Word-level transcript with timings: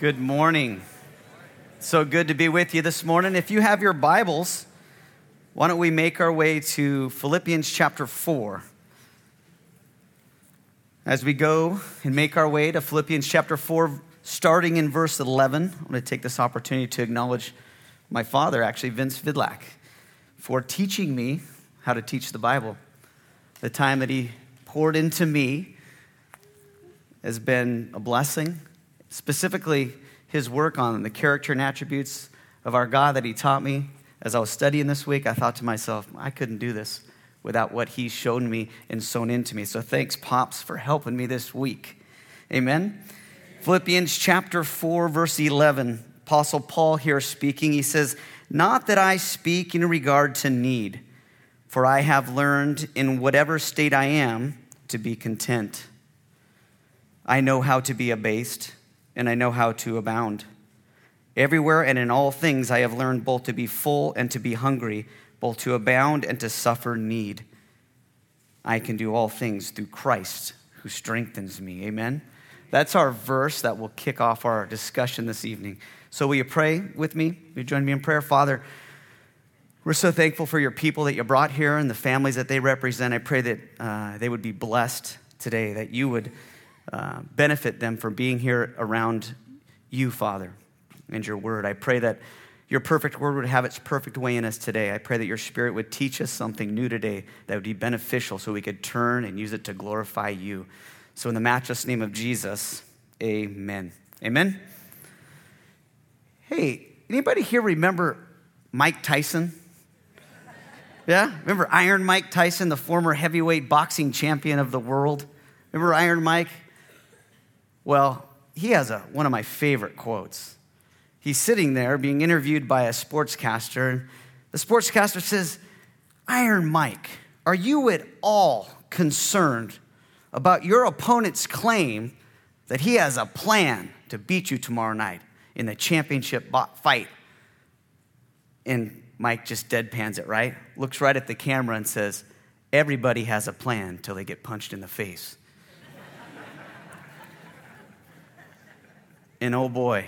Good 0.00 0.18
morning. 0.18 0.82
So 1.78 2.04
good 2.04 2.26
to 2.26 2.34
be 2.34 2.48
with 2.48 2.74
you 2.74 2.82
this 2.82 3.04
morning. 3.04 3.36
If 3.36 3.48
you 3.52 3.60
have 3.60 3.80
your 3.80 3.92
Bibles, 3.92 4.66
why 5.52 5.68
don't 5.68 5.78
we 5.78 5.92
make 5.92 6.20
our 6.20 6.32
way 6.32 6.58
to 6.58 7.10
Philippians 7.10 7.70
chapter 7.70 8.04
4? 8.04 8.64
As 11.06 11.24
we 11.24 11.32
go 11.32 11.78
and 12.02 12.12
make 12.12 12.36
our 12.36 12.48
way 12.48 12.72
to 12.72 12.80
Philippians 12.80 13.28
chapter 13.28 13.56
4, 13.56 14.00
starting 14.24 14.78
in 14.78 14.90
verse 14.90 15.20
11, 15.20 15.62
I 15.62 15.82
want 15.84 15.92
to 15.92 16.00
take 16.00 16.22
this 16.22 16.40
opportunity 16.40 16.88
to 16.88 17.02
acknowledge 17.02 17.54
my 18.10 18.24
father, 18.24 18.64
actually, 18.64 18.90
Vince 18.90 19.20
Vidlak, 19.20 19.60
for 20.36 20.60
teaching 20.60 21.14
me 21.14 21.40
how 21.82 21.94
to 21.94 22.02
teach 22.02 22.32
the 22.32 22.38
Bible. 22.38 22.76
The 23.60 23.70
time 23.70 24.00
that 24.00 24.10
he 24.10 24.32
poured 24.64 24.96
into 24.96 25.24
me 25.24 25.76
has 27.22 27.38
been 27.38 27.92
a 27.94 28.00
blessing 28.00 28.58
specifically 29.14 29.92
his 30.26 30.50
work 30.50 30.76
on 30.76 31.04
the 31.04 31.08
character 31.08 31.52
and 31.52 31.62
attributes 31.62 32.28
of 32.64 32.74
our 32.74 32.84
God 32.84 33.14
that 33.14 33.24
he 33.24 33.32
taught 33.32 33.62
me. 33.62 33.88
As 34.20 34.34
I 34.34 34.40
was 34.40 34.50
studying 34.50 34.88
this 34.88 35.06
week, 35.06 35.24
I 35.24 35.34
thought 35.34 35.54
to 35.56 35.64
myself, 35.64 36.08
I 36.18 36.30
couldn't 36.30 36.58
do 36.58 36.72
this 36.72 37.00
without 37.44 37.70
what 37.70 37.90
he's 37.90 38.10
shown 38.10 38.50
me 38.50 38.70
and 38.88 39.00
sown 39.00 39.30
into 39.30 39.54
me. 39.54 39.66
So 39.66 39.80
thanks, 39.80 40.16
Pops, 40.16 40.62
for 40.62 40.78
helping 40.78 41.16
me 41.16 41.26
this 41.26 41.54
week. 41.54 42.02
Amen. 42.52 43.04
Philippians 43.60 44.18
chapter 44.18 44.64
4, 44.64 45.08
verse 45.08 45.38
11. 45.38 46.02
Apostle 46.26 46.58
Paul 46.58 46.96
here 46.96 47.20
speaking, 47.20 47.72
he 47.72 47.82
says, 47.82 48.16
Not 48.50 48.88
that 48.88 48.98
I 48.98 49.16
speak 49.16 49.76
in 49.76 49.88
regard 49.88 50.34
to 50.36 50.50
need, 50.50 50.98
for 51.68 51.86
I 51.86 52.00
have 52.00 52.34
learned 52.34 52.88
in 52.96 53.20
whatever 53.20 53.60
state 53.60 53.94
I 53.94 54.06
am 54.06 54.58
to 54.88 54.98
be 54.98 55.14
content. 55.14 55.86
I 57.24 57.40
know 57.40 57.60
how 57.60 57.78
to 57.78 57.94
be 57.94 58.10
abased 58.10 58.72
and 59.16 59.28
I 59.28 59.34
know 59.34 59.50
how 59.50 59.72
to 59.72 59.96
abound. 59.96 60.44
Everywhere 61.36 61.82
and 61.84 61.98
in 61.98 62.10
all 62.10 62.30
things 62.30 62.70
I 62.70 62.80
have 62.80 62.94
learned 62.94 63.24
both 63.24 63.44
to 63.44 63.52
be 63.52 63.66
full 63.66 64.12
and 64.14 64.30
to 64.30 64.38
be 64.38 64.54
hungry, 64.54 65.06
both 65.40 65.58
to 65.58 65.74
abound 65.74 66.24
and 66.24 66.38
to 66.40 66.48
suffer 66.48 66.96
need. 66.96 67.44
I 68.64 68.78
can 68.78 68.96
do 68.96 69.14
all 69.14 69.28
things 69.28 69.70
through 69.70 69.86
Christ 69.86 70.54
who 70.82 70.88
strengthens 70.88 71.60
me. 71.60 71.84
Amen. 71.86 72.22
That's 72.70 72.94
our 72.94 73.10
verse 73.10 73.60
that 73.62 73.78
will 73.78 73.90
kick 73.90 74.20
off 74.20 74.44
our 74.44 74.66
discussion 74.66 75.26
this 75.26 75.44
evening. 75.44 75.78
So, 76.10 76.26
will 76.26 76.36
you 76.36 76.44
pray 76.44 76.80
with 76.94 77.14
me? 77.14 77.38
Will 77.54 77.60
you 77.60 77.64
join 77.64 77.84
me 77.84 77.92
in 77.92 78.00
prayer? 78.00 78.22
Father, 78.22 78.62
we're 79.84 79.92
so 79.92 80.10
thankful 80.10 80.46
for 80.46 80.58
your 80.58 80.70
people 80.70 81.04
that 81.04 81.14
you 81.14 81.24
brought 81.24 81.50
here 81.50 81.76
and 81.76 81.90
the 81.90 81.94
families 81.94 82.36
that 82.36 82.48
they 82.48 82.58
represent. 82.58 83.12
I 83.12 83.18
pray 83.18 83.42
that 83.42 83.58
uh, 83.78 84.18
they 84.18 84.28
would 84.28 84.40
be 84.40 84.52
blessed 84.52 85.18
today, 85.38 85.74
that 85.74 85.90
you 85.90 86.08
would 86.08 86.32
uh, 86.92 87.20
benefit 87.34 87.80
them 87.80 87.96
from 87.96 88.14
being 88.14 88.38
here 88.38 88.74
around 88.78 89.34
you, 89.90 90.10
Father, 90.10 90.54
and 91.10 91.26
your 91.26 91.38
word. 91.38 91.64
I 91.64 91.72
pray 91.72 91.98
that 92.00 92.18
your 92.68 92.80
perfect 92.80 93.20
word 93.20 93.36
would 93.36 93.46
have 93.46 93.64
its 93.64 93.78
perfect 93.78 94.18
way 94.18 94.36
in 94.36 94.44
us 94.44 94.58
today. 94.58 94.92
I 94.94 94.98
pray 94.98 95.16
that 95.18 95.26
your 95.26 95.36
spirit 95.36 95.74
would 95.74 95.92
teach 95.92 96.20
us 96.20 96.30
something 96.30 96.74
new 96.74 96.88
today 96.88 97.24
that 97.46 97.54
would 97.54 97.64
be 97.64 97.72
beneficial 97.72 98.38
so 98.38 98.52
we 98.52 98.62
could 98.62 98.82
turn 98.82 99.24
and 99.24 99.38
use 99.38 99.52
it 99.52 99.64
to 99.64 99.74
glorify 99.74 100.30
you. 100.30 100.66
So, 101.14 101.28
in 101.28 101.34
the 101.34 101.40
matchless 101.40 101.86
name 101.86 102.02
of 102.02 102.12
Jesus, 102.12 102.82
amen. 103.22 103.92
Amen. 104.22 104.60
Hey, 106.48 106.88
anybody 107.08 107.42
here 107.42 107.62
remember 107.62 108.16
Mike 108.72 109.02
Tyson? 109.02 109.52
Yeah? 111.06 111.38
Remember 111.42 111.68
Iron 111.70 112.02
Mike 112.02 112.30
Tyson, 112.30 112.70
the 112.70 112.76
former 112.76 113.12
heavyweight 113.12 113.68
boxing 113.68 114.10
champion 114.10 114.58
of 114.58 114.70
the 114.70 114.80
world? 114.80 115.26
Remember 115.72 115.94
Iron 115.94 116.22
Mike? 116.22 116.48
Well, 117.84 118.28
he 118.54 118.70
has 118.70 118.90
a, 118.90 119.00
one 119.12 119.26
of 119.26 119.32
my 119.32 119.42
favorite 119.42 119.96
quotes. 119.96 120.56
He's 121.20 121.38
sitting 121.38 121.74
there 121.74 121.98
being 121.98 122.20
interviewed 122.20 122.68
by 122.68 122.82
a 122.82 122.90
sportscaster, 122.90 123.90
and 123.90 124.08
the 124.50 124.58
sportscaster 124.58 125.20
says, 125.20 125.58
Iron 126.28 126.66
Mike, 126.66 127.10
are 127.46 127.54
you 127.54 127.90
at 127.90 128.06
all 128.22 128.68
concerned 128.90 129.78
about 130.32 130.64
your 130.64 130.84
opponent's 130.84 131.46
claim 131.46 132.16
that 132.68 132.80
he 132.80 132.94
has 132.94 133.16
a 133.16 133.26
plan 133.26 133.92
to 134.08 134.18
beat 134.18 134.50
you 134.50 134.58
tomorrow 134.58 134.94
night 134.94 135.20
in 135.54 135.66
the 135.66 135.74
championship 135.74 136.50
fight? 136.82 137.08
And 138.64 139.02
Mike 139.18 139.44
just 139.44 139.68
deadpans 139.68 140.18
it, 140.18 140.26
right? 140.26 140.54
Looks 140.76 141.00
right 141.00 141.16
at 141.16 141.26
the 141.26 141.34
camera 141.34 141.76
and 141.76 141.86
says, 141.86 142.24
Everybody 142.72 143.24
has 143.24 143.46
a 143.46 143.52
plan 143.52 143.98
till 143.98 144.16
they 144.16 144.24
get 144.24 144.42
punched 144.42 144.72
in 144.72 144.80
the 144.80 144.88
face. 144.88 145.36
And 149.44 149.54
oh 149.54 149.68
boy, 149.68 150.06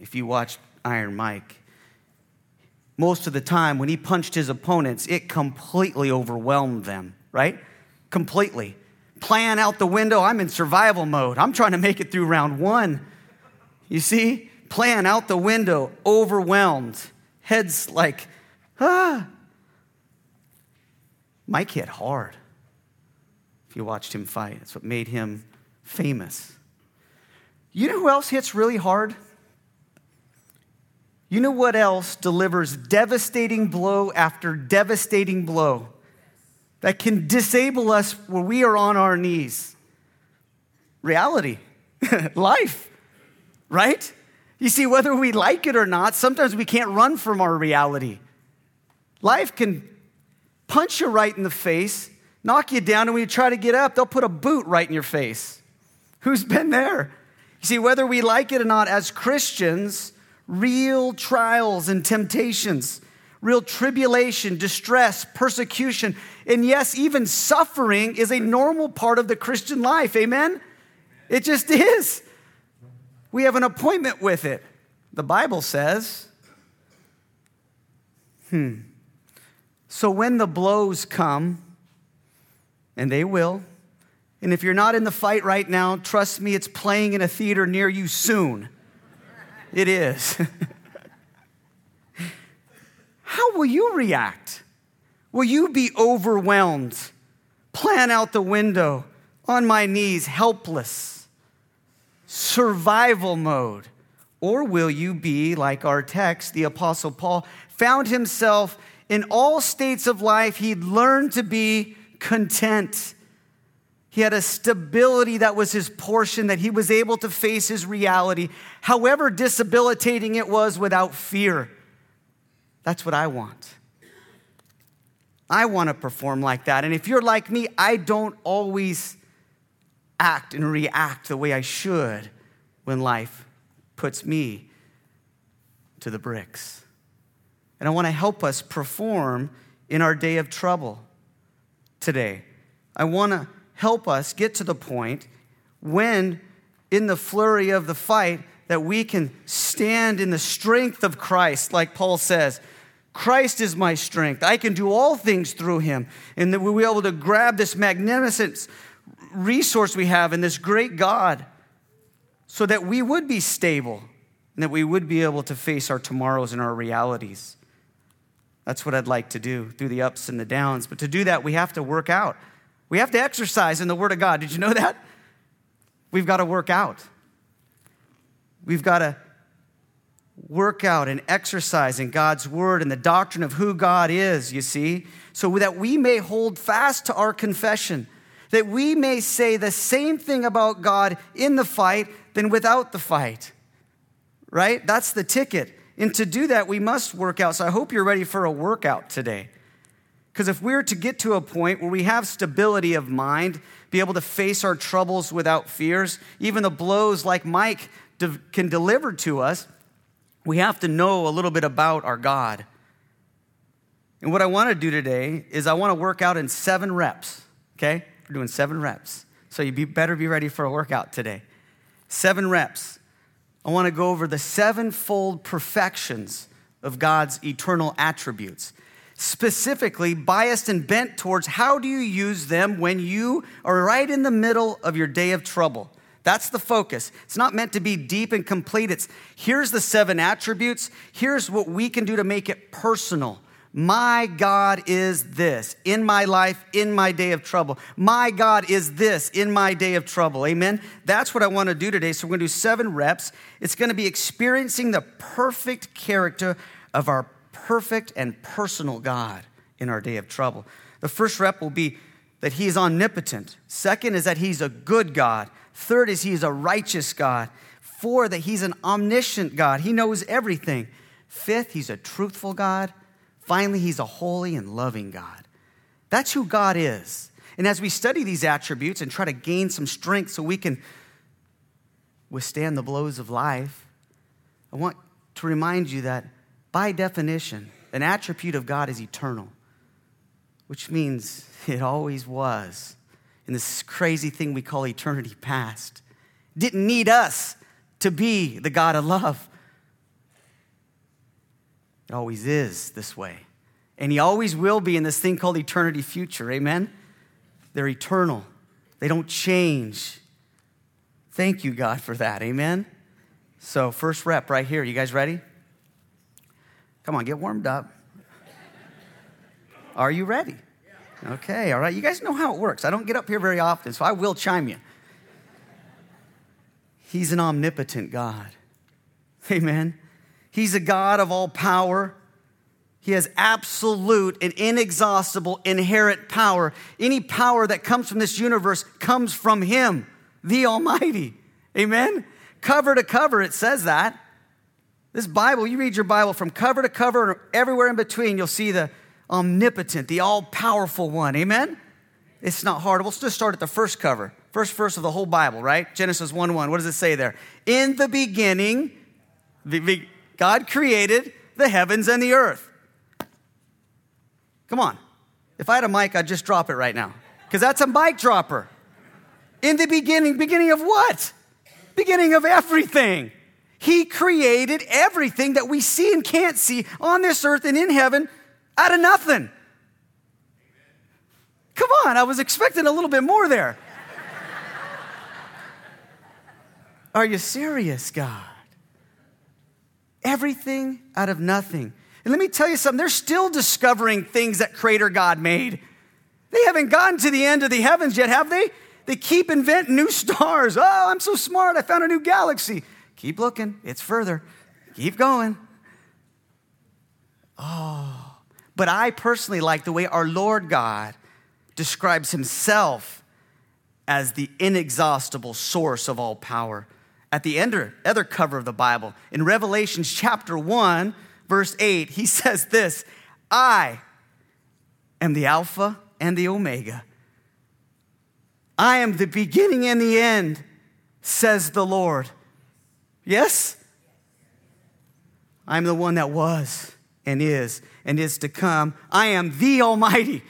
if 0.00 0.16
you 0.16 0.26
watched 0.26 0.58
Iron 0.84 1.14
Mike, 1.14 1.58
most 2.96 3.28
of 3.28 3.32
the 3.32 3.40
time 3.40 3.78
when 3.78 3.88
he 3.88 3.96
punched 3.96 4.34
his 4.34 4.48
opponents, 4.48 5.06
it 5.06 5.28
completely 5.28 6.10
overwhelmed 6.10 6.84
them, 6.84 7.14
right? 7.30 7.60
Completely. 8.10 8.74
Plan 9.20 9.60
out 9.60 9.78
the 9.78 9.86
window. 9.86 10.22
I'm 10.22 10.40
in 10.40 10.48
survival 10.48 11.06
mode. 11.06 11.38
I'm 11.38 11.52
trying 11.52 11.70
to 11.70 11.78
make 11.78 12.00
it 12.00 12.10
through 12.10 12.26
round 12.26 12.58
one. 12.58 13.06
You 13.88 14.00
see? 14.00 14.50
Plan 14.70 15.06
out 15.06 15.28
the 15.28 15.36
window, 15.36 15.92
overwhelmed. 16.04 17.00
Heads 17.42 17.88
like, 17.90 18.26
ah. 18.80 19.28
Mike 21.46 21.70
hit 21.70 21.88
hard. 21.88 22.36
If 23.70 23.76
you 23.76 23.84
watched 23.84 24.12
him 24.12 24.24
fight, 24.24 24.58
that's 24.58 24.74
what 24.74 24.82
made 24.82 25.06
him 25.06 25.44
famous. 25.84 26.53
You 27.74 27.88
know 27.88 27.98
who 27.98 28.08
else 28.08 28.28
hits 28.28 28.54
really 28.54 28.76
hard? 28.76 29.16
You 31.28 31.40
know 31.40 31.50
what 31.50 31.74
else 31.74 32.14
delivers 32.14 32.76
devastating 32.76 33.66
blow 33.66 34.12
after 34.12 34.54
devastating 34.54 35.44
blow 35.44 35.88
that 36.80 37.00
can 37.00 37.26
disable 37.26 37.90
us 37.90 38.12
when 38.28 38.46
we 38.46 38.62
are 38.62 38.76
on 38.76 38.96
our 38.96 39.16
knees? 39.16 39.74
Reality, 41.02 41.58
life, 42.36 42.88
right? 43.68 44.12
You 44.60 44.68
see, 44.68 44.86
whether 44.86 45.14
we 45.14 45.32
like 45.32 45.66
it 45.66 45.74
or 45.74 45.86
not, 45.86 46.14
sometimes 46.14 46.54
we 46.54 46.64
can't 46.64 46.90
run 46.90 47.16
from 47.16 47.40
our 47.40 47.58
reality. 47.58 48.20
Life 49.20 49.56
can 49.56 49.88
punch 50.68 51.00
you 51.00 51.08
right 51.08 51.36
in 51.36 51.42
the 51.42 51.50
face, 51.50 52.08
knock 52.44 52.70
you 52.70 52.80
down, 52.80 53.08
and 53.08 53.14
when 53.14 53.22
you 53.22 53.26
try 53.26 53.50
to 53.50 53.56
get 53.56 53.74
up, 53.74 53.96
they'll 53.96 54.06
put 54.06 54.22
a 54.22 54.28
boot 54.28 54.64
right 54.66 54.86
in 54.86 54.94
your 54.94 55.02
face. 55.02 55.60
Who's 56.20 56.44
been 56.44 56.70
there? 56.70 57.10
You 57.64 57.68
see, 57.68 57.78
whether 57.78 58.06
we 58.06 58.20
like 58.20 58.52
it 58.52 58.60
or 58.60 58.66
not, 58.66 58.88
as 58.88 59.10
Christians, 59.10 60.12
real 60.46 61.14
trials 61.14 61.88
and 61.88 62.04
temptations, 62.04 63.00
real 63.40 63.62
tribulation, 63.62 64.58
distress, 64.58 65.24
persecution, 65.34 66.14
and 66.46 66.62
yes, 66.62 66.94
even 66.94 67.24
suffering 67.24 68.16
is 68.16 68.30
a 68.30 68.38
normal 68.38 68.90
part 68.90 69.18
of 69.18 69.28
the 69.28 69.34
Christian 69.34 69.80
life. 69.80 70.14
Amen? 70.14 70.60
It 71.30 71.42
just 71.42 71.70
is. 71.70 72.22
We 73.32 73.44
have 73.44 73.56
an 73.56 73.62
appointment 73.62 74.20
with 74.20 74.44
it. 74.44 74.62
The 75.14 75.22
Bible 75.24 75.62
says, 75.62 76.28
hmm. 78.50 78.80
So 79.88 80.10
when 80.10 80.36
the 80.36 80.46
blows 80.46 81.06
come, 81.06 81.62
and 82.94 83.10
they 83.10 83.24
will, 83.24 83.62
and 84.44 84.52
if 84.52 84.62
you're 84.62 84.74
not 84.74 84.94
in 84.94 85.04
the 85.04 85.10
fight 85.10 85.42
right 85.42 85.66
now, 85.66 85.96
trust 85.96 86.38
me, 86.38 86.54
it's 86.54 86.68
playing 86.68 87.14
in 87.14 87.22
a 87.22 87.28
theater 87.28 87.66
near 87.66 87.88
you 87.88 88.06
soon. 88.06 88.68
It 89.72 89.88
is. 89.88 90.36
How 93.22 93.56
will 93.56 93.64
you 93.64 93.94
react? 93.94 94.62
Will 95.32 95.44
you 95.44 95.70
be 95.70 95.92
overwhelmed? 95.98 97.10
Plan 97.72 98.10
out 98.10 98.32
the 98.32 98.42
window, 98.42 99.06
on 99.48 99.66
my 99.66 99.86
knees, 99.86 100.26
helpless, 100.26 101.26
survival 102.26 103.36
mode? 103.36 103.88
Or 104.42 104.62
will 104.62 104.90
you 104.90 105.14
be 105.14 105.54
like 105.54 105.86
our 105.86 106.02
text, 106.02 106.52
the 106.52 106.64
Apostle 106.64 107.12
Paul 107.12 107.46
found 107.68 108.08
himself 108.08 108.76
in 109.08 109.24
all 109.30 109.62
states 109.62 110.06
of 110.06 110.20
life, 110.20 110.56
he'd 110.56 110.84
learned 110.84 111.32
to 111.32 111.42
be 111.42 111.96
content. 112.18 113.13
He 114.14 114.20
had 114.20 114.32
a 114.32 114.40
stability 114.40 115.38
that 115.38 115.56
was 115.56 115.72
his 115.72 115.90
portion, 115.90 116.46
that 116.46 116.60
he 116.60 116.70
was 116.70 116.88
able 116.88 117.16
to 117.16 117.28
face 117.28 117.66
his 117.66 117.84
reality, 117.84 118.48
however 118.80 119.28
disabilitating 119.28 120.36
it 120.36 120.48
was, 120.48 120.78
without 120.78 121.16
fear. 121.16 121.68
That's 122.84 123.04
what 123.04 123.12
I 123.12 123.26
want. 123.26 123.74
I 125.50 125.66
want 125.66 125.88
to 125.88 125.94
perform 125.94 126.42
like 126.42 126.66
that. 126.66 126.84
And 126.84 126.94
if 126.94 127.08
you're 127.08 127.22
like 127.22 127.50
me, 127.50 127.66
I 127.76 127.96
don't 127.96 128.36
always 128.44 129.16
act 130.20 130.54
and 130.54 130.70
react 130.70 131.26
the 131.26 131.36
way 131.36 131.52
I 131.52 131.60
should 131.60 132.30
when 132.84 133.00
life 133.00 133.44
puts 133.96 134.24
me 134.24 134.70
to 135.98 136.08
the 136.08 136.20
bricks. 136.20 136.84
And 137.80 137.88
I 137.88 137.90
want 137.90 138.06
to 138.06 138.12
help 138.12 138.44
us 138.44 138.62
perform 138.62 139.50
in 139.88 140.02
our 140.02 140.14
day 140.14 140.36
of 140.36 140.50
trouble 140.50 141.00
today. 141.98 142.44
I 142.96 143.02
want 143.02 143.32
to 143.32 143.48
help 143.74 144.08
us 144.08 144.32
get 144.32 144.54
to 144.56 144.64
the 144.64 144.74
point 144.74 145.28
when, 145.80 146.40
in 146.90 147.06
the 147.06 147.16
flurry 147.16 147.70
of 147.70 147.86
the 147.86 147.94
fight, 147.94 148.40
that 148.68 148.82
we 148.82 149.04
can 149.04 149.30
stand 149.44 150.20
in 150.20 150.30
the 150.30 150.38
strength 150.38 151.04
of 151.04 151.18
Christ, 151.18 151.72
like 151.72 151.94
Paul 151.94 152.16
says. 152.16 152.60
Christ 153.12 153.60
is 153.60 153.76
my 153.76 153.94
strength. 153.94 154.42
I 154.42 154.56
can 154.56 154.74
do 154.74 154.90
all 154.90 155.16
things 155.16 155.52
through 155.52 155.80
him. 155.80 156.08
And 156.36 156.52
that 156.52 156.60
we'll 156.60 156.76
be 156.76 156.84
able 156.84 157.02
to 157.02 157.12
grab 157.12 157.56
this 157.56 157.76
magnificent 157.76 158.66
resource 159.32 159.96
we 159.96 160.06
have 160.06 160.32
in 160.32 160.40
this 160.40 160.58
great 160.58 160.96
God 160.96 161.44
so 162.46 162.66
that 162.66 162.84
we 162.84 163.02
would 163.02 163.28
be 163.28 163.40
stable 163.40 164.02
and 164.56 164.62
that 164.62 164.70
we 164.70 164.84
would 164.84 165.08
be 165.08 165.22
able 165.22 165.42
to 165.42 165.54
face 165.54 165.90
our 165.90 165.98
tomorrows 165.98 166.52
and 166.52 166.62
our 166.62 166.74
realities. 166.74 167.56
That's 168.64 168.86
what 168.86 168.94
I'd 168.94 169.08
like 169.08 169.28
to 169.30 169.38
do 169.38 169.70
through 169.72 169.88
the 169.88 170.02
ups 170.02 170.28
and 170.28 170.40
the 170.40 170.44
downs. 170.44 170.86
But 170.86 170.98
to 171.00 171.08
do 171.08 171.24
that, 171.24 171.44
we 171.44 171.52
have 171.52 171.72
to 171.74 171.82
work 171.82 172.08
out. 172.08 172.36
We 172.88 172.98
have 172.98 173.10
to 173.12 173.20
exercise 173.20 173.80
in 173.80 173.88
the 173.88 173.94
Word 173.94 174.12
of 174.12 174.18
God. 174.18 174.40
Did 174.40 174.52
you 174.52 174.58
know 174.58 174.72
that? 174.72 174.96
We've 176.10 176.26
got 176.26 176.36
to 176.36 176.44
work 176.44 176.70
out. 176.70 177.02
We've 178.64 178.82
got 178.82 179.00
to 179.00 179.16
work 180.48 180.84
out 180.84 181.08
and 181.08 181.22
exercise 181.28 182.00
in 182.00 182.10
God's 182.10 182.48
Word 182.48 182.82
and 182.82 182.90
the 182.90 182.96
doctrine 182.96 183.42
of 183.42 183.54
who 183.54 183.74
God 183.74 184.10
is, 184.10 184.52
you 184.52 184.62
see, 184.62 185.06
so 185.32 185.58
that 185.58 185.76
we 185.76 185.96
may 185.96 186.18
hold 186.18 186.58
fast 186.58 187.06
to 187.06 187.14
our 187.14 187.32
confession, 187.32 188.06
that 188.50 188.66
we 188.66 188.94
may 188.94 189.20
say 189.20 189.56
the 189.56 189.70
same 189.70 190.18
thing 190.18 190.44
about 190.44 190.82
God 190.82 191.16
in 191.34 191.56
the 191.56 191.64
fight 191.64 192.08
than 192.34 192.48
without 192.48 192.92
the 192.92 192.98
fight. 192.98 193.52
Right? 194.50 194.86
That's 194.86 195.12
the 195.12 195.24
ticket. 195.24 195.76
And 195.96 196.14
to 196.14 196.26
do 196.26 196.48
that, 196.48 196.68
we 196.68 196.78
must 196.78 197.14
work 197.14 197.40
out. 197.40 197.56
So 197.56 197.66
I 197.66 197.70
hope 197.70 197.92
you're 197.92 198.04
ready 198.04 198.24
for 198.24 198.44
a 198.44 198.50
workout 198.50 199.10
today. 199.10 199.48
Because 200.34 200.48
if 200.48 200.60
we're 200.60 200.82
to 200.82 200.96
get 200.96 201.20
to 201.20 201.34
a 201.34 201.40
point 201.40 201.80
where 201.80 201.88
we 201.88 202.02
have 202.02 202.26
stability 202.26 202.94
of 202.94 203.08
mind, 203.08 203.60
be 203.92 204.00
able 204.00 204.14
to 204.14 204.20
face 204.20 204.64
our 204.64 204.74
troubles 204.74 205.32
without 205.32 205.70
fears, 205.70 206.18
even 206.40 206.64
the 206.64 206.70
blows 206.70 207.24
like 207.24 207.44
Mike 207.44 207.88
can 208.50 208.68
deliver 208.68 209.12
to 209.12 209.38
us, 209.38 209.68
we 210.44 210.58
have 210.58 210.80
to 210.80 210.88
know 210.88 211.28
a 211.28 211.30
little 211.30 211.52
bit 211.52 211.62
about 211.62 212.04
our 212.04 212.16
God. 212.16 212.66
And 214.22 214.32
what 214.32 214.42
I 214.42 214.46
want 214.46 214.70
to 214.70 214.74
do 214.74 214.90
today 214.90 215.44
is 215.52 215.68
I 215.68 215.74
want 215.74 215.92
to 215.92 215.94
work 215.94 216.20
out 216.20 216.36
in 216.36 216.48
seven 216.48 216.92
reps, 216.92 217.42
okay? 217.78 218.04
We're 218.28 218.34
doing 218.34 218.48
seven 218.48 218.80
reps. 218.80 219.26
So 219.50 219.62
you 219.62 219.70
be, 219.70 219.84
better 219.84 220.16
be 220.16 220.26
ready 220.26 220.48
for 220.48 220.64
a 220.64 220.70
workout 220.70 221.12
today. 221.12 221.42
Seven 222.08 222.50
reps. 222.50 222.98
I 223.64 223.70
want 223.70 223.86
to 223.86 223.92
go 223.92 224.10
over 224.10 224.26
the 224.26 224.40
sevenfold 224.40 225.44
perfections 225.44 226.48
of 226.82 226.98
God's 226.98 227.38
eternal 227.44 227.94
attributes 227.96 228.72
specifically 229.16 230.14
biased 230.14 230.68
and 230.68 230.86
bent 230.86 231.16
towards 231.16 231.46
how 231.46 231.78
do 231.78 231.88
you 231.88 231.98
use 231.98 232.46
them 232.46 232.78
when 232.78 232.98
you 232.98 233.44
are 233.64 233.82
right 233.84 234.10
in 234.10 234.22
the 234.22 234.30
middle 234.30 234.78
of 234.82 234.96
your 234.96 235.06
day 235.06 235.32
of 235.32 235.44
trouble. 235.44 235.90
That's 236.24 236.48
the 236.48 236.58
focus. 236.58 237.12
It's 237.24 237.36
not 237.36 237.54
meant 237.54 237.74
to 237.74 237.80
be 237.80 237.96
deep 237.96 238.32
and 238.32 238.46
complete. 238.46 238.90
It's 238.90 239.08
here's 239.36 239.70
the 239.70 239.80
seven 239.80 240.18
attributes. 240.18 240.90
Here's 241.12 241.50
what 241.50 241.68
we 241.68 241.90
can 241.90 242.04
do 242.04 242.16
to 242.16 242.24
make 242.24 242.48
it 242.48 242.72
personal. 242.72 243.40
My 243.76 244.26
God 244.26 244.84
is 244.86 245.34
this 245.34 245.74
in 245.84 246.04
my 246.04 246.24
life, 246.24 246.64
in 246.72 246.92
my 246.92 247.10
day 247.10 247.32
of 247.32 247.42
trouble. 247.42 247.76
My 247.96 248.30
God 248.30 248.70
is 248.70 248.94
this 248.94 249.30
in 249.30 249.50
my 249.50 249.74
day 249.74 249.96
of 249.96 250.04
trouble. 250.04 250.46
Amen. 250.46 250.80
That's 251.04 251.34
what 251.34 251.42
I 251.42 251.48
want 251.48 251.68
to 251.68 251.74
do 251.74 251.90
today. 251.90 252.12
So 252.12 252.26
we're 252.26 252.32
going 252.32 252.40
to 252.40 252.44
do 252.44 252.48
seven 252.48 252.94
reps. 252.94 253.32
It's 253.60 253.74
going 253.74 253.88
to 253.88 253.94
be 253.94 254.06
experiencing 254.06 254.92
the 254.92 255.00
perfect 255.00 255.92
character 255.92 256.56
of 256.94 257.08
our 257.08 257.24
perfect 257.66 258.12
and 258.14 258.40
personal 258.42 259.00
God 259.00 259.42
in 259.78 259.88
our 259.88 260.00
day 260.00 260.18
of 260.18 260.28
trouble. 260.28 260.66
The 261.00 261.08
first 261.08 261.40
rep 261.40 261.60
will 261.60 261.70
be 261.70 261.96
that 262.40 262.54
He 262.54 262.66
is 262.66 262.76
omnipotent. 262.76 263.56
Second 263.66 264.14
is 264.14 264.24
that 264.24 264.38
He's 264.38 264.60
a 264.60 264.68
good 264.68 265.14
God. 265.14 265.48
Third 265.72 266.10
is 266.10 266.22
He 266.22 266.32
is 266.32 266.42
a 266.42 266.52
righteous 266.52 267.12
God. 267.14 267.48
Four, 267.80 268.28
that 268.28 268.40
He's 268.40 268.62
an 268.62 268.74
omniscient 268.84 269.56
God. 269.56 269.80
He 269.80 269.92
knows 269.92 270.24
everything. 270.24 270.88
Fifth, 271.26 271.72
He's 271.72 271.88
a 271.88 271.96
truthful 271.96 272.52
God. 272.52 272.92
Finally, 273.40 273.78
He's 273.78 273.98
a 273.98 274.04
holy 274.04 274.56
and 274.56 274.76
loving 274.76 275.10
God. 275.10 275.48
That's 276.10 276.32
who 276.32 276.44
God 276.44 276.76
is. 276.76 277.30
And 277.56 277.66
as 277.66 277.80
we 277.80 277.88
study 277.88 278.24
these 278.24 278.44
attributes 278.44 279.00
and 279.00 279.10
try 279.10 279.24
to 279.24 279.32
gain 279.32 279.70
some 279.70 279.86
strength 279.86 280.32
so 280.32 280.42
we 280.42 280.58
can 280.58 280.82
withstand 282.30 282.76
the 282.76 282.82
blows 282.82 283.18
of 283.18 283.30
life, 283.30 283.86
I 284.70 284.76
want 284.76 284.96
to 285.36 285.46
remind 285.46 285.90
you 285.90 286.02
that 286.02 286.26
by 286.74 286.90
definition, 286.90 287.70
an 287.92 288.02
attribute 288.02 288.56
of 288.56 288.66
God 288.66 288.88
is 288.88 289.00
eternal, 289.00 289.46
which 290.66 290.90
means 290.90 291.48
it 291.68 291.80
always 291.80 292.26
was 292.26 292.96
in 293.46 293.54
this 293.54 293.84
crazy 293.84 294.28
thing 294.28 294.52
we 294.52 294.60
call 294.60 294.84
eternity 294.84 295.36
past. 295.40 296.02
Didn't 296.58 296.84
need 296.84 297.08
us 297.08 297.54
to 298.00 298.10
be 298.10 298.58
the 298.58 298.70
God 298.70 298.96
of 298.96 299.06
love. 299.06 299.48
It 302.08 302.12
always 302.12 302.44
is 302.44 302.90
this 302.90 303.16
way. 303.16 303.46
And 303.96 304.10
He 304.10 304.18
always 304.18 304.56
will 304.56 304.80
be 304.80 304.96
in 304.96 305.04
this 305.04 305.20
thing 305.20 305.36
called 305.36 305.56
eternity 305.56 306.02
future. 306.02 306.50
Amen? 306.50 306.92
They're 307.72 307.86
eternal, 307.86 308.44
they 308.98 309.06
don't 309.06 309.28
change. 309.28 310.18
Thank 311.30 311.62
you, 311.62 311.70
God, 311.70 312.00
for 312.00 312.16
that. 312.16 312.42
Amen? 312.42 312.84
So, 313.60 313.92
first 313.92 314.26
rep 314.26 314.50
right 314.50 314.66
here. 314.66 314.82
You 314.82 314.92
guys 314.92 315.12
ready? 315.12 315.40
Come 317.04 317.14
on, 317.14 317.24
get 317.24 317.38
warmed 317.38 317.66
up. 317.66 317.92
Are 319.94 320.10
you 320.10 320.24
ready? 320.24 320.56
Okay, 321.26 321.72
all 321.72 321.80
right. 321.80 321.94
You 321.94 322.02
guys 322.02 322.22
know 322.22 322.32
how 322.32 322.54
it 322.54 322.60
works. 322.60 322.84
I 322.84 322.90
don't 322.90 323.06
get 323.06 323.16
up 323.16 323.28
here 323.28 323.38
very 323.38 323.60
often, 323.60 323.92
so 323.92 324.04
I 324.04 324.12
will 324.12 324.34
chime 324.34 324.68
you. 324.68 324.76
He's 326.98 327.32
an 327.32 327.40
omnipotent 327.40 328.10
God. 328.10 328.50
Amen. 329.50 329.98
He's 330.50 330.74
a 330.74 330.80
God 330.80 331.20
of 331.20 331.30
all 331.30 331.48
power. 331.48 332.14
He 333.00 333.12
has 333.12 333.28
absolute 333.36 334.38
and 334.40 334.52
inexhaustible 334.54 335.60
inherent 335.64 336.28
power. 336.28 336.72
Any 336.98 337.20
power 337.20 337.66
that 337.66 337.84
comes 337.84 338.08
from 338.08 338.18
this 338.18 338.38
universe 338.38 338.82
comes 338.98 339.34
from 339.34 339.62
Him, 339.62 340.06
the 340.42 340.66
Almighty. 340.66 341.34
Amen. 341.76 342.24
Cover 342.60 342.94
to 342.94 343.04
cover, 343.04 343.42
it 343.42 343.52
says 343.52 343.84
that. 343.84 344.18
This 345.14 345.28
Bible, 345.28 345.64
you 345.64 345.78
read 345.78 345.94
your 345.94 346.04
Bible 346.04 346.32
from 346.32 346.50
cover 346.50 346.82
to 346.82 346.88
cover 346.88 347.30
and 347.30 347.40
everywhere 347.54 347.88
in 347.88 347.94
between, 347.94 348.36
you'll 348.36 348.48
see 348.48 348.72
the 348.72 348.90
omnipotent, 349.30 350.08
the 350.08 350.18
all 350.18 350.42
powerful 350.42 351.08
one. 351.08 351.36
Amen? 351.36 351.78
It's 352.42 352.64
not 352.64 352.82
hard. 352.82 353.00
We'll 353.00 353.12
just 353.12 353.36
start 353.36 353.54
at 353.54 353.60
the 353.60 353.68
first 353.68 354.00
cover, 354.00 354.34
first 354.50 354.72
verse 354.74 354.96
of 354.96 355.04
the 355.04 355.12
whole 355.12 355.24
Bible, 355.24 355.62
right? 355.62 355.94
Genesis 355.94 356.32
1 356.32 356.52
1. 356.52 356.68
What 356.68 356.78
does 356.78 356.86
it 356.86 356.92
say 356.92 357.14
there? 357.14 357.36
In 357.64 357.94
the 357.94 358.08
beginning, 358.08 358.90
God 360.36 360.66
created 360.66 361.32
the 361.56 361.68
heavens 361.68 362.08
and 362.08 362.20
the 362.20 362.32
earth. 362.32 362.68
Come 364.66 364.80
on. 364.80 364.98
If 365.58 365.68
I 365.68 365.76
had 365.76 365.84
a 365.84 365.88
mic, 365.88 366.16
I'd 366.16 366.26
just 366.26 366.44
drop 366.44 366.68
it 366.70 366.74
right 366.74 366.94
now 366.94 367.14
because 367.46 367.60
that's 367.60 367.80
a 367.80 367.86
mic 367.86 368.18
dropper. 368.18 368.68
In 369.62 369.76
the 369.76 369.86
beginning, 369.86 370.38
beginning 370.38 370.72
of 370.72 370.80
what? 370.80 371.32
Beginning 371.94 372.34
of 372.34 372.44
everything. 372.44 373.30
He 373.78 374.04
created 374.04 374.82
everything 374.88 375.54
that 375.54 375.68
we 375.68 375.80
see 375.80 376.12
and 376.12 376.24
can't 376.24 376.56
see 376.56 376.86
on 377.00 377.22
this 377.22 377.44
earth 377.44 377.64
and 377.64 377.76
in 377.76 377.90
heaven 377.90 378.28
out 378.78 378.94
of 378.94 379.00
nothing. 379.00 379.50
Come 381.74 381.90
on, 382.06 382.16
I 382.16 382.22
was 382.22 382.38
expecting 382.38 382.86
a 382.86 382.92
little 382.92 383.10
bit 383.10 383.22
more 383.22 383.48
there. 383.48 383.76
Are 387.14 387.24
you 387.26 387.38
serious, 387.38 388.10
God? 388.10 388.42
Everything 390.22 391.00
out 391.16 391.28
of 391.28 391.40
nothing. 391.40 391.92
And 392.24 392.32
let 392.32 392.38
me 392.38 392.48
tell 392.48 392.68
you 392.68 392.76
something, 392.76 392.96
they're 392.96 393.08
still 393.08 393.50
discovering 393.50 394.24
things 394.24 394.58
that 394.58 394.72
Creator 394.72 395.10
God 395.10 395.38
made. 395.38 395.80
They 396.50 396.64
haven't 396.64 396.88
gotten 396.88 397.18
to 397.18 397.30
the 397.30 397.44
end 397.44 397.62
of 397.62 397.70
the 397.70 397.82
heavens 397.82 398.16
yet, 398.16 398.28
have 398.28 398.48
they? 398.48 398.70
They 399.06 399.16
keep 399.16 399.50
inventing 399.50 399.94
new 399.94 400.10
stars. 400.12 400.76
Oh, 400.76 400.82
I'm 400.82 401.20
so 401.20 401.34
smart, 401.34 401.76
I 401.76 401.82
found 401.82 402.04
a 402.04 402.08
new 402.08 402.20
galaxy. 402.20 402.84
Keep 403.16 403.38
looking, 403.38 403.80
it's 403.84 404.00
further. 404.00 404.42
Keep 404.94 405.16
going. 405.16 405.56
Oh, 407.58 408.38
but 408.76 408.88
I 408.88 409.10
personally 409.10 409.60
like 409.60 409.84
the 409.84 409.92
way 409.92 410.06
our 410.06 410.26
Lord 410.26 410.68
God 410.68 411.14
describes 411.76 412.30
himself 412.30 413.22
as 414.06 414.32
the 414.32 414.50
inexhaustible 414.58 415.54
source 415.54 416.08
of 416.08 416.18
all 416.18 416.36
power. 416.36 416.86
At 417.32 417.42
the 417.42 417.58
other 417.58 418.24
cover 418.24 418.58
of 418.58 418.64
the 418.64 418.72
Bible, 418.72 419.12
in 419.32 419.44
Revelations 419.44 420.12
chapter 420.12 420.56
1, 420.56 421.14
verse 421.48 421.74
8, 421.78 422.10
he 422.10 422.26
says 422.26 422.66
this 422.66 423.04
I 423.50 424.00
am 425.20 425.32
the 425.32 425.46
Alpha 425.46 425.98
and 426.20 426.36
the 426.36 426.48
Omega. 426.48 427.04
I 428.76 428.98
am 428.98 429.16
the 429.16 429.26
beginning 429.26 429.86
and 429.86 430.00
the 430.00 430.18
end, 430.18 430.62
says 431.22 431.70
the 431.70 431.86
Lord. 431.86 432.30
Yes? 433.24 433.76
I'm 435.66 435.84
the 435.84 435.94
one 435.94 436.16
that 436.16 436.30
was 436.30 436.92
and 437.24 437.40
is 437.40 437.80
and 438.04 438.20
is 438.20 438.38
to 438.38 438.48
come. 438.48 438.94
I 439.10 439.26
am 439.26 439.58
the 439.58 439.82
Almighty. 439.82 440.42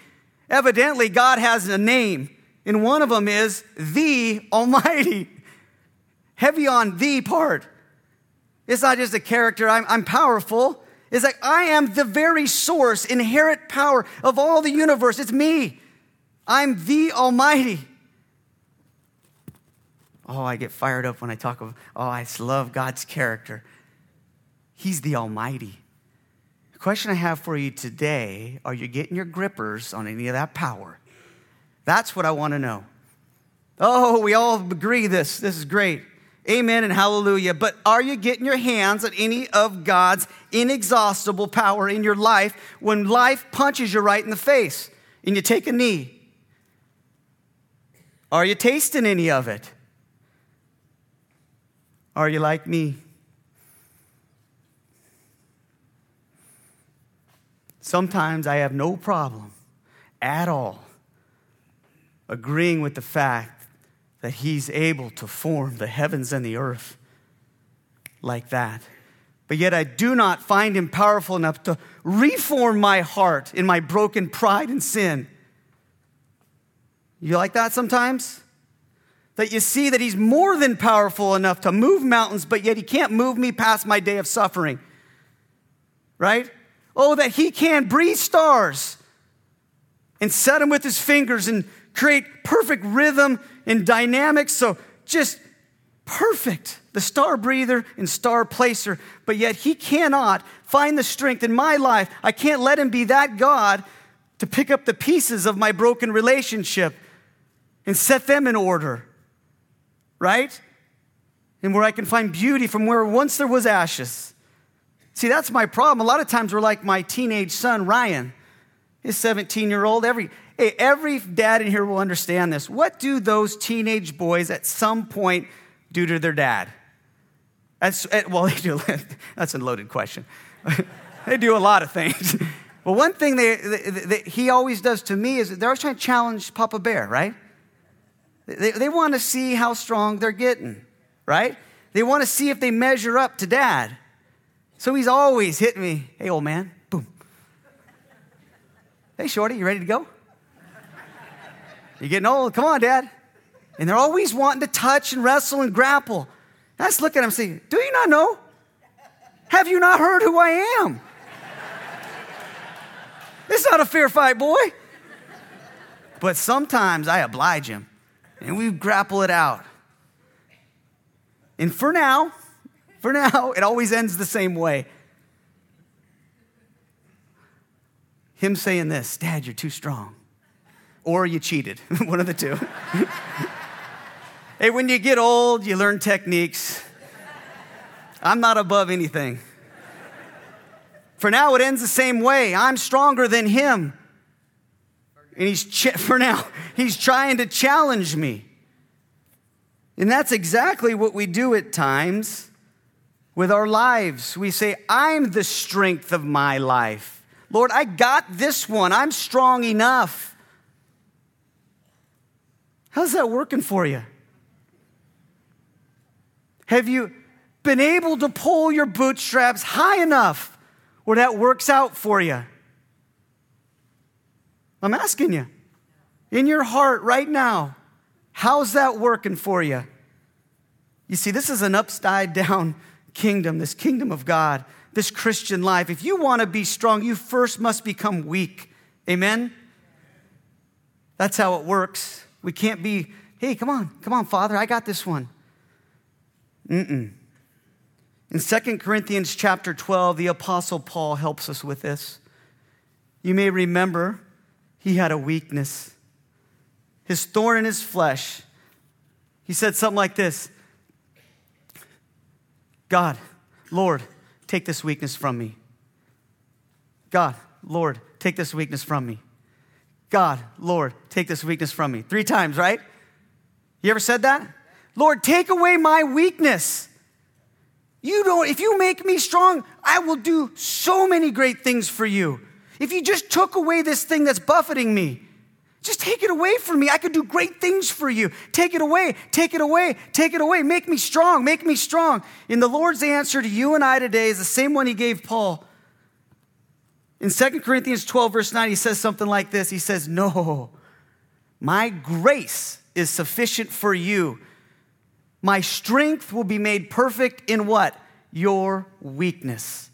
Evidently, 0.50 1.08
God 1.08 1.38
has 1.38 1.68
a 1.68 1.78
name, 1.78 2.30
and 2.66 2.82
one 2.82 3.02
of 3.02 3.08
them 3.08 3.28
is 3.28 3.64
the 3.76 4.46
Almighty. 4.52 5.30
Heavy 6.34 6.66
on 6.66 6.98
the 6.98 7.20
part. 7.22 7.66
It's 8.66 8.82
not 8.82 8.98
just 8.98 9.14
a 9.14 9.20
character, 9.20 9.68
I'm, 9.68 9.84
I'm 9.88 10.04
powerful. 10.04 10.82
It's 11.10 11.24
like 11.24 11.38
I 11.42 11.64
am 11.64 11.94
the 11.94 12.04
very 12.04 12.46
source, 12.46 13.04
inherent 13.04 13.68
power 13.68 14.04
of 14.22 14.38
all 14.38 14.62
the 14.62 14.70
universe. 14.70 15.18
It's 15.18 15.32
me. 15.32 15.80
I'm 16.46 16.84
the 16.84 17.12
Almighty. 17.12 17.80
Oh, 20.26 20.42
I 20.42 20.56
get 20.56 20.70
fired 20.70 21.04
up 21.06 21.20
when 21.20 21.30
I 21.30 21.34
talk 21.34 21.60
of, 21.60 21.74
oh, 21.94 22.02
I 22.02 22.26
love 22.38 22.72
God's 22.72 23.04
character. 23.04 23.62
He's 24.74 25.00
the 25.02 25.16
Almighty. 25.16 25.78
The 26.72 26.78
question 26.78 27.10
I 27.10 27.14
have 27.14 27.38
for 27.38 27.56
you 27.56 27.70
today 27.70 28.60
are 28.64 28.74
you 28.74 28.88
getting 28.88 29.16
your 29.16 29.24
grippers 29.24 29.92
on 29.94 30.06
any 30.06 30.28
of 30.28 30.32
that 30.32 30.54
power? 30.54 30.98
That's 31.84 32.16
what 32.16 32.24
I 32.24 32.30
want 32.30 32.52
to 32.52 32.58
know. 32.58 32.84
Oh, 33.78 34.20
we 34.20 34.34
all 34.34 34.56
agree 34.56 35.06
this. 35.06 35.38
This 35.38 35.56
is 35.56 35.64
great. 35.64 36.02
Amen 36.48 36.84
and 36.84 36.92
hallelujah. 36.92 37.54
But 37.54 37.76
are 37.86 38.02
you 38.02 38.16
getting 38.16 38.44
your 38.44 38.56
hands 38.56 39.04
on 39.04 39.12
any 39.16 39.48
of 39.50 39.84
God's 39.84 40.26
inexhaustible 40.52 41.48
power 41.48 41.88
in 41.88 42.04
your 42.04 42.14
life 42.14 42.54
when 42.80 43.08
life 43.08 43.46
punches 43.50 43.94
you 43.94 44.00
right 44.00 44.22
in 44.22 44.30
the 44.30 44.36
face 44.36 44.90
and 45.24 45.36
you 45.36 45.42
take 45.42 45.66
a 45.66 45.72
knee? 45.72 46.10
Are 48.30 48.44
you 48.44 48.54
tasting 48.54 49.06
any 49.06 49.30
of 49.30 49.48
it? 49.48 49.72
Are 52.16 52.28
you 52.28 52.38
like 52.38 52.66
me? 52.66 52.96
Sometimes 57.80 58.46
I 58.46 58.56
have 58.56 58.72
no 58.72 58.96
problem 58.96 59.52
at 60.22 60.48
all 60.48 60.84
agreeing 62.28 62.80
with 62.80 62.94
the 62.94 63.02
fact 63.02 63.66
that 64.20 64.30
He's 64.34 64.70
able 64.70 65.10
to 65.10 65.26
form 65.26 65.76
the 65.76 65.86
heavens 65.86 66.32
and 66.32 66.44
the 66.44 66.56
earth 66.56 66.96
like 68.22 68.48
that. 68.48 68.82
But 69.48 69.58
yet 69.58 69.74
I 69.74 69.84
do 69.84 70.14
not 70.14 70.42
find 70.42 70.76
Him 70.76 70.88
powerful 70.88 71.36
enough 71.36 71.62
to 71.64 71.76
reform 72.02 72.80
my 72.80 73.02
heart 73.02 73.52
in 73.52 73.66
my 73.66 73.80
broken 73.80 74.30
pride 74.30 74.70
and 74.70 74.82
sin. 74.82 75.28
You 77.20 77.36
like 77.36 77.52
that 77.52 77.72
sometimes? 77.72 78.43
That 79.36 79.52
you 79.52 79.60
see 79.60 79.90
that 79.90 80.00
He's 80.00 80.16
more 80.16 80.56
than 80.56 80.76
powerful 80.76 81.34
enough 81.34 81.60
to 81.62 81.72
move 81.72 82.02
mountains, 82.02 82.44
but 82.44 82.64
yet 82.64 82.76
He 82.76 82.82
can't 82.82 83.12
move 83.12 83.36
me 83.36 83.52
past 83.52 83.86
my 83.86 84.00
day 84.00 84.18
of 84.18 84.26
suffering. 84.26 84.78
Right? 86.18 86.50
Oh, 86.94 87.14
that 87.16 87.32
He 87.32 87.50
can 87.50 87.86
breathe 87.86 88.16
stars 88.16 88.96
and 90.20 90.32
set 90.32 90.60
them 90.60 90.68
with 90.68 90.82
His 90.82 91.00
fingers 91.00 91.48
and 91.48 91.64
create 91.94 92.44
perfect 92.44 92.84
rhythm 92.84 93.40
and 93.66 93.86
dynamics. 93.86 94.52
So 94.52 94.76
just 95.04 95.38
perfect. 96.04 96.80
The 96.92 97.00
star 97.00 97.36
breather 97.36 97.84
and 97.96 98.08
star 98.08 98.44
placer. 98.44 98.98
But 99.26 99.36
yet 99.36 99.56
he 99.56 99.74
cannot 99.74 100.44
find 100.64 100.98
the 100.98 101.02
strength 101.02 101.42
in 101.42 101.52
my 101.52 101.76
life. 101.76 102.10
I 102.22 102.32
can't 102.32 102.60
let 102.60 102.78
him 102.78 102.90
be 102.90 103.04
that 103.04 103.36
God 103.36 103.84
to 104.38 104.46
pick 104.46 104.70
up 104.70 104.84
the 104.84 104.94
pieces 104.94 105.46
of 105.46 105.56
my 105.56 105.72
broken 105.72 106.12
relationship 106.12 106.94
and 107.86 107.96
set 107.96 108.26
them 108.26 108.46
in 108.46 108.56
order. 108.56 109.06
Right? 110.18 110.58
And 111.62 111.74
where 111.74 111.84
I 111.84 111.90
can 111.90 112.04
find 112.04 112.32
beauty 112.32 112.66
from 112.66 112.86
where 112.86 113.04
once 113.04 113.36
there 113.36 113.46
was 113.46 113.66
ashes. 113.66 114.34
See, 115.14 115.28
that's 115.28 115.50
my 115.50 115.66
problem. 115.66 116.00
A 116.00 116.08
lot 116.08 116.20
of 116.20 116.26
times 116.26 116.52
we're 116.52 116.60
like 116.60 116.84
my 116.84 117.02
teenage 117.02 117.52
son, 117.52 117.86
Ryan. 117.86 118.32
His 119.00 119.16
17 119.16 119.70
year 119.70 119.84
old. 119.84 120.04
Every, 120.04 120.30
every 120.58 121.18
dad 121.18 121.62
in 121.62 121.68
here 121.68 121.84
will 121.84 121.98
understand 121.98 122.52
this. 122.52 122.68
What 122.68 122.98
do 122.98 123.20
those 123.20 123.56
teenage 123.56 124.16
boys 124.16 124.50
at 124.50 124.66
some 124.66 125.06
point 125.06 125.46
do 125.92 126.06
to 126.06 126.18
their 126.18 126.32
dad? 126.32 126.72
That's, 127.80 128.06
eh, 128.10 128.22
well, 128.28 128.44
they 128.48 128.56
do. 128.56 128.80
That's 129.36 129.54
a 129.54 129.58
loaded 129.58 129.88
question. 129.88 130.24
they 131.26 131.36
do 131.36 131.56
a 131.56 131.58
lot 131.58 131.82
of 131.82 131.90
things. 131.92 132.36
Well, 132.84 132.96
one 132.96 133.14
thing 133.14 133.36
they, 133.36 133.56
they, 133.56 134.22
he 134.26 134.50
always 134.50 134.82
does 134.82 135.02
to 135.04 135.16
me 135.16 135.38
is 135.38 135.56
they're 135.56 135.70
always 135.70 135.80
trying 135.80 135.94
to 135.94 136.00
challenge 136.00 136.52
Papa 136.52 136.78
Bear, 136.78 137.08
right? 137.08 137.34
They, 138.46 138.72
they 138.72 138.88
want 138.88 139.14
to 139.14 139.20
see 139.20 139.54
how 139.54 139.74
strong 139.74 140.18
they're 140.18 140.32
getting, 140.32 140.84
right? 141.26 141.56
They 141.92 142.02
want 142.02 142.22
to 142.22 142.26
see 142.26 142.50
if 142.50 142.60
they 142.60 142.70
measure 142.70 143.18
up 143.18 143.38
to 143.38 143.46
dad. 143.46 143.96
So 144.78 144.94
he's 144.94 145.08
always 145.08 145.58
hitting 145.58 145.80
me. 145.80 146.10
Hey, 146.18 146.28
old 146.28 146.44
man. 146.44 146.70
Boom. 146.90 147.06
Hey, 149.16 149.28
Shorty, 149.28 149.56
you 149.56 149.64
ready 149.64 149.80
to 149.80 149.86
go? 149.86 150.06
You're 152.00 152.10
getting 152.10 152.26
old. 152.26 152.52
Come 152.52 152.64
on, 152.64 152.80
Dad. 152.80 153.08
And 153.78 153.88
they're 153.88 153.96
always 153.96 154.34
wanting 154.34 154.60
to 154.60 154.66
touch 154.66 155.12
and 155.12 155.24
wrestle 155.24 155.62
and 155.62 155.72
grapple. 155.72 156.28
I 156.78 156.86
just 156.86 157.00
look 157.00 157.12
at 157.12 157.20
them 157.20 157.24
and 157.24 157.32
say, 157.32 157.60
Do 157.68 157.76
you 157.76 157.92
not 157.92 158.08
know? 158.08 158.38
Have 159.48 159.68
you 159.68 159.78
not 159.78 160.00
heard 160.00 160.22
who 160.22 160.38
I 160.38 160.80
am? 160.80 161.00
It's 163.48 163.64
not 163.70 163.80
a 163.80 163.86
fair 163.86 164.08
fight, 164.08 164.38
boy. 164.38 164.72
But 166.18 166.36
sometimes 166.36 167.06
I 167.06 167.20
oblige 167.20 167.68
him 167.68 167.88
and 168.44 168.56
we 168.56 168.70
grapple 168.70 169.22
it 169.22 169.30
out. 169.30 169.64
And 171.58 171.74
for 171.74 171.92
now, 171.92 172.32
for 173.00 173.12
now, 173.12 173.52
it 173.56 173.62
always 173.62 173.92
ends 173.92 174.16
the 174.16 174.26
same 174.26 174.54
way. 174.54 174.86
Him 178.34 178.56
saying 178.56 178.88
this, 178.88 179.16
Dad, 179.16 179.46
you're 179.46 179.54
too 179.54 179.70
strong 179.70 180.16
or 181.04 181.26
you 181.26 181.38
cheated. 181.38 181.78
One 182.04 182.20
of 182.20 182.26
the 182.26 182.34
two. 182.34 182.58
hey, 184.58 184.70
when 184.70 184.88
you 184.88 184.98
get 184.98 185.18
old, 185.18 185.64
you 185.64 185.76
learn 185.76 185.98
techniques. 185.98 186.82
I'm 188.22 188.40
not 188.40 188.56
above 188.56 188.90
anything. 188.90 189.38
For 191.16 191.30
now, 191.30 191.54
it 191.54 191.62
ends 191.62 191.80
the 191.80 191.88
same 191.88 192.20
way. 192.20 192.54
I'm 192.54 192.76
stronger 192.76 193.28
than 193.28 193.46
him. 193.46 193.92
And 195.36 195.48
he's, 195.48 195.64
ch- 195.64 195.88
for 195.96 196.18
now, 196.18 196.46
he's 196.76 196.96
trying 196.96 197.38
to 197.38 197.46
challenge 197.46 198.16
me. 198.16 198.44
And 199.96 200.10
that's 200.10 200.32
exactly 200.32 200.94
what 200.94 201.14
we 201.14 201.26
do 201.26 201.54
at 201.54 201.72
times 201.72 202.50
with 203.34 203.50
our 203.50 203.66
lives. 203.66 204.36
We 204.36 204.50
say, 204.50 204.76
I'm 204.88 205.30
the 205.30 205.44
strength 205.44 206.12
of 206.12 206.24
my 206.24 206.58
life. 206.58 207.24
Lord, 207.50 207.70
I 207.70 207.84
got 207.84 208.24
this 208.30 208.68
one. 208.68 208.92
I'm 208.92 209.12
strong 209.12 209.62
enough. 209.62 210.36
How's 212.90 213.12
that 213.12 213.30
working 213.30 213.60
for 213.60 213.86
you? 213.86 214.02
Have 216.66 216.88
you 216.88 217.12
been 217.62 217.80
able 217.80 218.16
to 218.18 218.28
pull 218.28 218.72
your 218.72 218.86
bootstraps 218.86 219.62
high 219.62 220.02
enough 220.02 220.56
where 221.04 221.16
that 221.16 221.36
works 221.36 221.68
out 221.68 221.96
for 221.96 222.20
you? 222.20 222.44
I'm 224.84 224.92
asking 224.92 225.32
you. 225.32 225.46
In 226.30 226.46
your 226.46 226.62
heart 226.62 227.02
right 227.02 227.28
now, 227.28 227.74
how's 228.32 228.74
that 228.74 228.98
working 228.98 229.34
for 229.34 229.62
you? 229.62 229.84
You 231.08 231.16
see, 231.16 231.30
this 231.30 231.48
is 231.48 231.62
an 231.62 231.74
upside 231.74 232.34
down 232.34 232.74
kingdom, 233.14 233.58
this 233.58 233.72
kingdom 233.72 234.12
of 234.12 234.26
God, 234.26 234.62
this 234.92 235.10
Christian 235.10 235.62
life. 235.62 235.88
If 235.88 236.04
you 236.04 236.20
want 236.20 236.40
to 236.40 236.46
be 236.46 236.64
strong, 236.64 237.02
you 237.02 237.14
first 237.14 237.58
must 237.58 237.82
become 237.82 238.26
weak. 238.26 238.70
Amen? 239.08 239.54
That's 241.16 241.38
how 241.38 241.54
it 241.54 241.64
works. 241.64 242.22
We 242.42 242.52
can't 242.52 242.82
be, 242.82 243.06
hey, 243.38 243.54
come 243.54 243.70
on, 243.70 243.90
come 244.02 244.12
on, 244.12 244.26
Father, 244.26 244.54
I 244.54 244.66
got 244.66 244.84
this 244.84 245.06
one. 245.06 245.30
Mm-mm. 246.68 247.10
In 248.30 248.40
2 248.40 248.78
Corinthians 248.78 249.34
chapter 249.34 249.72
12, 249.72 250.18
the 250.18 250.26
Apostle 250.26 250.80
Paul 250.80 251.14
helps 251.14 251.48
us 251.48 251.64
with 251.64 251.80
this. 251.80 252.18
You 253.22 253.34
may 253.34 253.48
remember 253.48 254.20
he 254.84 254.96
had 254.96 255.10
a 255.10 255.16
weakness, 255.16 255.94
his 257.04 257.24
thorn 257.24 257.56
in 257.56 257.64
his 257.64 257.82
flesh. 257.82 258.42
He 259.44 259.54
said 259.54 259.74
something 259.74 259.96
like 259.96 260.14
this 260.14 260.50
God, 262.90 263.16
Lord, 263.70 264.02
take 264.46 264.66
this 264.66 264.84
weakness 264.84 265.16
from 265.16 265.38
me. 265.38 265.56
God, 267.08 267.34
Lord, 267.66 267.98
take 268.18 268.36
this 268.36 268.52
weakness 268.52 268.84
from 268.84 269.06
me. 269.06 269.20
God, 270.10 270.38
Lord, 270.58 270.92
take 271.08 271.28
this 271.28 271.42
weakness 271.42 271.72
from 271.72 271.90
me. 271.90 272.02
Three 272.02 272.22
times, 272.22 272.58
right? 272.58 272.78
You 273.82 273.90
ever 273.90 274.00
said 274.00 274.20
that? 274.22 274.46
Lord, 274.96 275.22
take 275.22 275.48
away 275.48 275.78
my 275.78 276.04
weakness. 276.04 276.90
You 278.02 278.22
don't, 278.22 278.48
if 278.48 278.60
you 278.60 278.76
make 278.76 279.02
me 279.02 279.16
strong, 279.16 279.64
I 279.82 280.00
will 280.00 280.16
do 280.16 280.50
so 280.54 281.08
many 281.08 281.30
great 281.30 281.64
things 281.64 281.88
for 281.88 282.04
you. 282.04 282.40
If 282.80 282.92
you 282.92 283.02
just 283.02 283.30
took 283.30 283.54
away 283.54 283.82
this 283.82 284.04
thing 284.04 284.24
that's 284.24 284.38
buffeting 284.38 284.94
me, 284.94 285.22
just 285.82 286.00
take 286.00 286.22
it 286.22 286.30
away 286.30 286.56
from 286.58 286.80
me. 286.80 286.88
I 286.88 286.98
could 286.98 287.12
do 287.12 287.22
great 287.22 287.60
things 287.60 287.90
for 287.90 288.08
you. 288.08 288.30
Take 288.52 288.74
it 288.74 288.80
away, 288.80 289.16
take 289.30 289.52
it 289.54 289.60
away, 289.60 289.96
take 290.12 290.32
it 290.32 290.40
away. 290.40 290.62
Make 290.62 290.88
me 290.88 290.96
strong, 290.96 291.44
make 291.44 291.64
me 291.64 291.76
strong. 291.76 292.22
And 292.48 292.62
the 292.62 292.68
Lord's 292.68 293.02
answer 293.02 293.42
to 293.42 293.48
you 293.48 293.74
and 293.74 293.84
I 293.84 293.98
today 293.98 294.28
is 294.28 294.38
the 294.38 294.44
same 294.44 294.72
one 294.72 294.86
He 294.86 294.94
gave 294.94 295.22
Paul. 295.22 295.64
In 297.20 297.30
2 297.30 297.60
Corinthians 297.60 298.04
12, 298.04 298.32
verse 298.32 298.52
9, 298.52 298.68
he 298.68 298.74
says 298.74 298.98
something 298.98 299.26
like 299.26 299.50
this 299.50 299.70
He 299.70 299.78
says, 299.78 300.08
No, 300.08 300.70
my 301.60 301.90
grace 301.90 302.78
is 302.94 303.10
sufficient 303.10 303.70
for 303.70 303.94
you. 303.94 304.38
My 305.42 305.60
strength 305.60 306.32
will 306.32 306.44
be 306.44 306.58
made 306.58 306.88
perfect 306.88 307.50
in 307.50 307.66
what? 307.66 307.94
your 308.34 308.86
weakness. 309.00 309.88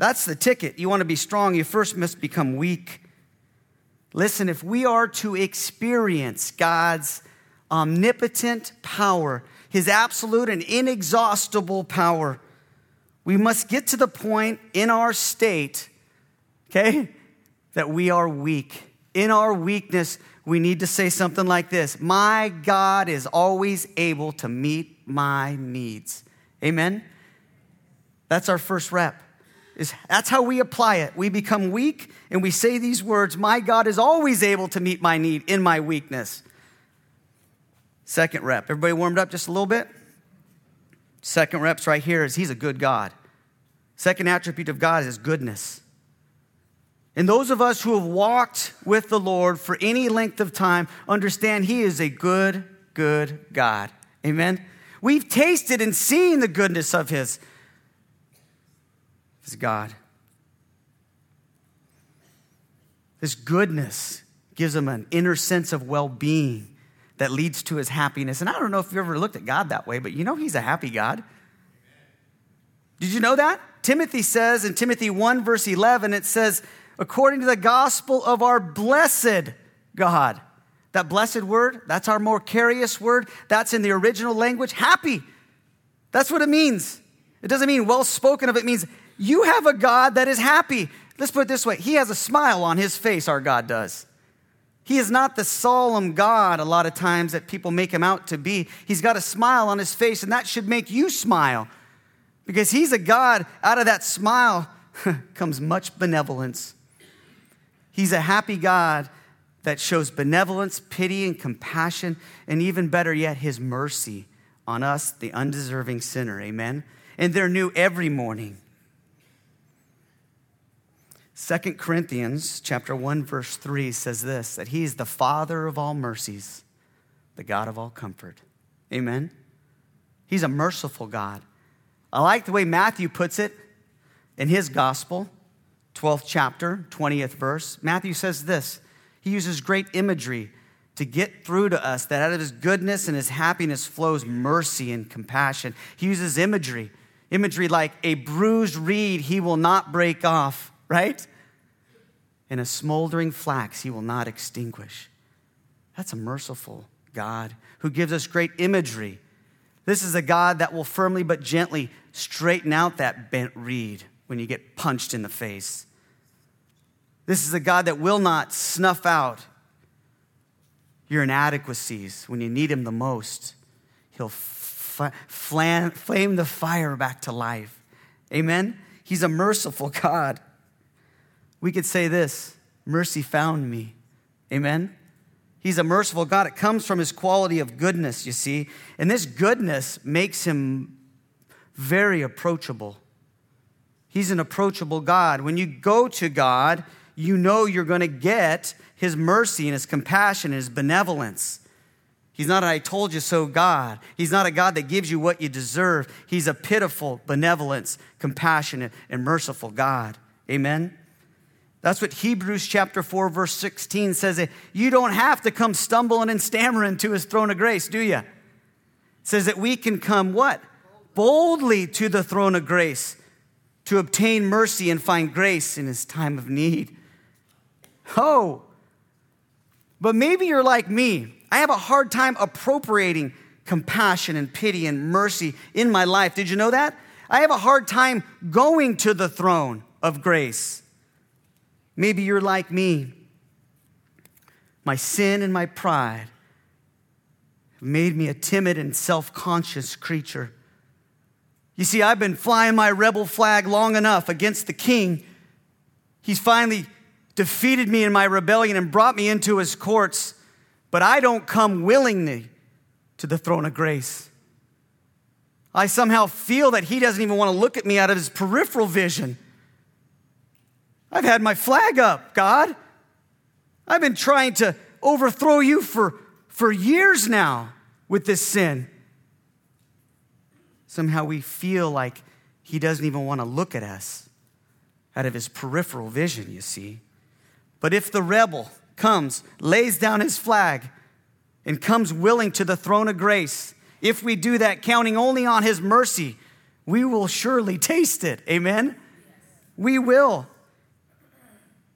That's 0.00 0.24
the 0.24 0.34
ticket. 0.34 0.78
You 0.78 0.88
want 0.88 1.02
to 1.02 1.04
be 1.04 1.14
strong, 1.14 1.54
you 1.54 1.62
first 1.62 1.94
must 1.94 2.22
become 2.22 2.56
weak. 2.56 3.02
Listen, 4.14 4.48
if 4.48 4.64
we 4.64 4.86
are 4.86 5.06
to 5.06 5.36
experience 5.36 6.52
God's 6.52 7.22
omnipotent 7.70 8.72
power, 8.80 9.44
his 9.68 9.88
absolute 9.88 10.48
and 10.48 10.62
inexhaustible 10.62 11.84
power, 11.84 12.40
we 13.26 13.36
must 13.36 13.68
get 13.68 13.88
to 13.88 13.98
the 13.98 14.08
point 14.08 14.58
in 14.72 14.88
our 14.88 15.12
state, 15.12 15.90
okay, 16.70 17.10
that 17.74 17.90
we 17.90 18.08
are 18.08 18.26
weak. 18.26 18.82
In 19.12 19.30
our 19.30 19.52
weakness, 19.52 20.16
we 20.46 20.60
need 20.60 20.80
to 20.80 20.86
say 20.86 21.10
something 21.10 21.44
like 21.44 21.68
this 21.68 22.00
My 22.00 22.48
God 22.48 23.10
is 23.10 23.26
always 23.26 23.86
able 23.98 24.32
to 24.32 24.48
meet 24.48 24.96
my 25.04 25.56
needs. 25.56 26.24
Amen? 26.64 27.04
That's 28.30 28.48
our 28.48 28.56
first 28.56 28.92
rep. 28.92 29.24
Is 29.76 29.94
that's 30.08 30.28
how 30.28 30.42
we 30.42 30.60
apply 30.60 30.96
it. 30.96 31.16
We 31.16 31.28
become 31.28 31.70
weak 31.70 32.12
and 32.30 32.42
we 32.42 32.50
say 32.50 32.78
these 32.78 33.02
words, 33.02 33.36
My 33.36 33.60
God 33.60 33.86
is 33.86 33.98
always 33.98 34.42
able 34.42 34.68
to 34.68 34.80
meet 34.80 35.00
my 35.00 35.18
need 35.18 35.44
in 35.46 35.62
my 35.62 35.80
weakness. 35.80 36.42
Second 38.04 38.44
rep. 38.44 38.64
Everybody 38.64 38.92
warmed 38.92 39.18
up 39.18 39.30
just 39.30 39.48
a 39.48 39.52
little 39.52 39.66
bit? 39.66 39.88
Second 41.22 41.60
rep's 41.60 41.86
right 41.86 42.02
here 42.02 42.24
is 42.24 42.34
He's 42.34 42.50
a 42.50 42.54
good 42.54 42.78
God. 42.78 43.12
Second 43.96 44.28
attribute 44.28 44.68
of 44.68 44.78
God 44.78 45.04
is 45.04 45.18
goodness. 45.18 45.80
And 47.16 47.28
those 47.28 47.50
of 47.50 47.60
us 47.60 47.82
who 47.82 47.98
have 47.98 48.06
walked 48.06 48.72
with 48.84 49.08
the 49.08 49.20
Lord 49.20 49.60
for 49.60 49.76
any 49.80 50.08
length 50.08 50.40
of 50.40 50.52
time 50.52 50.88
understand 51.08 51.66
He 51.66 51.82
is 51.82 52.00
a 52.00 52.08
good, 52.08 52.64
good 52.94 53.46
God. 53.52 53.90
Amen? 54.24 54.64
We've 55.02 55.28
tasted 55.28 55.80
and 55.80 55.94
seen 55.94 56.40
the 56.40 56.48
goodness 56.48 56.94
of 56.94 57.10
His, 57.10 57.38
His 59.42 59.56
God. 59.56 59.94
This 63.20 63.34
goodness 63.34 64.22
gives 64.54 64.74
Him 64.74 64.88
an 64.88 65.06
inner 65.10 65.36
sense 65.36 65.72
of 65.72 65.88
well 65.88 66.08
being 66.08 66.76
that 67.18 67.30
leads 67.30 67.62
to 67.64 67.76
His 67.76 67.90
happiness. 67.90 68.40
And 68.40 68.48
I 68.48 68.58
don't 68.58 68.70
know 68.70 68.78
if 68.78 68.86
you've 68.86 68.98
ever 68.98 69.18
looked 69.18 69.36
at 69.36 69.44
God 69.44 69.68
that 69.68 69.86
way, 69.86 69.98
but 69.98 70.12
you 70.12 70.24
know 70.24 70.36
He's 70.36 70.54
a 70.54 70.60
happy 70.60 70.90
God. 70.90 71.22
Did 72.98 73.10
you 73.10 73.20
know 73.20 73.36
that? 73.36 73.60
Timothy 73.82 74.22
says 74.22 74.64
in 74.64 74.74
Timothy 74.74 75.10
1, 75.10 75.44
verse 75.44 75.66
11, 75.66 76.12
it 76.12 76.26
says, 76.26 76.62
according 76.98 77.40
to 77.40 77.46
the 77.46 77.56
gospel 77.56 78.22
of 78.24 78.42
our 78.42 78.60
blessed 78.60 79.54
God. 79.96 80.40
That 80.92 81.08
blessed 81.08 81.42
word, 81.42 81.82
that's 81.86 82.08
our 82.08 82.18
makarios 82.18 83.00
word. 83.00 83.28
That's 83.48 83.72
in 83.72 83.82
the 83.82 83.92
original 83.92 84.34
language, 84.34 84.72
happy. 84.72 85.22
That's 86.12 86.30
what 86.30 86.42
it 86.42 86.48
means. 86.48 87.00
It 87.42 87.48
doesn't 87.48 87.68
mean 87.68 87.86
well 87.86 88.04
spoken 88.04 88.48
of, 88.48 88.56
it 88.56 88.64
means 88.64 88.84
you 89.20 89.44
have 89.44 89.66
a 89.66 89.74
God 89.74 90.16
that 90.16 90.26
is 90.26 90.38
happy. 90.38 90.88
Let's 91.18 91.30
put 91.30 91.42
it 91.42 91.48
this 91.48 91.66
way 91.66 91.76
He 91.76 91.94
has 91.94 92.10
a 92.10 92.14
smile 92.14 92.64
on 92.64 92.78
His 92.78 92.96
face, 92.96 93.28
our 93.28 93.40
God 93.40 93.66
does. 93.66 94.06
He 94.82 94.98
is 94.98 95.10
not 95.10 95.36
the 95.36 95.44
solemn 95.44 96.14
God 96.14 96.58
a 96.58 96.64
lot 96.64 96.86
of 96.86 96.94
times 96.94 97.30
that 97.30 97.46
people 97.46 97.70
make 97.70 97.92
him 97.92 98.02
out 98.02 98.26
to 98.28 98.38
be. 98.38 98.66
He's 98.86 99.00
got 99.00 99.16
a 99.16 99.20
smile 99.20 99.68
on 99.68 99.78
his 99.78 99.94
face, 99.94 100.24
and 100.24 100.32
that 100.32 100.48
should 100.48 100.66
make 100.66 100.90
you 100.90 101.10
smile 101.10 101.68
because 102.44 102.72
he's 102.72 102.90
a 102.90 102.98
God, 102.98 103.46
out 103.62 103.78
of 103.78 103.86
that 103.86 104.02
smile 104.02 104.68
comes 105.34 105.60
much 105.60 105.96
benevolence. 105.96 106.74
He's 107.92 108.12
a 108.12 108.20
happy 108.20 108.56
God 108.56 109.08
that 109.62 109.78
shows 109.78 110.10
benevolence, 110.10 110.80
pity, 110.80 111.24
and 111.24 111.38
compassion, 111.38 112.16
and 112.48 112.60
even 112.60 112.88
better 112.88 113.14
yet, 113.14 113.36
his 113.36 113.60
mercy 113.60 114.26
on 114.66 114.82
us, 114.82 115.12
the 115.12 115.32
undeserving 115.32 116.00
sinner. 116.00 116.40
Amen. 116.40 116.82
And 117.16 117.34
they're 117.34 117.48
new 117.48 117.70
every 117.76 118.08
morning. 118.08 118.56
Second 121.40 121.78
Corinthians 121.78 122.60
chapter 122.60 122.94
1 122.94 123.24
verse 123.24 123.56
3 123.56 123.92
says 123.92 124.20
this 124.20 124.56
that 124.56 124.68
he 124.68 124.84
is 124.84 124.96
the 124.96 125.06
father 125.06 125.66
of 125.66 125.78
all 125.78 125.94
mercies, 125.94 126.64
the 127.34 127.42
God 127.42 127.66
of 127.66 127.78
all 127.78 127.88
comfort. 127.88 128.42
Amen. 128.92 129.30
He's 130.26 130.42
a 130.42 130.48
merciful 130.48 131.06
God. 131.06 131.40
I 132.12 132.20
like 132.20 132.44
the 132.44 132.52
way 132.52 132.66
Matthew 132.66 133.08
puts 133.08 133.38
it 133.38 133.56
in 134.36 134.48
his 134.48 134.68
gospel. 134.68 135.30
12th 135.94 136.24
chapter, 136.26 136.84
20th 136.90 137.30
verse, 137.30 137.78
Matthew 137.80 138.12
says 138.12 138.44
this. 138.44 138.78
He 139.22 139.30
uses 139.30 139.62
great 139.62 139.86
imagery 139.94 140.50
to 140.96 141.06
get 141.06 141.46
through 141.46 141.70
to 141.70 141.82
us 141.82 142.04
that 142.04 142.20
out 142.20 142.34
of 142.34 142.40
his 142.40 142.52
goodness 142.52 143.08
and 143.08 143.16
his 143.16 143.30
happiness 143.30 143.86
flows 143.86 144.26
mercy 144.26 144.92
and 144.92 145.08
compassion. 145.08 145.74
He 145.96 146.04
uses 146.04 146.36
imagery, 146.36 146.90
imagery 147.30 147.66
like 147.66 147.92
a 148.04 148.12
bruised 148.12 148.76
reed 148.76 149.22
he 149.22 149.40
will 149.40 149.56
not 149.56 149.90
break 149.90 150.22
off, 150.22 150.70
right? 150.90 151.26
And 152.50 152.60
a 152.60 152.66
smoldering 152.66 153.30
flax 153.30 153.82
he 153.82 153.90
will 153.90 154.02
not 154.02 154.28
extinguish. 154.28 155.08
That's 155.96 156.12
a 156.12 156.16
merciful 156.16 156.84
God 157.14 157.54
who 157.78 157.88
gives 157.88 158.12
us 158.12 158.26
great 158.26 158.50
imagery. 158.58 159.20
This 159.86 160.02
is 160.02 160.14
a 160.14 160.22
God 160.22 160.58
that 160.58 160.74
will 160.74 160.84
firmly 160.84 161.22
but 161.22 161.40
gently 161.40 161.90
straighten 162.12 162.72
out 162.72 162.98
that 162.98 163.30
bent 163.30 163.52
reed 163.54 164.02
when 164.26 164.38
you 164.38 164.46
get 164.46 164.76
punched 164.76 165.14
in 165.14 165.22
the 165.22 165.28
face. 165.28 165.86
This 167.26 167.46
is 167.46 167.54
a 167.54 167.60
God 167.60 167.86
that 167.86 167.98
will 167.98 168.18
not 168.18 168.52
snuff 168.52 169.06
out 169.06 169.46
your 171.08 171.22
inadequacies 171.22 172.24
when 172.24 172.40
you 172.40 172.48
need 172.48 172.70
Him 172.70 172.84
the 172.84 172.92
most. 172.92 173.54
He'll 174.12 174.26
f- 174.26 175.12
flam- 175.28 175.92
flame 175.92 176.36
the 176.36 176.44
fire 176.44 176.96
back 176.96 177.22
to 177.22 177.32
life. 177.32 177.82
Amen? 178.32 178.78
He's 179.04 179.22
a 179.22 179.28
merciful 179.28 179.90
God. 179.90 180.40
We 181.60 181.72
could 181.72 181.86
say 181.86 182.08
this 182.08 182.56
mercy 182.84 183.22
found 183.22 183.70
me. 183.70 183.94
Amen? 184.52 184.96
He's 185.60 185.78
a 185.78 185.84
merciful 185.84 186.24
God. 186.24 186.46
It 186.46 186.56
comes 186.56 186.86
from 186.86 186.98
his 186.98 187.12
quality 187.12 187.60
of 187.60 187.76
goodness, 187.76 188.26
you 188.26 188.32
see. 188.32 188.68
And 188.98 189.10
this 189.10 189.26
goodness 189.26 189.98
makes 190.04 190.44
him 190.44 190.96
very 191.74 192.22
approachable. 192.22 192.96
He's 194.08 194.30
an 194.30 194.40
approachable 194.40 195.00
God. 195.00 195.40
When 195.42 195.56
you 195.56 195.66
go 195.66 196.08
to 196.08 196.28
God, 196.28 196.84
you 197.14 197.36
know 197.36 197.64
you're 197.64 197.84
going 197.84 198.00
to 198.00 198.08
get 198.08 198.74
His 198.94 199.16
mercy 199.16 199.66
and 199.68 199.72
His 199.72 199.86
compassion 199.86 200.52
and 200.52 200.56
His 200.56 200.68
benevolence. 200.68 201.60
He's 202.32 202.48
not 202.48 202.62
an 202.62 202.70
I 202.70 202.78
told 202.78 203.12
you 203.12 203.20
so 203.20 203.46
God. 203.46 203.98
He's 204.16 204.32
not 204.32 204.46
a 204.46 204.50
God 204.50 204.74
that 204.74 204.88
gives 204.88 205.10
you 205.10 205.20
what 205.20 205.40
you 205.40 205.48
deserve. 205.48 206.08
He's 206.26 206.46
a 206.46 206.54
pitiful, 206.54 207.20
benevolent, 207.26 207.98
compassionate, 208.18 208.92
and 209.08 209.24
merciful 209.24 209.70
God. 209.70 210.18
Amen? 210.50 210.98
That's 211.82 212.02
what 212.02 212.12
Hebrews 212.12 212.66
chapter 212.66 213.02
4, 213.02 213.30
verse 213.30 213.52
16 213.52 214.14
says. 214.14 214.46
You 214.72 214.90
don't 214.90 215.12
have 215.12 215.40
to 215.42 215.50
come 215.50 215.72
stumbling 215.72 216.28
and 216.28 216.40
stammering 216.40 216.98
to 216.98 217.12
his 217.12 217.24
throne 217.24 217.50
of 217.50 217.56
grace, 217.56 217.88
do 217.88 217.98
you? 217.98 218.18
It 218.18 218.24
says 219.22 219.46
that 219.46 219.56
we 219.56 219.76
can 219.76 219.98
come 219.98 220.32
what? 220.32 220.62
Boldly 221.14 221.86
to 221.86 222.08
the 222.08 222.22
throne 222.22 222.54
of 222.54 222.66
grace 222.66 223.16
to 223.86 223.98
obtain 223.98 224.46
mercy 224.46 224.90
and 224.90 225.02
find 225.02 225.32
grace 225.32 225.78
in 225.78 225.86
his 225.86 226.04
time 226.04 226.38
of 226.38 226.48
need. 226.48 226.96
Oh, 228.16 228.62
but 230.00 230.14
maybe 230.14 230.46
you're 230.46 230.62
like 230.62 230.90
me. 230.90 231.34
I 231.50 231.58
have 231.58 231.70
a 231.70 231.76
hard 231.76 232.12
time 232.12 232.36
appropriating 232.38 233.32
compassion 233.64 234.36
and 234.36 234.52
pity 234.52 234.86
and 234.86 235.10
mercy 235.10 235.54
in 235.74 235.90
my 235.90 236.04
life. 236.04 236.34
Did 236.34 236.48
you 236.48 236.56
know 236.56 236.70
that? 236.70 236.96
I 237.28 237.40
have 237.40 237.50
a 237.50 237.58
hard 237.58 237.88
time 237.88 238.24
going 238.50 238.96
to 238.98 239.14
the 239.14 239.28
throne 239.28 239.84
of 240.02 240.22
grace. 240.22 240.79
Maybe 242.00 242.22
you're 242.22 242.40
like 242.40 242.70
me. 242.70 243.12
My 244.86 244.96
sin 244.96 245.42
and 245.42 245.52
my 245.52 245.66
pride 245.66 246.28
have 247.74 247.82
made 247.82 248.16
me 248.16 248.28
a 248.28 248.32
timid 248.32 248.78
and 248.78 248.96
self 248.96 249.34
conscious 249.34 249.96
creature. 249.96 250.50
You 251.76 251.84
see, 251.84 252.00
I've 252.00 252.18
been 252.18 252.36
flying 252.36 252.74
my 252.74 252.90
rebel 252.90 253.26
flag 253.26 253.66
long 253.66 253.96
enough 253.96 254.30
against 254.30 254.66
the 254.66 254.72
king. 254.72 255.22
He's 256.22 256.38
finally 256.38 256.86
defeated 257.34 257.86
me 257.90 258.02
in 258.02 258.14
my 258.14 258.24
rebellion 258.24 258.78
and 258.78 258.90
brought 258.90 259.14
me 259.14 259.28
into 259.28 259.58
his 259.58 259.74
courts, 259.74 260.32
but 260.90 261.02
I 261.02 261.20
don't 261.20 261.46
come 261.46 261.82
willingly 261.82 262.48
to 263.18 263.26
the 263.26 263.36
throne 263.36 263.66
of 263.66 263.74
grace. 263.74 264.30
I 265.74 265.84
somehow 265.84 266.24
feel 266.24 266.70
that 266.70 266.84
he 266.84 266.98
doesn't 266.98 267.20
even 267.20 267.36
want 267.36 267.52
to 267.52 267.58
look 267.58 267.76
at 267.76 267.84
me 267.84 267.98
out 267.98 268.08
of 268.08 268.16
his 268.16 268.30
peripheral 268.30 268.86
vision. 268.86 269.36
I've 271.12 271.24
had 271.24 271.42
my 271.42 271.54
flag 271.54 271.98
up, 271.98 272.34
God. 272.34 272.74
I've 273.86 274.00
been 274.00 274.14
trying 274.14 274.54
to 274.54 274.76
overthrow 275.02 275.60
you 275.60 275.82
for, 275.82 276.14
for 276.48 276.70
years 276.70 277.28
now 277.28 277.72
with 278.08 278.26
this 278.26 278.46
sin. 278.46 278.88
Somehow 280.86 281.24
we 281.24 281.40
feel 281.40 281.90
like 281.90 282.22
he 282.62 282.78
doesn't 282.78 283.04
even 283.04 283.26
want 283.26 283.40
to 283.40 283.44
look 283.44 283.74
at 283.74 283.82
us 283.82 284.28
out 285.16 285.26
of 285.26 285.34
his 285.34 285.48
peripheral 285.48 286.08
vision, 286.08 286.50
you 286.50 286.60
see. 286.60 287.00
But 287.80 287.92
if 287.92 288.12
the 288.12 288.22
rebel 288.22 288.70
comes, 288.96 289.42
lays 289.60 289.98
down 289.98 290.20
his 290.20 290.38
flag, 290.38 290.90
and 291.64 291.80
comes 291.80 292.12
willing 292.12 292.52
to 292.52 292.64
the 292.64 292.76
throne 292.76 293.08
of 293.08 293.18
grace, 293.18 293.74
if 294.00 294.22
we 294.22 294.36
do 294.36 294.58
that, 294.58 294.82
counting 294.82 295.16
only 295.16 295.44
on 295.44 295.62
his 295.62 295.80
mercy, 295.80 296.36
we 296.86 297.04
will 297.04 297.26
surely 297.26 297.78
taste 297.78 298.24
it. 298.24 298.42
Amen? 298.48 298.96
We 299.76 299.98
will. 299.98 300.46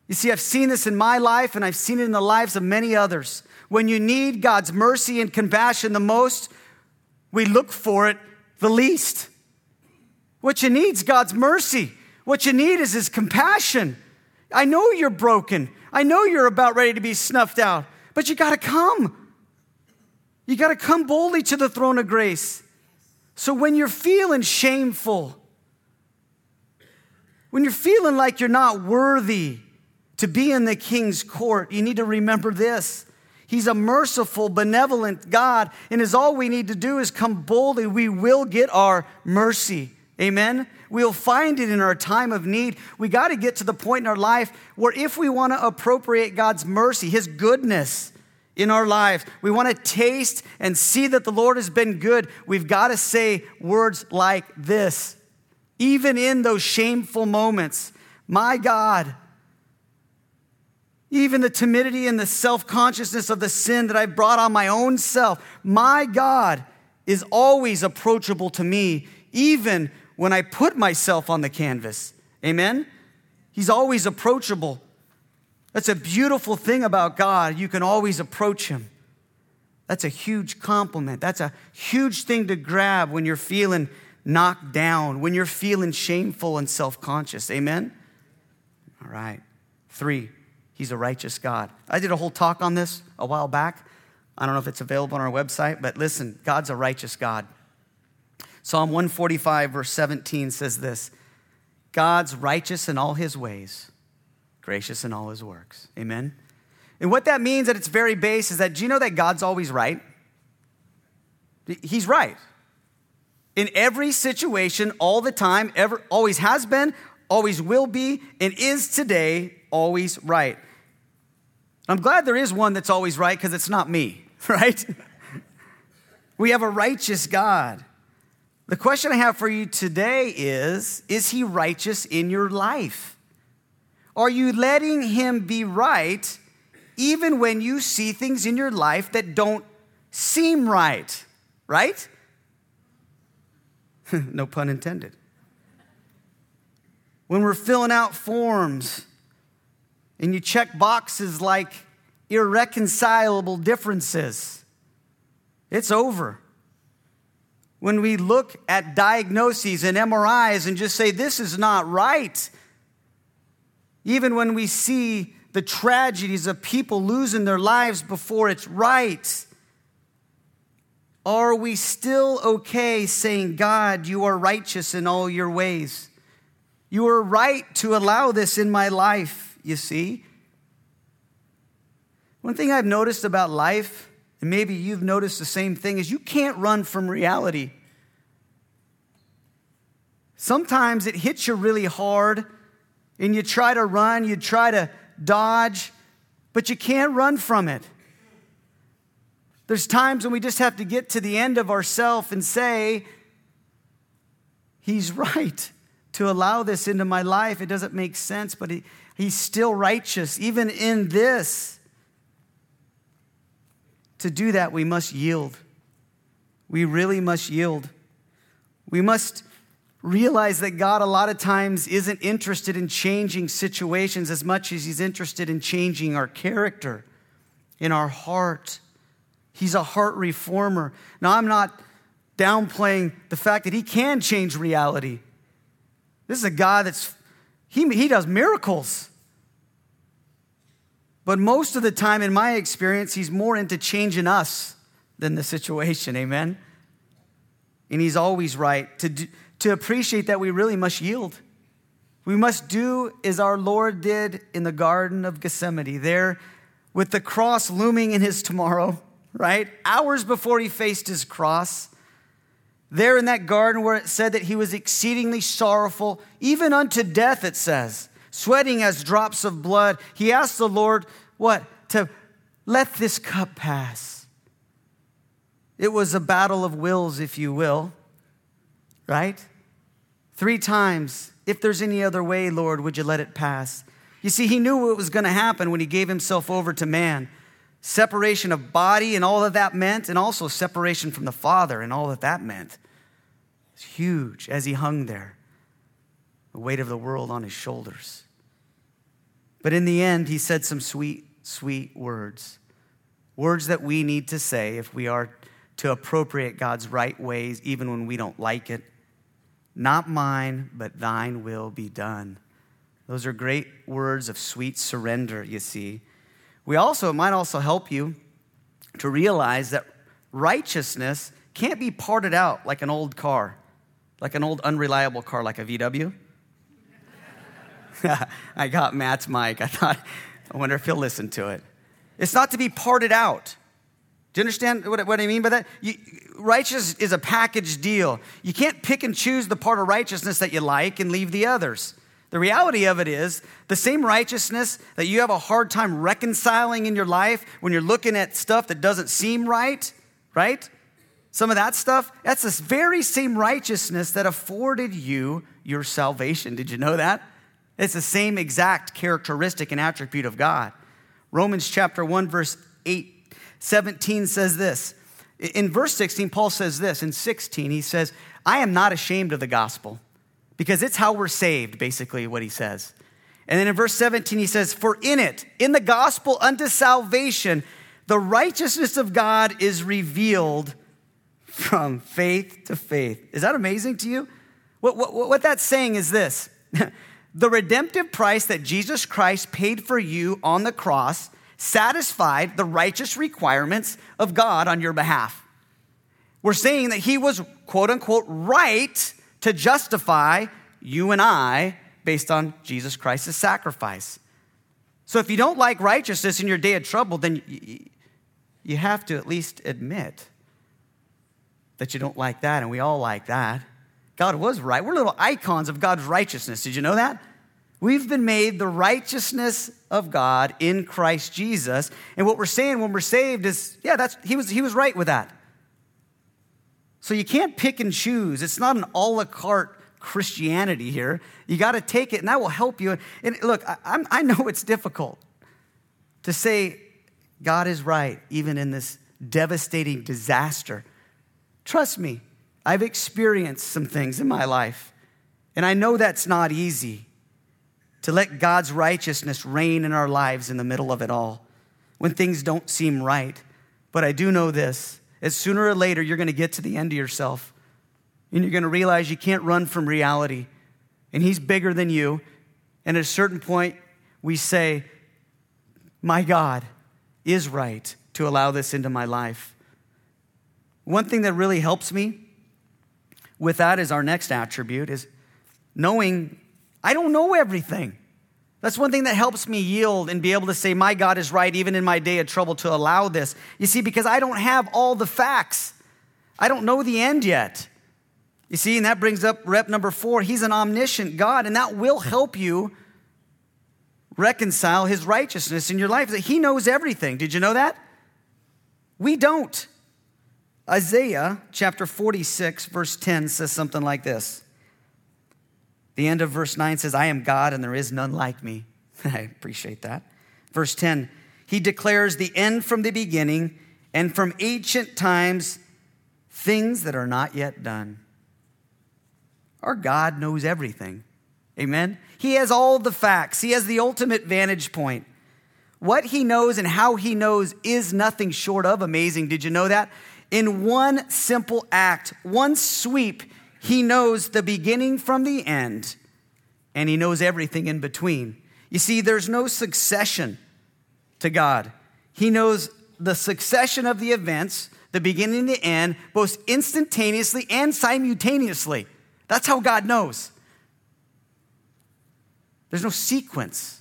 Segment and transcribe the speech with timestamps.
[0.07, 2.57] You see, I've seen this in my life and I've seen it in the lives
[2.57, 3.43] of many others.
[3.69, 6.53] When you need God's mercy and compassion the most,
[7.33, 8.19] we look for it
[8.59, 9.29] the least.
[10.41, 11.93] What you need is God's mercy.
[12.25, 13.97] What you need is His compassion.
[14.53, 15.71] I know you're broken.
[15.93, 19.31] I know you're about ready to be snuffed out, but you got to come.
[20.47, 22.63] You got to come boldly to the throne of grace.
[23.37, 25.37] So when you're feeling shameful,
[27.51, 29.61] when you're feeling like you're not worthy
[30.19, 33.07] to be in the king's court, you need to remember this.
[33.47, 37.87] He's a merciful, benevolent God, and as all we need to do is come boldly,
[37.87, 39.91] we will get our mercy.
[40.21, 40.67] Amen?
[40.91, 42.77] We'll find it in our time of need.
[42.99, 45.67] We got to get to the point in our life where if we want to
[45.67, 48.13] appropriate God's mercy, His goodness
[48.55, 52.29] in our lives, we want to taste and see that the Lord has been good,
[52.47, 55.17] we've got to say words like this.
[55.81, 57.93] Even in those shameful moments,
[58.29, 59.13] my God,
[61.15, 64.69] even the timidity and the self consciousness of the sin that I brought on my
[64.69, 66.65] own self, my God
[67.07, 72.13] is always approachable to me, even when I put myself on the canvas.
[72.45, 72.87] Amen?
[73.53, 74.81] He's always approachable.
[75.73, 77.59] That's a beautiful thing about God.
[77.59, 78.91] You can always approach Him.
[79.87, 81.21] That's a huge compliment.
[81.21, 83.89] That's a huge thing to grab when you're feeling
[84.25, 87.51] knocked down, when you're feeling shameful and self conscious.
[87.51, 87.93] Amen?
[89.05, 89.41] All right.
[89.91, 90.31] Three,
[90.85, 91.71] He's a righteous God.
[91.89, 93.89] I did a whole talk on this a while back.
[94.37, 97.47] I don't know if it's available on our website, but listen, God's a righteous God.
[98.63, 101.11] Psalm 145, verse 17 says this
[101.93, 103.93] God's righteous in all his ways,
[104.61, 105.89] gracious in all his works.
[105.99, 106.35] Amen?
[107.01, 109.43] And what that means at its very base is that do you know that God's
[109.43, 110.03] always right?
[111.81, 112.37] He's right.
[113.57, 116.93] In every situation, all the time, ever, always has been,
[117.31, 120.57] always will be, and is today always right.
[121.89, 124.85] I'm glad there is one that's always right because it's not me, right?
[126.39, 127.85] we have a righteous God.
[128.67, 133.17] The question I have for you today is Is he righteous in your life?
[134.17, 136.39] Are you letting him be right
[136.97, 139.65] even when you see things in your life that don't
[140.11, 141.25] seem right?
[141.67, 142.09] Right?
[144.13, 145.17] no pun intended.
[147.27, 149.07] When we're filling out forms
[150.19, 151.73] and you check boxes like
[152.31, 154.65] irreconcilable differences,
[155.71, 156.39] it's over
[157.85, 162.49] when we look at diagnoses and MRIs and just say, this is not right.
[164.05, 169.47] Even when we see the tragedies of people losing their lives before it's right,
[171.27, 176.09] are we still okay saying, God, you are righteous in all your ways?
[176.89, 180.25] You are right to allow this in my life, you see?
[182.43, 184.09] One thing I've noticed about life
[184.45, 187.71] and maybe you've noticed the same thing, is you can't run from reality.
[190.37, 192.45] Sometimes it hits you really hard
[193.19, 194.91] and you try to run, you try to
[195.23, 195.95] dodge,
[196.53, 197.89] but you can't run from it.
[199.67, 203.07] There's times when we just have to get to the end of ourself and say,
[204.79, 205.73] He's right
[206.13, 207.63] to allow this into my life.
[207.63, 211.79] It doesn't make sense, but he, He's still righteous, even in this.
[214.19, 215.57] To do that, we must yield.
[216.69, 217.89] We really must yield.
[218.91, 219.45] We must
[220.03, 224.85] realize that God, a lot of times, isn't interested in changing situations as much as
[224.85, 227.05] He's interested in changing our character,
[227.79, 228.81] in our heart.
[229.53, 230.93] He's a heart reformer.
[231.21, 231.81] Now, I'm not
[232.37, 235.21] downplaying the fact that He can change reality.
[236.27, 237.15] This is a God that's,
[237.75, 239.09] He, he does miracles.
[241.25, 244.77] But most of the time, in my experience, he's more into changing us
[245.19, 246.15] than the situation.
[246.15, 246.57] Amen?
[247.91, 249.27] And he's always right to, do,
[249.59, 251.41] to appreciate that we really must yield.
[252.25, 256.39] We must do as our Lord did in the Garden of Gethsemane, there
[256.93, 259.67] with the cross looming in his tomorrow, right?
[259.85, 261.89] Hours before he faced his cross.
[262.91, 267.45] There in that garden where it said that he was exceedingly sorrowful, even unto death,
[267.45, 271.63] it says sweating as drops of blood, he asked the Lord, what?
[271.91, 272.09] To
[272.67, 274.27] let this cup pass.
[275.79, 277.93] It was a battle of wills, if you will,
[279.07, 279.45] right?
[280.35, 283.85] Three times, if there's any other way, Lord, would you let it pass?
[284.21, 286.87] You see, he knew what was going to happen when he gave himself over to
[286.87, 287.29] man
[287.87, 291.93] separation of body and all that that meant, and also separation from the Father and
[291.93, 292.79] all that that meant.
[293.75, 295.37] It's huge as he hung there,
[296.53, 298.23] the weight of the world on his shoulders.
[299.63, 302.59] But in the end, he said some sweet, sweet words.
[303.37, 305.37] Words that we need to say if we are
[305.77, 308.83] to appropriate God's right ways, even when we don't like it.
[309.75, 312.39] Not mine, but thine will be done.
[313.09, 316.01] Those are great words of sweet surrender, you see.
[316.67, 318.15] We also, it might also help you
[318.99, 319.87] to realize that
[320.33, 323.57] righteousness can't be parted out like an old car,
[324.21, 326.13] like an old unreliable car like a VW.
[328.57, 329.61] I got Matt's mic.
[329.61, 329.99] I thought,
[330.51, 331.63] I wonder if he'll listen to it.
[332.19, 333.57] It's not to be parted out.
[334.33, 335.67] Do you understand what, what I mean by that?
[335.81, 335.95] You,
[336.37, 338.21] righteous is a package deal.
[338.43, 341.47] You can't pick and choose the part of righteousness that you like and leave the
[341.47, 341.95] others.
[342.35, 346.87] The reality of it is the same righteousness that you have a hard time reconciling
[346.87, 349.93] in your life when you're looking at stuff that doesn't seem right,
[350.35, 350.69] right?
[351.31, 356.57] Some of that stuff, that's this very same righteousness that afforded you your salvation.
[356.57, 357.23] Did you know that?
[357.79, 360.73] It's the same exact characteristic and attribute of God.
[361.31, 363.15] Romans chapter 1, verse 8,
[363.61, 364.97] 17 says this.
[365.39, 367.01] In verse 16, Paul says this.
[367.01, 368.13] In 16, he says,
[368.45, 370.01] I am not ashamed of the gospel
[370.57, 372.93] because it's how we're saved, basically, what he says.
[373.47, 377.63] And then in verse 17, he says, For in it, in the gospel unto salvation,
[378.07, 380.75] the righteousness of God is revealed
[381.45, 383.29] from faith to faith.
[383.33, 384.29] Is that amazing to you?
[384.81, 386.51] What, what, what that's saying is this
[387.35, 393.17] the redemptive price that Jesus Christ paid for you on the cross satisfied the righteous
[393.17, 395.47] requirements of God on your behalf.
[396.43, 399.15] We're saying that he was, quote unquote, right
[399.45, 400.47] to justify
[400.81, 404.19] you and I based on Jesus Christ's sacrifice.
[405.05, 407.43] So if you don't like righteousness in your day of trouble, then
[408.63, 410.29] you have to at least admit
[411.77, 413.61] that you don't like that, and we all like that.
[414.17, 414.83] God was right.
[414.83, 416.63] We're little icons of God's righteousness.
[416.63, 417.23] Did you know that?
[417.81, 421.91] We've been made the righteousness of God in Christ Jesus.
[422.17, 424.97] And what we're saying when we're saved is, yeah, that's he was he was right
[424.97, 425.31] with that.
[427.05, 428.41] So you can't pick and choose.
[428.41, 431.21] It's not an a la carte Christianity here.
[431.47, 432.97] You got to take it, and that will help you.
[433.23, 435.19] And look, I, I know it's difficult
[436.23, 436.81] to say
[437.43, 438.97] God is right, even in this
[439.29, 440.83] devastating disaster.
[441.67, 442.23] Trust me,
[442.65, 444.91] I've experienced some things in my life,
[445.55, 447.05] and I know that's not easy
[448.01, 451.45] to let God's righteousness reign in our lives in the middle of it all
[451.99, 453.43] when things don't seem right.
[453.93, 456.77] But I do know this is sooner or later you're going to get to the
[456.77, 457.55] end of yourself
[458.31, 460.47] and you're going to realize you can't run from reality.
[461.13, 462.21] And He's bigger than you.
[462.85, 463.77] And at a certain point,
[464.21, 464.85] we say,
[466.03, 466.65] My God
[467.25, 469.55] is right to allow this into my life.
[470.85, 472.21] One thing that really helps me
[473.39, 475.09] with that is our next attribute is
[475.75, 476.39] knowing
[476.83, 477.97] I don't know everything.
[478.65, 481.31] That's one thing that helps me yield and be able to say, My God is
[481.31, 483.35] right, even in my day of trouble, to allow this.
[483.59, 485.75] You see, because I don't have all the facts,
[486.39, 487.69] I don't know the end yet.
[488.49, 490.23] You see, and that brings up rep number four.
[490.23, 492.73] He's an omniscient God, and that will help you
[494.17, 496.09] reconcile his righteousness in your life.
[496.09, 497.19] That He knows everything.
[497.19, 497.77] Did you know that?
[498.99, 499.67] We don't.
[500.67, 504.43] Isaiah chapter 46, verse 10 says something like this
[505.95, 508.65] the end of verse 9 says, I am God and there is none like me.
[509.05, 510.03] I appreciate that.
[510.53, 511.09] Verse 10,
[511.47, 513.59] he declares the end from the beginning
[513.93, 515.59] and from ancient times
[516.31, 518.01] things that are not yet done.
[519.63, 521.05] Our God knows everything.
[521.59, 521.99] Amen?
[522.19, 525.07] He has all the facts, He has the ultimate vantage point.
[525.79, 529.29] What He knows and how He knows is nothing short of amazing.
[529.29, 529.91] Did you know that?
[530.31, 533.23] In one simple act, one sweep,
[533.65, 535.97] he knows the beginning from the end,
[536.75, 538.37] and He knows everything in between.
[538.69, 540.37] You see, there's no succession
[541.21, 541.73] to God.
[542.13, 542.69] He knows
[543.01, 548.87] the succession of the events, the beginning and the end, both instantaneously and simultaneously.
[549.29, 550.31] That's how God knows.
[552.69, 553.81] There's no sequence.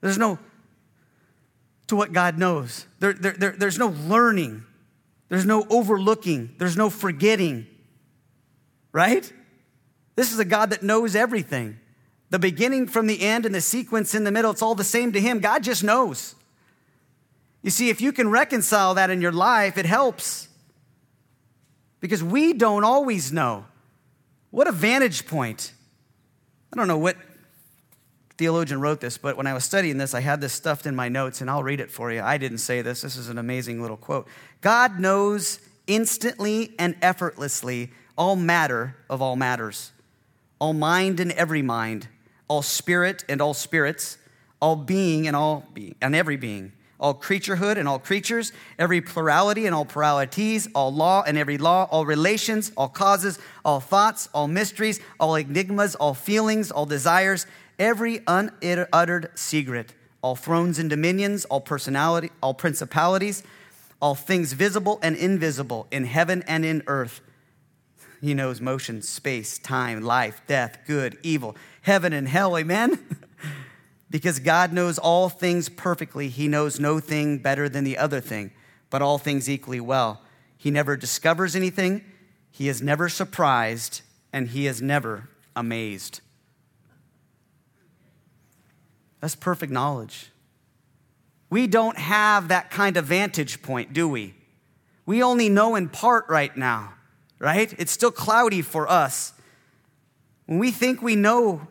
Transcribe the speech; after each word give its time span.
There's 0.00 0.16
no 0.16 0.38
to 1.88 1.96
what 1.96 2.12
God 2.12 2.38
knows. 2.38 2.86
There, 3.00 3.12
there, 3.12 3.32
there, 3.32 3.54
there's 3.58 3.80
no 3.80 3.88
learning. 3.88 4.62
There's 5.28 5.44
no 5.44 5.66
overlooking. 5.70 6.54
There's 6.56 6.76
no 6.76 6.88
forgetting 6.88 7.66
right? 8.94 9.30
This 10.16 10.32
is 10.32 10.38
a 10.38 10.44
God 10.44 10.70
that 10.70 10.82
knows 10.82 11.14
everything. 11.14 11.78
The 12.30 12.38
beginning 12.38 12.86
from 12.86 13.06
the 13.06 13.20
end 13.20 13.44
and 13.44 13.54
the 13.54 13.60
sequence 13.60 14.14
in 14.14 14.24
the 14.24 14.30
middle, 14.30 14.52
it's 14.52 14.62
all 14.62 14.74
the 14.74 14.84
same 14.84 15.12
to 15.12 15.20
Him. 15.20 15.40
God 15.40 15.62
just 15.62 15.84
knows. 15.84 16.34
You 17.62 17.70
see, 17.70 17.90
if 17.90 18.00
you 18.00 18.12
can 18.12 18.30
reconcile 18.30 18.94
that 18.94 19.10
in 19.10 19.20
your 19.20 19.32
life, 19.32 19.76
it 19.76 19.84
helps. 19.84 20.48
Because 22.00 22.22
we 22.22 22.52
don't 22.52 22.84
always 22.84 23.32
know. 23.32 23.66
What 24.50 24.68
a 24.68 24.72
vantage 24.72 25.26
point. 25.26 25.72
I 26.72 26.76
don't 26.76 26.86
know 26.86 26.98
what 26.98 27.16
theologian 28.36 28.80
wrote 28.80 29.00
this, 29.00 29.18
but 29.18 29.36
when 29.36 29.46
I 29.46 29.54
was 29.54 29.64
studying 29.64 29.98
this, 29.98 30.14
I 30.14 30.20
had 30.20 30.40
this 30.40 30.52
stuffed 30.52 30.86
in 30.86 30.94
my 30.94 31.08
notes, 31.08 31.40
and 31.40 31.50
I'll 31.50 31.62
read 31.62 31.80
it 31.80 31.90
for 31.90 32.12
you. 32.12 32.20
I 32.20 32.38
didn't 32.38 32.58
say 32.58 32.82
this. 32.82 33.00
This 33.00 33.16
is 33.16 33.28
an 33.28 33.38
amazing 33.38 33.82
little 33.82 33.96
quote. 33.96 34.28
God 34.60 35.00
knows 35.00 35.58
instantly 35.86 36.74
and 36.78 36.94
effortlessly 37.02 37.90
all 38.16 38.36
matter 38.36 38.96
of 39.10 39.20
all 39.20 39.36
matters, 39.36 39.92
all 40.58 40.72
mind 40.72 41.20
and 41.20 41.32
every 41.32 41.62
mind, 41.62 42.08
all 42.48 42.62
spirit 42.62 43.24
and 43.28 43.40
all 43.40 43.54
spirits, 43.54 44.18
all 44.60 44.76
being 44.76 45.26
and 45.26 45.36
all 45.36 45.66
being 45.74 45.94
and 46.00 46.14
every 46.14 46.36
being, 46.36 46.72
all 47.00 47.14
creaturehood 47.14 47.76
and 47.76 47.88
all 47.88 47.98
creatures, 47.98 48.52
every 48.78 49.00
plurality 49.00 49.66
and 49.66 49.74
all 49.74 49.84
pluralities, 49.84 50.68
all 50.74 50.92
law 50.92 51.22
and 51.26 51.36
every 51.36 51.58
law, 51.58 51.88
all 51.90 52.06
relations, 52.06 52.72
all 52.76 52.88
causes, 52.88 53.38
all 53.64 53.80
thoughts, 53.80 54.28
all 54.32 54.48
mysteries, 54.48 55.00
all 55.18 55.34
enigmas, 55.34 55.94
all 55.96 56.14
feelings, 56.14 56.70
all 56.70 56.86
desires, 56.86 57.46
every 57.78 58.20
unuttered 58.26 59.30
secret, 59.34 59.92
all 60.22 60.36
thrones 60.36 60.78
and 60.78 60.88
dominions, 60.88 61.44
all 61.46 61.60
personality, 61.60 62.30
all 62.42 62.54
principalities, 62.54 63.42
all 64.00 64.14
things 64.14 64.52
visible 64.52 64.98
and 65.02 65.16
invisible 65.16 65.86
in 65.90 66.04
heaven 66.04 66.42
and 66.46 66.64
in 66.64 66.82
earth. 66.86 67.20
He 68.24 68.32
knows 68.32 68.58
motion, 68.58 69.02
space, 69.02 69.58
time, 69.58 70.00
life, 70.00 70.40
death, 70.46 70.78
good, 70.86 71.18
evil, 71.22 71.54
heaven 71.82 72.14
and 72.14 72.26
hell. 72.26 72.56
Amen. 72.56 72.98
because 74.10 74.38
God 74.38 74.72
knows 74.72 74.96
all 74.96 75.28
things 75.28 75.68
perfectly, 75.68 76.30
he 76.30 76.48
knows 76.48 76.80
no 76.80 77.00
thing 77.00 77.36
better 77.36 77.68
than 77.68 77.84
the 77.84 77.98
other 77.98 78.22
thing, 78.22 78.50
but 78.88 79.02
all 79.02 79.18
things 79.18 79.50
equally 79.50 79.78
well. 79.78 80.22
He 80.56 80.70
never 80.70 80.96
discovers 80.96 81.54
anything, 81.54 82.02
he 82.50 82.66
is 82.66 82.80
never 82.80 83.10
surprised, 83.10 84.00
and 84.32 84.48
he 84.48 84.66
is 84.66 84.80
never 84.80 85.28
amazed. 85.54 86.22
That's 89.20 89.34
perfect 89.34 89.70
knowledge. 89.70 90.30
We 91.50 91.66
don't 91.66 91.98
have 91.98 92.48
that 92.48 92.70
kind 92.70 92.96
of 92.96 93.04
vantage 93.04 93.60
point, 93.60 93.92
do 93.92 94.08
we? 94.08 94.32
We 95.04 95.22
only 95.22 95.50
know 95.50 95.74
in 95.74 95.90
part 95.90 96.24
right 96.30 96.56
now, 96.56 96.94
right? 97.44 97.72
It's 97.78 97.92
still 97.92 98.10
cloudy 98.10 98.62
for 98.62 98.90
us. 98.90 99.34
When 100.46 100.58
we 100.58 100.70
think 100.70 101.02
we 101.02 101.14
know 101.14 101.68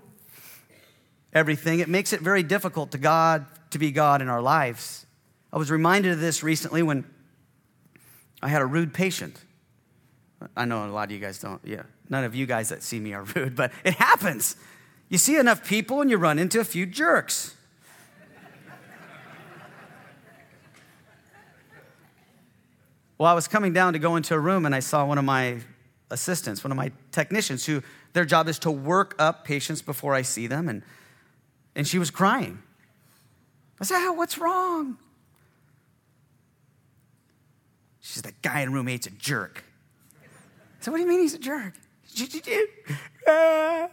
everything, 1.34 1.80
it 1.80 1.90
makes 1.90 2.14
it 2.14 2.22
very 2.22 2.44
difficult 2.44 2.92
to 2.92 3.00
God 3.00 3.46
to 3.72 3.80
be 3.80 3.92
God 3.92 4.22
in 4.22 4.30
our 4.30 4.42
lives. 4.42 5.08
I 5.52 5.58
was 5.58 5.72
reminded 5.72 6.14
of 6.14 6.20
this 6.20 6.44
recently 6.44 6.84
when 6.84 7.06
I 8.42 8.50
had 8.50 8.62
a 8.62 8.66
rude 8.66 8.94
patient. 8.94 9.40
I 10.56 10.66
know 10.66 10.86
a 10.86 10.88
lot 10.88 11.06
of 11.06 11.12
you 11.12 11.20
guys 11.20 11.40
don't, 11.40 11.62
yeah. 11.64 11.84
None 12.08 12.24
of 12.24 12.36
you 12.36 12.46
guys 12.46 12.70
that 12.70 12.84
see 12.84 13.00
me 13.00 13.14
are 13.14 13.24
rude, 13.36 13.56
but 13.56 13.72
it 13.84 13.96
happens. 13.96 14.56
You 15.10 15.18
see 15.18 15.38
enough 15.38 15.68
people 15.68 16.02
and 16.02 16.10
you 16.10 16.18
run 16.18 16.38
into 16.38 16.60
a 16.60 16.64
few 16.64 16.86
jerks. 16.86 17.56
Well, 23.18 23.30
I 23.30 23.34
was 23.34 23.48
coming 23.48 23.74
down 23.74 23.94
to 23.94 24.00
go 24.00 24.16
into 24.16 24.34
a 24.34 24.40
room 24.40 24.66
and 24.66 24.74
I 24.74 24.80
saw 24.80 25.06
one 25.06 25.18
of 25.18 25.26
my 25.26 25.60
assistants, 26.10 26.64
one 26.64 26.72
of 26.72 26.78
my 26.78 26.92
technicians, 27.12 27.66
who 27.66 27.82
their 28.14 28.26
job 28.26 28.48
is 28.48 28.60
to 28.60 28.72
work 28.72 29.16
up 29.20 29.46
patients 29.46 29.82
before 29.82 30.14
I 30.14 30.22
see 30.22 30.48
them. 30.48 30.70
And, 30.70 30.84
and 31.76 31.88
she 31.88 32.00
was 32.00 32.12
crying. 32.12 32.62
I 33.80 33.86
said, 33.86 34.06
oh, 34.08 34.14
What's 34.14 34.38
wrong? 34.38 34.98
She 38.00 38.14
said, 38.14 38.26
That 38.26 38.42
guy 38.42 38.62
in 38.62 38.74
room 38.74 38.88
eight's 38.88 39.08
a 39.08 39.12
jerk. 39.12 39.64
I 40.24 40.84
said, 40.84 40.92
What 40.92 40.98
do 40.98 41.04
you 41.04 41.10
mean 41.10 41.22
he's 41.22 41.34
a 41.34 41.40
jerk? 41.40 41.74
Ah. 43.28 43.90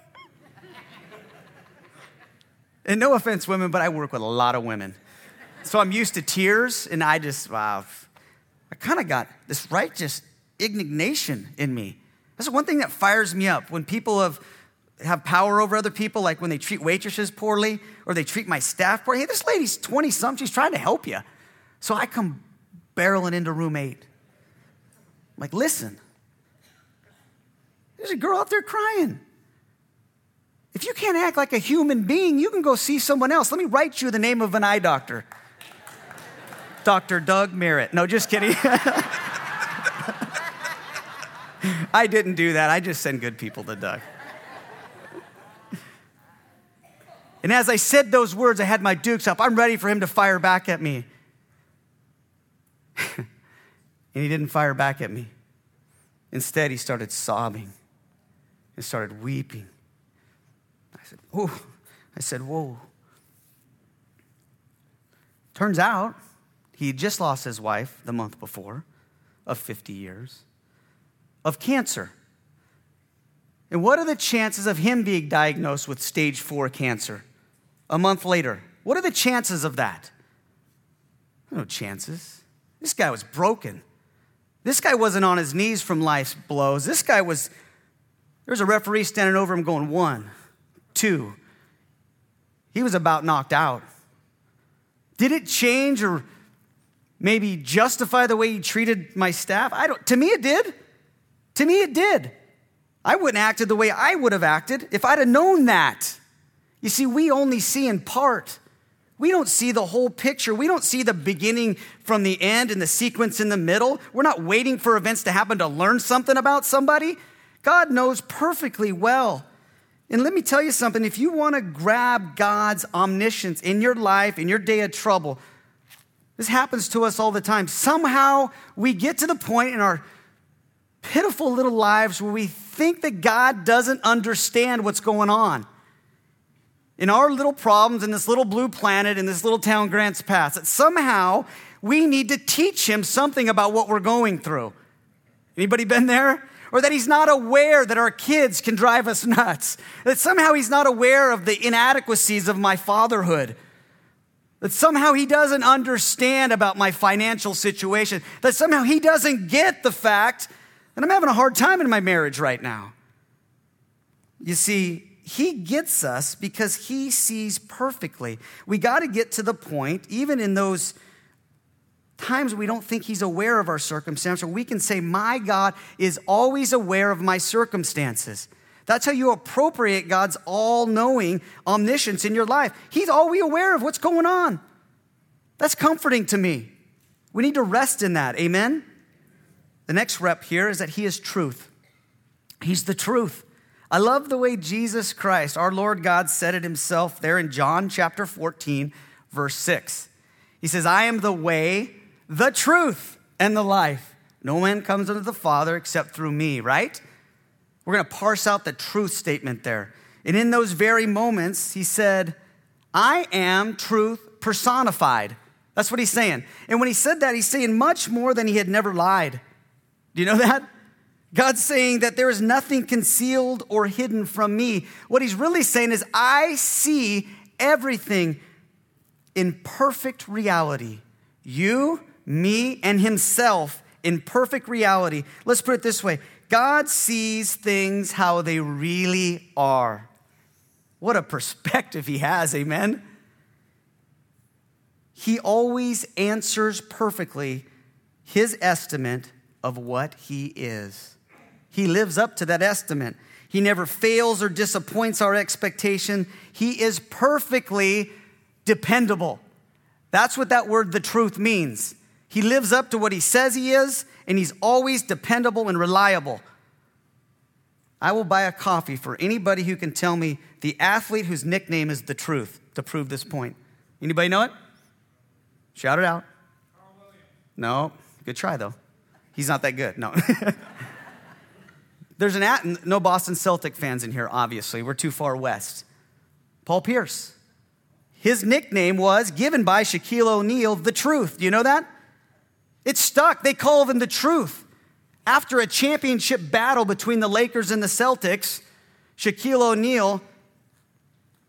And 2.84 2.98
no 2.98 3.14
offense, 3.14 3.46
women, 3.46 3.70
but 3.70 3.82
I 3.82 3.88
work 3.88 4.12
with 4.12 4.22
a 4.22 4.26
lot 4.26 4.54
of 4.54 4.64
women. 4.64 4.94
So 5.62 5.78
I'm 5.78 5.92
used 5.92 6.14
to 6.14 6.22
tears, 6.22 6.86
and 6.86 7.04
I 7.04 7.18
just, 7.18 7.48
wow, 7.50 7.84
I 7.84 7.84
kind 8.80 8.98
of 8.98 9.08
got 9.08 9.28
this 9.46 9.70
righteous 9.70 10.22
indignation 10.58 11.48
in 11.56 11.74
me. 11.74 11.98
That's 12.36 12.48
one 12.50 12.64
thing 12.64 12.78
that 12.78 12.90
fires 12.90 13.34
me 13.34 13.48
up 13.48 13.70
when 13.70 13.84
people 13.84 14.20
have, 14.20 14.40
have 15.04 15.24
power 15.24 15.60
over 15.60 15.76
other 15.76 15.90
people, 15.90 16.22
like 16.22 16.40
when 16.40 16.50
they 16.50 16.58
treat 16.58 16.82
waitresses 16.82 17.30
poorly 17.30 17.80
or 18.06 18.14
they 18.14 18.24
treat 18.24 18.48
my 18.48 18.58
staff 18.58 19.04
poorly. 19.04 19.20
Hey, 19.20 19.26
this 19.26 19.46
lady's 19.46 19.76
20 19.76 20.10
something, 20.10 20.46
she's 20.46 20.52
trying 20.52 20.72
to 20.72 20.78
help 20.78 21.06
you. 21.06 21.18
So 21.80 21.94
I 21.94 22.06
come 22.06 22.42
barreling 22.96 23.32
into 23.32 23.52
room 23.52 23.76
eight. 23.76 23.98
I'm 25.36 25.40
like, 25.40 25.52
listen, 25.52 25.98
there's 27.98 28.10
a 28.10 28.16
girl 28.16 28.38
out 28.38 28.50
there 28.50 28.62
crying. 28.62 29.20
If 30.72 30.86
you 30.86 30.94
can't 30.94 31.16
act 31.16 31.36
like 31.36 31.52
a 31.52 31.58
human 31.58 32.04
being, 32.04 32.38
you 32.38 32.50
can 32.50 32.62
go 32.62 32.74
see 32.74 32.98
someone 32.98 33.32
else. 33.32 33.50
Let 33.52 33.58
me 33.58 33.64
write 33.64 34.00
you 34.00 34.10
the 34.10 34.18
name 34.18 34.40
of 34.40 34.54
an 34.54 34.64
eye 34.64 34.78
doctor. 34.78 35.24
Dr. 36.84 37.20
Doug 37.20 37.52
Merritt. 37.52 37.92
No, 37.94 38.06
just 38.06 38.30
kidding. 38.30 38.54
I 41.92 42.06
didn't 42.06 42.36
do 42.36 42.54
that. 42.54 42.70
I 42.70 42.80
just 42.80 43.02
send 43.02 43.20
good 43.20 43.36
people 43.38 43.64
to 43.64 43.76
Doug. 43.76 44.00
And 47.42 47.52
as 47.52 47.68
I 47.68 47.76
said 47.76 48.10
those 48.12 48.34
words, 48.34 48.60
I 48.60 48.64
had 48.64 48.82
my 48.82 48.94
dukes 48.94 49.26
up. 49.26 49.40
I'm 49.40 49.56
ready 49.56 49.76
for 49.76 49.88
him 49.88 50.00
to 50.00 50.06
fire 50.06 50.38
back 50.38 50.68
at 50.68 50.80
me. 50.80 51.04
and 53.16 53.26
he 54.12 54.28
didn't 54.28 54.48
fire 54.48 54.74
back 54.74 55.00
at 55.00 55.10
me. 55.10 55.28
Instead, 56.32 56.70
he 56.70 56.76
started 56.76 57.10
sobbing 57.10 57.72
and 58.76 58.84
started 58.84 59.22
weeping 59.22 59.66
I 60.94 61.04
said, 61.04 61.18
"Oh," 61.32 61.62
I 62.16 62.20
said, 62.20 62.42
Whoa. 62.42 62.78
Turns 65.54 65.78
out 65.78 66.14
he 66.80 66.86
had 66.86 66.96
just 66.96 67.20
lost 67.20 67.44
his 67.44 67.60
wife 67.60 68.00
the 68.06 68.12
month 68.12 68.40
before 68.40 68.86
of 69.46 69.58
50 69.58 69.92
years 69.92 70.44
of 71.44 71.58
cancer. 71.58 72.12
And 73.70 73.82
what 73.82 73.98
are 73.98 74.06
the 74.06 74.16
chances 74.16 74.66
of 74.66 74.78
him 74.78 75.02
being 75.02 75.28
diagnosed 75.28 75.86
with 75.86 76.00
stage 76.00 76.40
four 76.40 76.70
cancer 76.70 77.22
a 77.90 77.98
month 77.98 78.24
later? 78.24 78.62
What 78.82 78.96
are 78.96 79.02
the 79.02 79.10
chances 79.10 79.62
of 79.62 79.76
that? 79.76 80.10
No 81.50 81.66
chances. 81.66 82.44
This 82.80 82.94
guy 82.94 83.10
was 83.10 83.24
broken. 83.24 83.82
This 84.64 84.80
guy 84.80 84.94
wasn't 84.94 85.26
on 85.26 85.36
his 85.36 85.52
knees 85.52 85.82
from 85.82 86.00
life's 86.00 86.34
blows. 86.48 86.86
This 86.86 87.02
guy 87.02 87.20
was, 87.20 87.48
there 88.46 88.52
was 88.52 88.62
a 88.62 88.66
referee 88.66 89.04
standing 89.04 89.36
over 89.36 89.52
him 89.52 89.64
going, 89.64 89.90
one, 89.90 90.30
two. 90.94 91.34
He 92.72 92.82
was 92.82 92.94
about 92.94 93.22
knocked 93.22 93.52
out. 93.52 93.82
Did 95.18 95.30
it 95.32 95.46
change 95.46 96.02
or 96.02 96.24
maybe 97.20 97.56
justify 97.56 98.26
the 98.26 98.36
way 98.36 98.52
he 98.52 98.60
treated 98.60 99.14
my 99.14 99.30
staff? 99.30 99.72
I 99.72 99.86
don't, 99.86 100.04
to 100.06 100.16
me, 100.16 100.28
it 100.28 100.42
did. 100.42 100.74
To 101.54 101.66
me, 101.66 101.82
it 101.82 101.92
did. 101.92 102.32
I 103.04 103.16
wouldn't 103.16 103.38
have 103.38 103.50
acted 103.50 103.68
the 103.68 103.76
way 103.76 103.90
I 103.90 104.14
would 104.14 104.32
have 104.32 104.42
acted 104.42 104.88
if 104.90 105.04
I'd 105.04 105.18
have 105.18 105.28
known 105.28 105.66
that. 105.66 106.18
You 106.80 106.88
see, 106.88 107.06
we 107.06 107.30
only 107.30 107.60
see 107.60 107.86
in 107.86 108.00
part. 108.00 108.58
We 109.18 109.30
don't 109.30 109.48
see 109.48 109.70
the 109.70 109.86
whole 109.86 110.08
picture. 110.08 110.54
We 110.54 110.66
don't 110.66 110.82
see 110.82 111.02
the 111.02 111.14
beginning 111.14 111.76
from 112.02 112.22
the 112.22 112.40
end 112.40 112.70
and 112.70 112.80
the 112.80 112.86
sequence 112.86 113.38
in 113.38 113.50
the 113.50 113.56
middle. 113.56 114.00
We're 114.12 114.22
not 114.22 114.42
waiting 114.42 114.78
for 114.78 114.96
events 114.96 115.22
to 115.24 115.32
happen 115.32 115.58
to 115.58 115.66
learn 115.66 116.00
something 116.00 116.36
about 116.36 116.64
somebody. 116.64 117.16
God 117.62 117.90
knows 117.90 118.22
perfectly 118.22 118.92
well 118.92 119.44
and 120.10 120.24
let 120.24 120.34
me 120.34 120.42
tell 120.42 120.60
you 120.60 120.72
something 120.72 121.04
if 121.04 121.18
you 121.18 121.32
want 121.32 121.54
to 121.54 121.60
grab 121.60 122.34
God's 122.34 122.84
omniscience 122.92 123.60
in 123.60 123.80
your 123.80 123.94
life, 123.94 124.38
in 124.38 124.48
your 124.48 124.58
day 124.58 124.80
of 124.80 124.90
trouble, 124.90 125.38
this 126.40 126.48
happens 126.48 126.88
to 126.88 127.04
us 127.04 127.20
all 127.20 127.30
the 127.30 127.42
time. 127.42 127.68
Somehow 127.68 128.48
we 128.74 128.94
get 128.94 129.18
to 129.18 129.26
the 129.26 129.34
point 129.34 129.74
in 129.74 129.80
our 129.80 130.02
pitiful 131.02 131.52
little 131.52 131.74
lives 131.74 132.22
where 132.22 132.32
we 132.32 132.46
think 132.46 133.02
that 133.02 133.20
God 133.20 133.66
doesn't 133.66 134.00
understand 134.04 134.82
what's 134.82 135.00
going 135.00 135.28
on. 135.28 135.66
In 136.96 137.10
our 137.10 137.30
little 137.30 137.52
problems 137.52 138.02
in 138.02 138.10
this 138.10 138.26
little 138.26 138.46
blue 138.46 138.70
planet, 138.70 139.18
in 139.18 139.26
this 139.26 139.44
little 139.44 139.58
town, 139.58 139.90
Grants 139.90 140.22
Pass, 140.22 140.54
that 140.54 140.66
somehow 140.66 141.44
we 141.82 142.06
need 142.06 142.30
to 142.30 142.38
teach 142.38 142.88
him 142.88 143.04
something 143.04 143.50
about 143.50 143.74
what 143.74 143.90
we're 143.90 144.00
going 144.00 144.38
through. 144.38 144.72
Anybody 145.58 145.84
been 145.84 146.06
there? 146.06 146.48
or 146.72 146.80
that 146.80 146.92
he's 146.92 147.08
not 147.08 147.28
aware 147.28 147.84
that 147.84 147.98
our 147.98 148.12
kids 148.12 148.60
can 148.60 148.76
drive 148.76 149.08
us 149.08 149.26
nuts, 149.26 149.76
that 150.04 150.16
somehow 150.18 150.54
he's 150.54 150.70
not 150.70 150.86
aware 150.86 151.32
of 151.32 151.44
the 151.44 151.66
inadequacies 151.66 152.48
of 152.48 152.56
my 152.56 152.76
fatherhood, 152.76 153.56
that 154.60 154.72
somehow 154.72 155.14
he 155.14 155.26
doesn't 155.26 155.64
understand 155.64 156.52
about 156.52 156.76
my 156.76 156.90
financial 156.90 157.54
situation, 157.54 158.22
that 158.42 158.54
somehow 158.54 158.82
he 158.82 159.00
doesn't 159.00 159.48
get 159.48 159.82
the 159.82 159.92
fact 159.92 160.48
that 160.94 161.02
I'm 161.02 161.10
having 161.10 161.28
a 161.28 161.34
hard 161.34 161.54
time 161.54 161.80
in 161.80 161.88
my 161.88 162.00
marriage 162.00 162.38
right 162.38 162.62
now. 162.62 162.92
You 164.38 164.54
see, 164.54 165.10
he 165.22 165.54
gets 165.54 166.04
us 166.04 166.34
because 166.34 166.88
he 166.88 167.10
sees 167.10 167.58
perfectly. 167.58 168.38
We 168.66 168.78
got 168.78 169.00
to 169.00 169.08
get 169.08 169.32
to 169.32 169.42
the 169.42 169.54
point, 169.54 170.06
even 170.08 170.40
in 170.40 170.54
those 170.54 170.94
times 172.18 172.54
we 172.54 172.66
don't 172.66 172.84
think 172.84 173.04
he's 173.04 173.22
aware 173.22 173.60
of 173.60 173.68
our 173.68 173.78
circumstance, 173.78 174.42
or 174.42 174.46
we 174.46 174.64
can 174.64 174.78
say, 174.78 175.00
My 175.00 175.38
God 175.38 175.74
is 175.98 176.18
always 176.26 176.72
aware 176.72 177.10
of 177.10 177.20
my 177.20 177.38
circumstances. 177.38 178.48
That's 178.90 179.06
how 179.06 179.12
you 179.12 179.30
appropriate 179.30 180.08
God's 180.08 180.36
all 180.46 180.84
knowing 180.84 181.42
omniscience 181.64 182.24
in 182.24 182.34
your 182.34 182.44
life. 182.44 182.72
He's 182.90 183.08
always 183.08 183.40
aware 183.40 183.76
of 183.76 183.82
what's 183.82 183.98
going 183.98 184.26
on. 184.26 184.58
That's 185.58 185.76
comforting 185.76 186.26
to 186.26 186.36
me. 186.36 186.72
We 187.32 187.44
need 187.44 187.54
to 187.54 187.62
rest 187.62 188.02
in 188.02 188.14
that. 188.14 188.36
Amen? 188.36 188.82
The 189.86 189.92
next 189.92 190.20
rep 190.20 190.42
here 190.42 190.68
is 190.68 190.78
that 190.78 190.88
He 190.88 191.04
is 191.04 191.20
truth. 191.20 191.70
He's 192.64 192.82
the 192.82 192.94
truth. 192.94 193.44
I 193.92 193.98
love 193.98 194.28
the 194.28 194.36
way 194.36 194.56
Jesus 194.56 195.12
Christ, 195.12 195.56
our 195.56 195.70
Lord 195.70 196.02
God, 196.02 196.28
said 196.28 196.56
it 196.56 196.64
himself 196.64 197.20
there 197.20 197.38
in 197.38 197.52
John 197.52 197.88
chapter 197.88 198.26
14, 198.26 198.92
verse 199.30 199.54
6. 199.54 200.08
He 200.60 200.66
says, 200.66 200.84
I 200.84 201.04
am 201.04 201.20
the 201.20 201.32
way, 201.32 201.92
the 202.28 202.50
truth, 202.50 203.18
and 203.38 203.56
the 203.56 203.62
life. 203.62 204.16
No 204.42 204.58
man 204.58 204.82
comes 204.82 205.08
unto 205.08 205.22
the 205.22 205.32
Father 205.32 205.76
except 205.76 206.10
through 206.10 206.32
me, 206.32 206.58
right? 206.58 207.00
We're 207.84 207.94
going 207.94 208.04
to 208.04 208.10
parse 208.10 208.46
out 208.46 208.64
the 208.64 208.72
truth 208.72 209.12
statement 209.12 209.64
there. 209.64 209.92
And 210.24 210.36
in 210.36 210.50
those 210.50 210.72
very 210.72 211.06
moments, 211.06 211.72
he 211.72 211.82
said, 211.82 212.34
I 212.92 213.26
am 213.32 213.76
truth 213.76 214.40
personified. 214.40 215.36
That's 215.74 215.90
what 215.90 216.00
he's 216.00 216.10
saying. 216.10 216.44
And 216.68 216.78
when 216.80 216.88
he 216.88 216.92
said 216.92 217.20
that, 217.20 217.34
he's 217.34 217.46
saying 217.46 217.76
much 217.78 218.08
more 218.08 218.34
than 218.34 218.46
he 218.46 218.56
had 218.56 218.68
never 218.68 218.92
lied. 218.92 219.40
Do 220.14 220.22
you 220.22 220.26
know 220.26 220.36
that? 220.36 220.68
God's 221.32 221.62
saying 221.64 222.00
that 222.00 222.16
there 222.16 222.28
is 222.28 222.40
nothing 222.40 222.84
concealed 222.86 223.62
or 223.68 223.86
hidden 223.86 224.26
from 224.26 224.56
me. 224.56 224.86
What 225.08 225.22
he's 225.22 225.34
really 225.34 225.62
saying 225.62 225.92
is, 225.92 226.04
I 226.12 226.56
see 226.56 227.28
everything 227.58 228.40
in 229.34 229.60
perfect 229.62 230.26
reality. 230.26 230.98
You, 231.44 232.00
me, 232.26 232.80
and 232.82 233.00
himself 233.00 233.82
in 234.02 234.20
perfect 234.20 234.68
reality. 234.68 235.22
Let's 235.44 235.62
put 235.62 235.74
it 235.74 235.82
this 235.82 236.02
way 236.02 236.18
God 236.50 236.88
sees 236.88 237.54
things 237.54 238.12
how 238.12 238.42
they 238.42 238.60
really 238.60 239.50
are. 239.56 240.10
What 240.98 241.16
a 241.16 241.22
perspective 241.22 242.06
he 242.06 242.18
has, 242.18 242.54
amen? 242.54 243.02
He 245.14 245.38
always 245.38 246.06
answers 246.16 246.80
perfectly 246.80 247.64
his 248.24 248.58
estimate 248.60 249.30
of 249.62 249.78
what 249.78 250.14
he 250.14 250.46
is. 250.56 251.14
He 251.70 251.86
lives 251.86 252.18
up 252.18 252.36
to 252.36 252.46
that 252.46 252.62
estimate. 252.62 253.16
He 253.48 253.60
never 253.60 253.86
fails 253.86 254.42
or 254.42 254.48
disappoints 254.48 255.22
our 255.22 255.34
expectation. 255.34 256.26
He 256.52 256.82
is 256.82 256.98
perfectly 256.98 258.10
dependable. 258.64 259.38
That's 260.10 260.36
what 260.36 260.48
that 260.48 260.68
word, 260.68 260.90
the 260.90 261.00
truth, 261.00 261.38
means. 261.38 261.94
He 262.30 262.42
lives 262.42 262.72
up 262.72 262.92
to 262.92 262.98
what 262.98 263.10
he 263.10 263.18
says 263.18 263.56
he 263.56 263.72
is, 263.72 264.04
and 264.24 264.38
he's 264.38 264.52
always 264.62 265.02
dependable 265.02 265.68
and 265.68 265.76
reliable. 265.76 266.40
I 268.00 268.12
will 268.12 268.22
buy 268.22 268.42
a 268.42 268.52
coffee 268.52 268.94
for 268.94 269.20
anybody 269.20 269.64
who 269.64 269.74
can 269.74 269.92
tell 269.92 270.16
me 270.16 270.38
the 270.60 270.76
athlete 270.78 271.26
whose 271.26 271.44
nickname 271.44 271.90
is 271.90 272.02
the 272.02 272.14
truth 272.14 272.60
to 272.76 272.84
prove 272.84 273.08
this 273.08 273.24
point. 273.24 273.56
Anybody 274.00 274.28
know 274.28 274.42
it? 274.42 274.52
Shout 275.74 275.98
it 275.98 276.04
out. 276.04 276.24
No, 277.56 277.90
good 278.24 278.36
try 278.36 278.56
though. 278.56 278.74
He's 279.34 279.48
not 279.48 279.62
that 279.62 279.72
good. 279.72 279.98
No. 279.98 280.14
There's 282.18 282.36
an 282.36 282.44
at, 282.44 282.86
no 282.86 283.00
Boston 283.00 283.34
Celtic 283.34 283.74
fans 283.74 284.04
in 284.04 284.12
here, 284.12 284.28
obviously. 284.30 284.84
We're 284.84 284.94
too 284.94 285.10
far 285.10 285.36
west. 285.36 285.84
Paul 286.64 286.80
Pierce. 286.80 287.34
His 288.12 288.44
nickname 288.44 288.98
was 288.98 289.32
given 289.32 289.64
by 289.64 289.82
Shaquille 289.82 290.28
O'Neal, 290.28 290.76
the 290.76 290.92
truth. 290.92 291.38
Do 291.38 291.44
you 291.44 291.50
know 291.50 291.64
that? 291.64 291.88
It 292.84 292.96
stuck. 292.96 293.42
They 293.42 293.54
call 293.54 293.84
him 293.88 293.98
the 293.98 294.06
truth. 294.06 294.64
After 295.26 295.60
a 295.60 295.66
championship 295.66 296.50
battle 296.50 296.84
between 296.84 297.20
the 297.20 297.28
Lakers 297.28 297.70
and 297.70 297.82
the 297.82 297.86
Celtics, 297.86 298.62
Shaquille 299.16 299.60
O'Neal, 299.60 300.22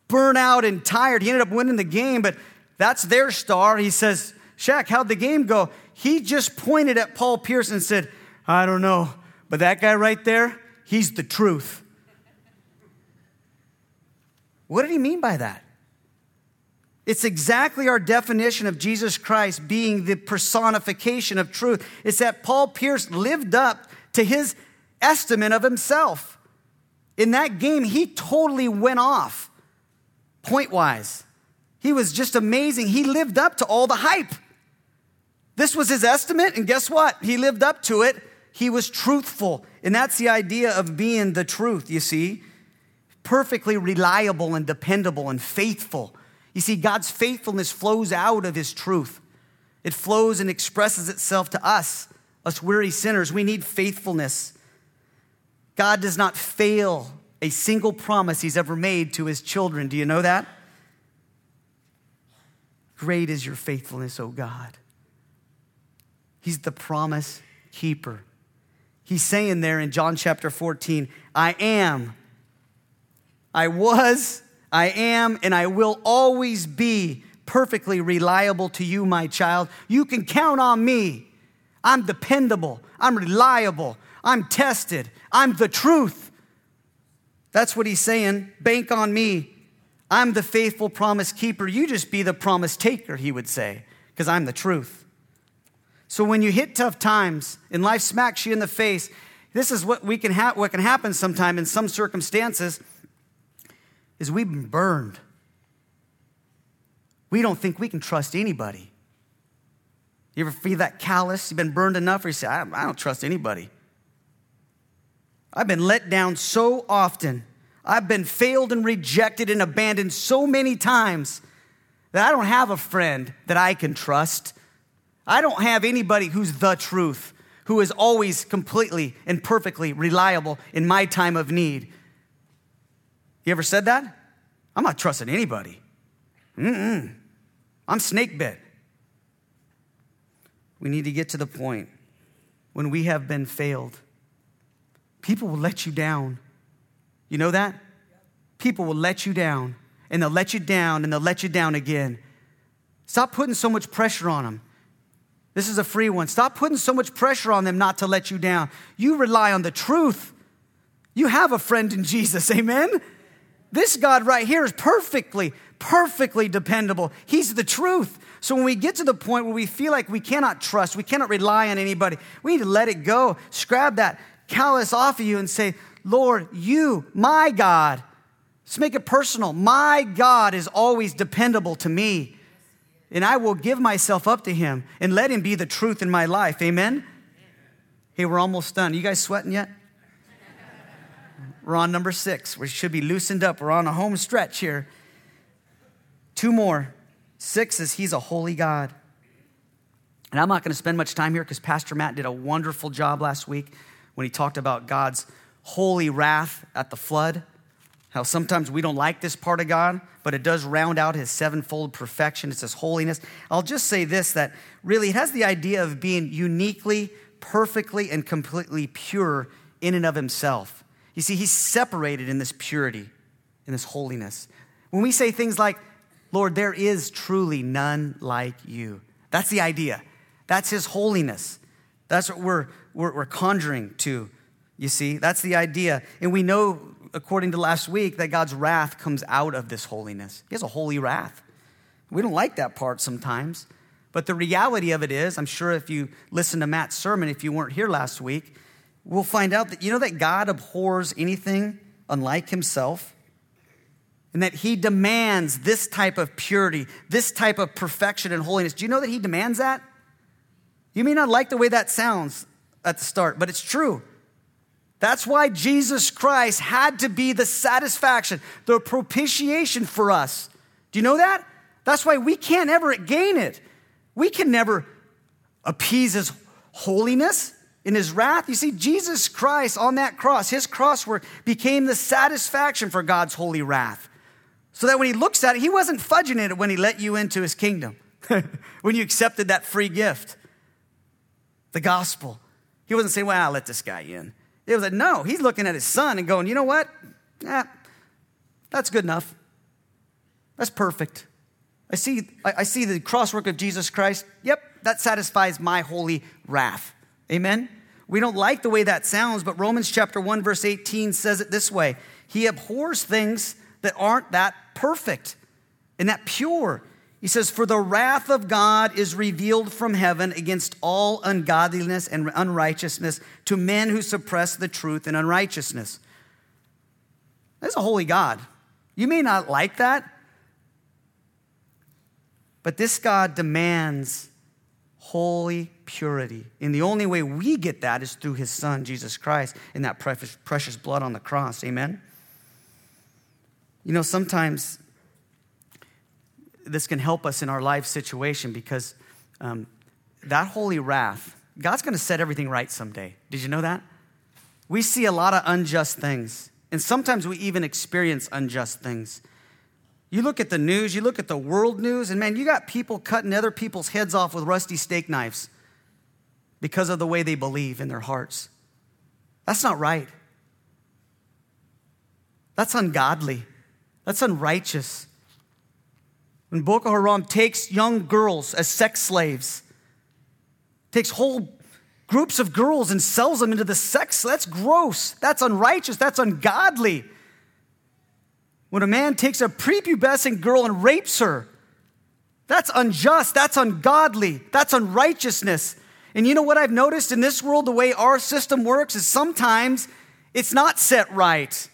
burnt 0.07 0.38
out 0.38 0.65
and 0.65 0.84
tired, 0.84 1.21
he 1.21 1.29
ended 1.29 1.47
up 1.47 1.53
winning 1.53 1.77
the 1.77 1.84
game, 1.84 2.21
but 2.21 2.36
that's 2.77 3.03
their 3.03 3.32
star. 3.32 3.77
He 3.77 3.89
says, 3.89 4.34
Shaq, 4.57 4.89
how'd 4.89 5.07
the 5.07 5.15
game 5.15 5.45
go? 5.45 5.69
He 5.93 6.19
just 6.19 6.57
pointed 6.57 6.97
at 6.97 7.15
Paul 7.15 7.38
Pierce 7.38 7.71
and 7.71 7.82
said, 7.82 8.11
I 8.47 8.65
don't 8.65 8.82
know, 8.82 9.13
but 9.49 9.59
that 9.59 9.79
guy 9.79 9.95
right 9.95 10.23
there, 10.23 10.59
he's 10.86 11.13
the 11.13 11.23
truth. 11.23 11.82
What 14.67 14.84
did 14.84 14.91
he 14.91 14.97
mean 14.97 15.21
by 15.21 15.38
that? 15.38 15.63
It's 17.06 17.24
exactly 17.24 17.88
our 17.88 17.99
definition 17.99 18.68
of 18.68 18.78
Jesus 18.78 19.18
Christ 19.18 19.68
being 19.68 20.06
the 20.06 20.16
personification 20.16 21.38
of 21.38 21.52
truth. 21.52 21.88
It's 22.04 22.20
that 22.20 22.43
Paul 22.43 22.68
Pierce 22.68 23.10
lived 23.10 23.56
up 23.56 23.88
to 24.14 24.24
his 24.24 24.56
estimate 25.02 25.52
of 25.52 25.64
himself. 25.64 26.38
In 27.18 27.32
that 27.32 27.60
game, 27.60 27.84
he 27.84 28.08
totally 28.08 28.68
went 28.68 28.99
off 28.99 29.49
point 30.43 30.72
wise. 30.72 31.24
He 31.80 31.93
was 31.93 32.14
just 32.14 32.36
amazing. 32.36 32.88
He 32.88 33.04
lived 33.04 33.38
up 33.38 33.58
to 33.58 33.66
all 33.66 33.88
the 33.88 33.95
hype. 33.95 34.34
This 35.56 35.76
was 35.76 35.89
his 35.89 36.04
estimate, 36.04 36.56
and 36.56 36.68
guess 36.68 36.89
what? 36.89 37.18
He 37.22 37.38
lived 37.38 37.64
up 37.64 37.82
to 37.84 38.04
it. 38.04 38.22
He 38.52 38.70
was 38.70 38.89
truthful. 38.89 39.66
And 39.84 39.93
that's 39.93 40.18
the 40.18 40.30
idea 40.30 40.72
of 40.72 40.95
being 40.95 41.34
the 41.34 41.43
truth, 41.43 41.89
you 41.89 41.99
see? 41.99 42.43
Perfectly 43.24 43.78
reliable 43.78 44.56
and 44.56 44.66
dependable 44.66 45.30
and 45.30 45.41
faithful. 45.41 46.16
You 46.54 46.62
see, 46.62 46.76
God's 46.76 47.10
faithfulness 47.10 47.72
flows 47.72 48.12
out 48.12 48.45
of 48.45 48.56
his 48.56 48.74
truth, 48.74 49.20
it 49.84 49.93
flows 49.93 50.39
and 50.39 50.49
expresses 50.49 51.10
itself 51.10 51.49
to 51.52 51.66
us, 51.66 52.08
us 52.45 52.62
weary 52.62 52.91
sinners. 52.91 53.34
We 53.34 53.43
need 53.43 53.66
faithfulness. 53.66 54.54
God 55.76 56.02
does 56.02 56.18
not 56.18 56.38
fail 56.38 57.12
a 57.41 57.49
single 57.49 57.93
promise 57.93 58.41
he's 58.41 58.58
ever 58.58 58.76
made 58.76 59.14
to 59.16 59.26
his 59.26 59.41
children. 59.41 59.88
Do 59.88 59.97
you 59.97 60.06
know 60.06 60.22
that? 60.22 60.45
Great 62.97 63.32
is 63.32 63.43
your 63.43 63.56
faithfulness, 63.56 64.20
O 64.20 64.28
God. 64.28 64.78
He's 66.39 66.60
the 66.60 66.72
promise 66.72 67.41
keeper. 67.72 68.22
He's 69.04 69.24
saying 69.24 69.62
there 69.62 69.80
in 69.80 69.89
John 69.91 70.16
chapter 70.16 70.52
14, 70.52 71.08
I 71.34 71.56
am, 71.60 72.16
I 73.54 73.68
was, 73.70 74.43
I 74.72 74.89
am, 74.89 75.39
and 75.43 75.53
I 75.53 75.67
will 75.67 75.99
always 76.03 76.65
be 76.65 77.24
perfectly 77.45 77.99
reliable 77.99 78.69
to 78.69 78.86
you, 78.86 79.05
my 79.05 79.28
child. 79.28 79.67
You 79.88 80.05
can 80.05 80.26
count 80.26 80.61
on 80.61 80.86
me. 80.86 81.28
I'm 81.84 82.05
dependable, 82.05 82.80
I'm 82.99 83.17
reliable, 83.17 83.97
I'm 84.24 84.45
tested, 84.45 85.09
I'm 85.32 85.53
the 85.53 85.67
truth. 85.67 86.32
That's 87.51 87.76
what 87.76 87.86
he's 87.86 87.99
saying. 87.99 88.51
Bank 88.61 88.91
on 88.91 89.13
me. 89.13 89.49
I'm 90.09 90.34
the 90.34 90.43
faithful 90.43 90.89
promise 90.89 91.32
keeper. 91.32 91.67
You 91.67 91.88
just 91.88 92.11
be 92.11 92.22
the 92.22 92.34
promise 92.34 92.78
taker, 92.78 93.17
he 93.17 93.32
would 93.32 93.47
say, 93.47 93.84
because 94.07 94.28
I'm 94.28 94.45
the 94.45 94.53
truth. 94.53 95.05
So 96.07 96.24
when 96.24 96.41
you 96.41 96.51
hit 96.51 96.76
tough 96.76 96.99
times 96.99 97.57
and 97.72 97.82
life 97.82 98.01
smacks 98.01 98.45
you 98.45 98.53
in 98.53 98.59
the 98.59 98.67
face, 98.67 99.09
this 99.53 99.72
is 99.72 99.86
what 99.86 100.03
we 100.03 100.17
can 100.17 100.34
ha- 100.34 100.53
what 100.55 100.72
can 100.72 100.82
happen 100.82 101.13
sometime 101.13 101.57
in 101.57 101.65
some 101.65 101.88
circumstances 101.88 102.80
is 104.22 104.32
we've 104.32 104.49
been 104.49 104.67
burned. 104.67 105.19
We 107.30 107.41
don't 107.41 107.59
think 107.59 107.80
we 107.80 107.89
can 107.89 107.99
trust 107.99 108.36
anybody. 108.36 108.91
You 110.36 110.45
ever 110.45 110.51
feel 110.51 110.78
that 110.78 110.99
callous? 110.99 111.51
You've 111.51 111.57
been 111.57 111.72
burned 111.72 111.97
enough, 111.97 112.24
or 112.24 112.30
you 112.30 112.34
say, 112.34 112.47
I, 112.47 112.61
I 112.61 112.86
don't 112.86 112.97
trust 112.97 113.24
anybody. 113.24 113.69
I've 115.53 115.67
been 115.67 115.86
let 115.86 116.09
down 116.09 116.38
so 116.38 116.86
often 116.88 117.43
I've 117.84 118.07
been 118.07 118.26
failed 118.26 118.72
and 118.72 118.86
rejected 118.86 119.49
and 119.49 119.61
abandoned 119.61 120.13
so 120.13 120.45
many 120.45 120.76
times 120.76 121.41
that 122.11 122.28
I 122.28 122.32
don't 122.32 122.45
have 122.45 122.69
a 122.69 122.78
friend 122.78 123.34
that 123.47 123.57
I 123.57 123.74
can 123.74 123.93
trust. 123.93 124.53
I 125.26 125.41
don't 125.41 125.61
have 125.61 125.84
anybody 125.84 126.28
who's 126.28 126.53
the 126.53 126.76
truth, 126.76 127.34
who 127.65 127.80
is 127.80 127.91
always 127.91 128.45
completely 128.45 129.15
and 129.26 129.43
perfectly 129.43 129.93
reliable 129.93 130.59
in 130.74 130.86
my 130.86 131.05
time 131.05 131.36
of 131.36 131.51
need. 131.51 131.91
You 133.44 133.52
ever 133.52 133.64
said 133.64 133.86
that? 133.86 134.18
I'm 134.76 134.84
not 134.84 134.98
trusting 134.98 135.30
anybody. 135.30 135.80
Mm-mm. 136.58 137.14
I'm 137.88 138.00
snake 138.00 138.38
bit. 138.38 138.60
We 140.80 140.89
need 140.89 141.06
to 141.06 141.12
get 141.12 141.30
to 141.30 141.38
the 141.38 141.48
point 141.48 141.89
when 142.74 142.89
we 142.89 143.04
have 143.04 143.28
been 143.28 143.46
failed. 143.46 144.00
People 145.22 145.48
will 145.48 145.58
let 145.58 145.86
you 145.86 145.92
down. 145.92 146.39
You 147.30 147.38
know 147.38 147.52
that? 147.52 147.76
People 148.58 148.86
will 148.86 148.96
let 148.96 149.26
you 149.26 149.34
down, 149.34 149.76
and 150.10 150.22
they'll 150.22 150.30
let 150.30 150.54
you 150.54 150.60
down, 150.60 151.04
and 151.04 151.12
they'll 151.12 151.20
let 151.20 151.44
you 151.44 151.50
down 151.50 151.76
again. 151.76 152.20
Stop 153.06 153.32
putting 153.32 153.54
so 153.54 153.70
much 153.70 153.92
pressure 153.92 154.30
on 154.30 154.44
them. 154.44 154.62
This 155.54 155.68
is 155.68 155.78
a 155.78 155.84
free 155.84 156.10
one. 156.10 156.28
Stop 156.28 156.56
putting 156.56 156.78
so 156.78 156.94
much 156.94 157.14
pressure 157.14 157.52
on 157.52 157.64
them 157.64 157.78
not 157.78 157.98
to 158.00 158.08
let 158.08 158.32
you 158.32 158.38
down. 158.38 158.70
You 158.98 159.18
rely 159.18 159.52
on 159.52 159.64
the 159.64 159.72
truth. 159.72 160.34
You 161.14 161.28
have 161.28 161.52
a 161.52 161.60
friend 161.60 161.92
in 161.92 162.04
Jesus, 162.04 162.50
amen? 162.56 162.89
This 163.72 163.97
God 163.97 164.26
right 164.26 164.45
here 164.45 164.65
is 164.65 164.74
perfectly, 164.74 165.53
perfectly 165.80 166.49
dependable. 166.49 167.11
He's 167.26 167.53
the 167.53 167.63
truth. 167.63 168.19
So 168.41 168.55
when 168.55 168.63
we 168.63 168.76
get 168.76 168.95
to 168.95 169.03
the 169.03 169.13
point 169.13 169.45
where 169.45 169.53
we 169.53 169.65
feel 169.65 169.91
like 169.91 170.09
we 170.09 170.19
cannot 170.19 170.61
trust, 170.61 170.95
we 170.95 171.03
cannot 171.03 171.30
rely 171.30 171.69
on 171.69 171.78
anybody, 171.78 172.17
we 172.43 172.53
need 172.53 172.63
to 172.63 172.69
let 172.69 172.89
it 172.89 173.03
go. 173.03 173.38
Scrap 173.49 173.95
that 173.95 174.19
callous 174.47 174.93
off 174.93 175.19
of 175.19 175.26
you 175.26 175.38
and 175.38 175.49
say, 175.49 175.76
Lord, 176.03 176.47
you, 176.51 177.05
my 177.13 177.51
God, 177.51 178.03
let's 178.65 178.80
make 178.80 178.95
it 178.95 179.05
personal. 179.05 179.53
My 179.53 180.03
God 180.03 180.53
is 180.53 180.67
always 180.67 181.13
dependable 181.13 181.76
to 181.76 181.89
me. 181.89 182.36
And 183.11 183.24
I 183.26 183.38
will 183.38 183.55
give 183.55 183.80
myself 183.80 184.28
up 184.28 184.43
to 184.45 184.53
him 184.53 184.86
and 184.99 185.13
let 185.13 185.32
him 185.32 185.41
be 185.41 185.55
the 185.55 185.65
truth 185.65 186.01
in 186.01 186.09
my 186.09 186.26
life. 186.26 186.61
Amen? 186.61 187.05
Hey, 188.13 188.26
we're 188.26 188.39
almost 188.39 188.74
done. 188.74 188.93
You 188.93 189.01
guys 189.01 189.19
sweating 189.19 189.51
yet? 189.51 189.69
We're 191.64 191.76
on 191.76 191.91
number 191.91 192.12
six. 192.12 192.57
We 192.57 192.68
should 192.68 192.91
be 192.91 193.01
loosened 193.01 193.43
up. 193.43 193.62
We're 193.62 193.72
on 193.72 193.88
a 193.88 193.93
home 193.93 194.18
stretch 194.18 194.59
here. 194.59 194.88
Two 196.36 196.51
more. 196.51 196.93
Six 197.38 197.80
is 197.80 197.93
He's 197.93 198.14
a 198.14 198.20
holy 198.20 198.55
God. 198.55 198.93
And 200.32 200.39
I'm 200.39 200.47
not 200.47 200.64
going 200.64 200.72
to 200.72 200.78
spend 200.78 200.97
much 200.97 201.14
time 201.14 201.34
here 201.34 201.43
because 201.43 201.59
Pastor 201.59 201.93
Matt 201.93 202.16
did 202.16 202.26
a 202.26 202.32
wonderful 202.32 202.89
job 202.89 203.22
last 203.22 203.47
week 203.47 203.74
when 204.16 204.26
he 204.26 204.30
talked 204.30 204.57
about 204.57 204.88
God's 204.88 205.26
holy 205.64 206.09
wrath 206.09 206.66
at 206.74 206.89
the 206.89 206.95
flood. 206.95 207.43
How 208.09 208.24
sometimes 208.24 208.70
we 208.70 208.82
don't 208.82 208.95
like 208.95 209.22
this 209.22 209.36
part 209.36 209.62
of 209.62 209.68
God, 209.68 210.01
but 210.24 210.34
it 210.34 210.43
does 210.43 210.64
round 210.64 210.99
out 210.99 211.16
his 211.16 211.30
sevenfold 211.30 211.93
perfection. 211.93 212.51
It's 212.51 212.62
his 212.62 212.74
holiness. 212.74 213.22
I'll 213.49 213.62
just 213.62 213.88
say 213.88 214.05
this 214.05 214.34
that 214.34 214.53
really 214.84 215.09
it 215.09 215.16
has 215.16 215.32
the 215.32 215.43
idea 215.43 215.84
of 215.84 215.99
being 215.99 216.32
uniquely, 216.32 217.09
perfectly, 217.39 218.09
and 218.09 218.26
completely 218.26 218.88
pure 218.88 219.47
in 219.80 219.93
and 219.93 220.05
of 220.05 220.16
himself. 220.16 220.80
You 221.14 221.22
see, 221.22 221.36
he's 221.36 221.51
separated 221.51 222.30
in 222.30 222.38
this 222.38 222.53
purity, 222.57 223.09
in 223.68 223.74
this 223.74 223.84
holiness. 223.84 224.47
When 224.89 225.01
we 225.01 225.12
say 225.12 225.32
things 225.32 225.59
like, 225.59 225.78
Lord, 226.32 226.55
there 226.55 226.74
is 226.74 227.09
truly 227.09 227.62
none 227.64 228.16
like 228.20 228.55
you, 228.66 229.01
that's 229.32 229.49
the 229.49 229.62
idea. 229.62 230.01
That's 230.47 230.70
his 230.70 230.86
holiness. 230.86 231.59
That's 232.09 232.30
what 232.30 232.39
we're, 232.39 232.68
we're, 232.93 233.16
we're 233.16 233.26
conjuring 233.26 233.95
to, 233.99 234.30
you 234.78 234.89
see. 234.89 235.18
That's 235.18 235.41
the 235.41 235.55
idea. 235.55 236.03
And 236.20 236.34
we 236.34 236.43
know 236.43 236.91
according 237.14 237.51
to 237.51 237.57
last 237.57 237.89
week, 237.89 238.18
that 238.18 238.30
God's 238.30 238.53
wrath 238.53 238.97
comes 238.97 239.24
out 239.28 239.55
of 239.55 239.70
this 239.70 239.86
holiness. 239.86 240.43
He 240.49 240.55
has 240.55 240.64
a 240.64 240.68
holy 240.68 240.99
wrath. 240.99 241.41
We 242.09 242.22
don't 242.22 242.34
like 242.34 242.55
that 242.57 242.76
part 242.76 243.01
sometimes. 243.01 243.68
But 244.12 244.26
the 244.26 244.36
reality 244.36 244.91
of 244.91 245.03
it 245.03 245.12
is, 245.12 245.38
I'm 245.38 245.45
sure 245.45 245.72
if 245.72 245.89
you 245.89 246.09
listen 246.32 246.59
to 246.59 246.68
Matt's 246.68 246.95
sermon, 246.95 247.30
if 247.30 247.43
you 247.43 247.51
weren't 247.51 247.74
here 247.74 247.88
last 247.88 248.20
week, 248.20 248.55
we'll 249.04 249.24
find 249.24 249.54
out 249.54 249.70
that 249.70 249.82
you 249.82 249.91
know 249.91 249.99
that 249.99 250.18
God 250.18 250.49
abhors 250.49 251.14
anything 251.18 251.80
unlike 252.10 252.49
himself? 252.49 253.16
And 254.34 254.43
that 254.43 254.54
he 254.54 254.78
demands 254.78 255.60
this 255.60 255.88
type 255.88 256.18
of 256.18 256.38
purity, 256.38 256.88
this 257.10 257.34
type 257.34 257.60
of 257.60 257.76
perfection 257.76 258.32
and 258.32 258.41
holiness. 258.41 258.74
Do 258.74 258.86
you 258.86 258.89
know 258.89 259.02
that 259.02 259.10
he 259.10 259.20
demands 259.20 259.58
that? 259.58 259.82
You 260.93 261.04
may 261.04 261.14
not 261.14 261.28
like 261.28 261.49
the 261.49 261.58
way 261.58 261.68
that 261.68 261.89
sounds 261.89 262.45
at 262.86 262.97
the 262.97 263.04
start, 263.04 263.39
but 263.39 263.49
it's 263.49 263.62
true. 263.62 264.02
That's 264.99 265.26
why 265.26 265.49
Jesus 265.49 266.12
Christ 266.12 266.60
had 266.60 266.99
to 266.99 267.10
be 267.10 267.34
the 267.34 267.45
satisfaction, 267.45 268.39
the 268.68 268.80
propitiation 268.80 269.86
for 269.86 270.12
us. 270.12 270.49
Do 270.91 270.99
you 270.99 271.04
know 271.04 271.18
that? 271.18 271.45
That's 271.84 272.06
why 272.06 272.18
we 272.18 272.36
can't 272.36 272.70
ever 272.70 272.95
gain 272.95 273.36
it. 273.36 273.60
We 274.14 274.30
can 274.30 274.52
never 274.52 274.86
appease 275.64 276.14
his 276.14 276.32
holiness 276.72 277.54
in 277.84 277.95
his 277.95 278.11
wrath. 278.11 278.47
You 278.47 278.55
see, 278.55 278.71
Jesus 278.71 279.27
Christ 279.27 279.77
on 279.77 279.95
that 279.95 280.17
cross, 280.17 280.49
his 280.49 280.67
cross 280.67 281.07
work 281.07 281.23
became 281.45 281.86
the 281.86 281.95
satisfaction 281.95 282.89
for 282.89 283.03
God's 283.03 283.34
holy 283.34 283.61
wrath. 283.61 284.09
So 284.73 284.88
that 284.88 284.99
when 284.99 285.07
he 285.07 285.13
looks 285.13 285.43
at 285.43 285.55
it, 285.55 285.61
he 285.61 285.69
wasn't 285.69 285.99
fudging 285.99 286.38
it 286.38 286.57
when 286.57 286.69
he 286.69 286.77
let 286.77 286.99
you 286.99 287.15
into 287.15 287.41
his 287.41 287.55
kingdom, 287.55 287.97
when 288.82 288.95
you 288.95 289.03
accepted 289.03 289.49
that 289.49 289.65
free 289.65 289.89
gift, 289.89 290.38
the 291.71 291.82
gospel. 291.82 292.39
He 292.86 292.95
wasn't 292.95 293.13
saying, 293.13 293.27
well, 293.27 293.41
I'll 293.41 293.51
let 293.51 293.65
this 293.65 293.82
guy 293.82 294.01
in. 294.01 294.34
It 294.65 294.73
was 294.73 294.84
like, 294.84 294.93
no, 294.93 295.23
he's 295.23 295.41
looking 295.41 295.67
at 295.67 295.75
his 295.75 295.84
son 295.84 296.17
and 296.17 296.27
going, 296.27 296.47
you 296.47 296.55
know 296.55 296.63
what? 296.63 296.88
Yeah, 297.41 297.63
that's 298.69 298.89
good 298.89 299.03
enough. 299.03 299.36
That's 300.57 300.69
perfect. 300.69 301.27
I 301.89 301.95
see, 301.95 302.29
I 302.45 302.63
see 302.63 302.86
the 302.86 302.99
crosswork 303.01 303.47
of 303.47 303.57
Jesus 303.57 303.89
Christ. 303.89 304.25
Yep, 304.43 304.61
that 304.84 305.01
satisfies 305.01 305.59
my 305.59 305.82
holy 305.82 306.23
wrath. 306.47 306.93
Amen? 307.32 307.69
We 308.07 308.19
don't 308.19 308.36
like 308.36 308.61
the 308.61 308.69
way 308.69 308.84
that 308.84 309.05
sounds, 309.05 309.43
but 309.43 309.57
Romans 309.57 309.89
chapter 309.89 310.19
1, 310.19 310.43
verse 310.43 310.65
18 310.65 311.13
says 311.13 311.39
it 311.39 311.49
this 311.49 311.71
way 311.71 311.95
He 312.27 312.45
abhors 312.45 313.03
things 313.03 313.55
that 313.82 313.93
aren't 313.97 314.32
that 314.32 314.53
perfect 314.75 315.36
and 315.97 316.09
that 316.09 316.25
pure. 316.25 316.84
He 317.21 317.27
says, 317.27 317.51
For 317.51 317.65
the 317.65 317.79
wrath 317.79 318.29
of 318.29 318.47
God 318.47 318.97
is 318.97 319.15
revealed 319.15 319.71
from 319.71 319.93
heaven 319.93 320.34
against 320.34 320.75
all 320.82 321.21
ungodliness 321.23 322.07
and 322.07 322.32
unrighteousness 322.36 323.21
to 323.45 323.55
men 323.55 323.89
who 323.89 324.01
suppress 324.01 324.55
the 324.55 324.67
truth 324.67 325.07
in 325.07 325.15
unrighteousness. 325.15 325.99
That's 327.59 327.77
a 327.77 327.82
holy 327.82 328.05
God. 328.05 328.39
You 328.95 329.07
may 329.07 329.21
not 329.21 329.49
like 329.49 329.77
that, 329.77 330.03
but 332.63 332.77
this 332.77 332.97
God 332.97 333.36
demands 333.36 334.29
holy 334.97 335.71
purity. 335.86 336.45
And 336.59 336.73
the 336.73 336.82
only 336.82 337.05
way 337.05 337.23
we 337.23 337.57
get 337.57 337.82
that 337.82 338.01
is 338.01 338.15
through 338.15 338.36
his 338.36 338.49
son, 338.49 338.84
Jesus 338.86 339.17
Christ, 339.17 339.55
in 339.73 339.82
that 339.84 339.99
precious, 339.99 340.75
blood 340.77 341.03
on 341.03 341.13
the 341.13 341.19
cross. 341.19 341.63
Amen? 341.63 342.01
You 343.84 343.93
know, 343.93 344.01
sometimes 344.01 344.79
this 346.65 346.88
can 346.88 346.99
help 346.99 347.25
us 347.25 347.41
in 347.41 347.49
our 347.49 347.61
life 347.61 347.86
situation 347.86 348.53
because 348.53 348.95
um, 349.39 349.67
that 350.23 350.47
holy 350.47 350.79
wrath, 350.79 351.36
God's 351.59 351.82
going 351.82 351.93
to 351.93 351.99
set 351.99 352.19
everything 352.19 352.47
right 352.47 352.69
someday. 352.71 353.15
Did 353.29 353.41
you 353.41 353.49
know 353.49 353.61
that? 353.61 353.82
We 354.69 354.82
see 354.82 355.05
a 355.05 355.11
lot 355.11 355.34
of 355.34 355.41
unjust 355.45 355.97
things, 355.97 356.49
and 356.71 356.82
sometimes 356.82 357.27
we 357.27 357.38
even 357.38 357.63
experience 357.63 358.29
unjust 358.32 358.79
things. 358.79 359.21
You 360.09 360.21
look 360.21 360.39
at 360.39 360.49
the 360.49 360.57
news, 360.57 360.93
you 360.95 361.01
look 361.01 361.19
at 361.19 361.27
the 361.27 361.38
world 361.38 361.79
news, 361.79 362.09
and 362.09 362.19
man, 362.19 362.36
you 362.36 362.45
got 362.45 362.67
people 362.67 362.99
cutting 362.99 363.34
other 363.34 363.51
people's 363.51 363.89
heads 363.89 364.13
off 364.15 364.34
with 364.34 364.43
rusty 364.43 364.77
steak 364.77 365.09
knives 365.09 365.49
because 366.62 366.89
of 366.89 366.99
the 366.99 367.07
way 367.07 367.24
they 367.24 367.36
believe 367.36 367.82
in 367.82 367.88
their 367.88 367.99
hearts. 367.99 368.47
That's 369.45 369.64
not 369.64 369.80
right. 369.80 370.07
That's 372.55 372.76
ungodly. 372.76 373.43
That's 374.05 374.22
unrighteous. 374.22 375.07
When 376.49 376.62
Boko 376.62 376.91
Haram 376.91 377.26
takes 377.26 377.72
young 377.72 378.05
girls 378.05 378.53
as 378.53 378.68
sex 378.68 379.01
slaves, 379.01 379.64
takes 380.91 381.09
whole 381.09 381.49
groups 382.07 382.39
of 382.39 382.53
girls 382.53 382.91
and 382.91 383.01
sells 383.01 383.39
them 383.39 383.51
into 383.51 383.64
the 383.64 383.74
sex, 383.76 384.22
that's 384.22 384.45
gross. 384.45 385.12
That's 385.14 385.41
unrighteous. 385.41 385.97
That's 385.97 386.20
ungodly. 386.20 387.05
When 388.70 388.84
a 388.84 388.88
man 388.88 389.16
takes 389.16 389.41
a 389.41 389.47
prepubescent 389.47 390.41
girl 390.41 390.66
and 390.66 390.84
rapes 390.84 391.20
her, 391.20 391.47
that's 392.47 392.70
unjust. 392.76 393.34
That's 393.34 393.55
ungodly. 393.55 394.41
That's 394.51 394.74
unrighteousness. 394.74 395.78
And 396.14 396.28
you 396.28 396.34
know 396.34 396.41
what 396.41 396.57
I've 396.57 396.72
noticed 396.72 397.12
in 397.12 397.22
this 397.22 397.41
world, 397.41 397.66
the 397.66 397.72
way 397.72 397.93
our 397.93 398.20
system 398.20 398.64
works 398.64 398.95
is 398.95 399.07
sometimes 399.07 399.88
it's 400.34 400.53
not 400.53 400.80
set 400.80 401.12
right. 401.12 401.70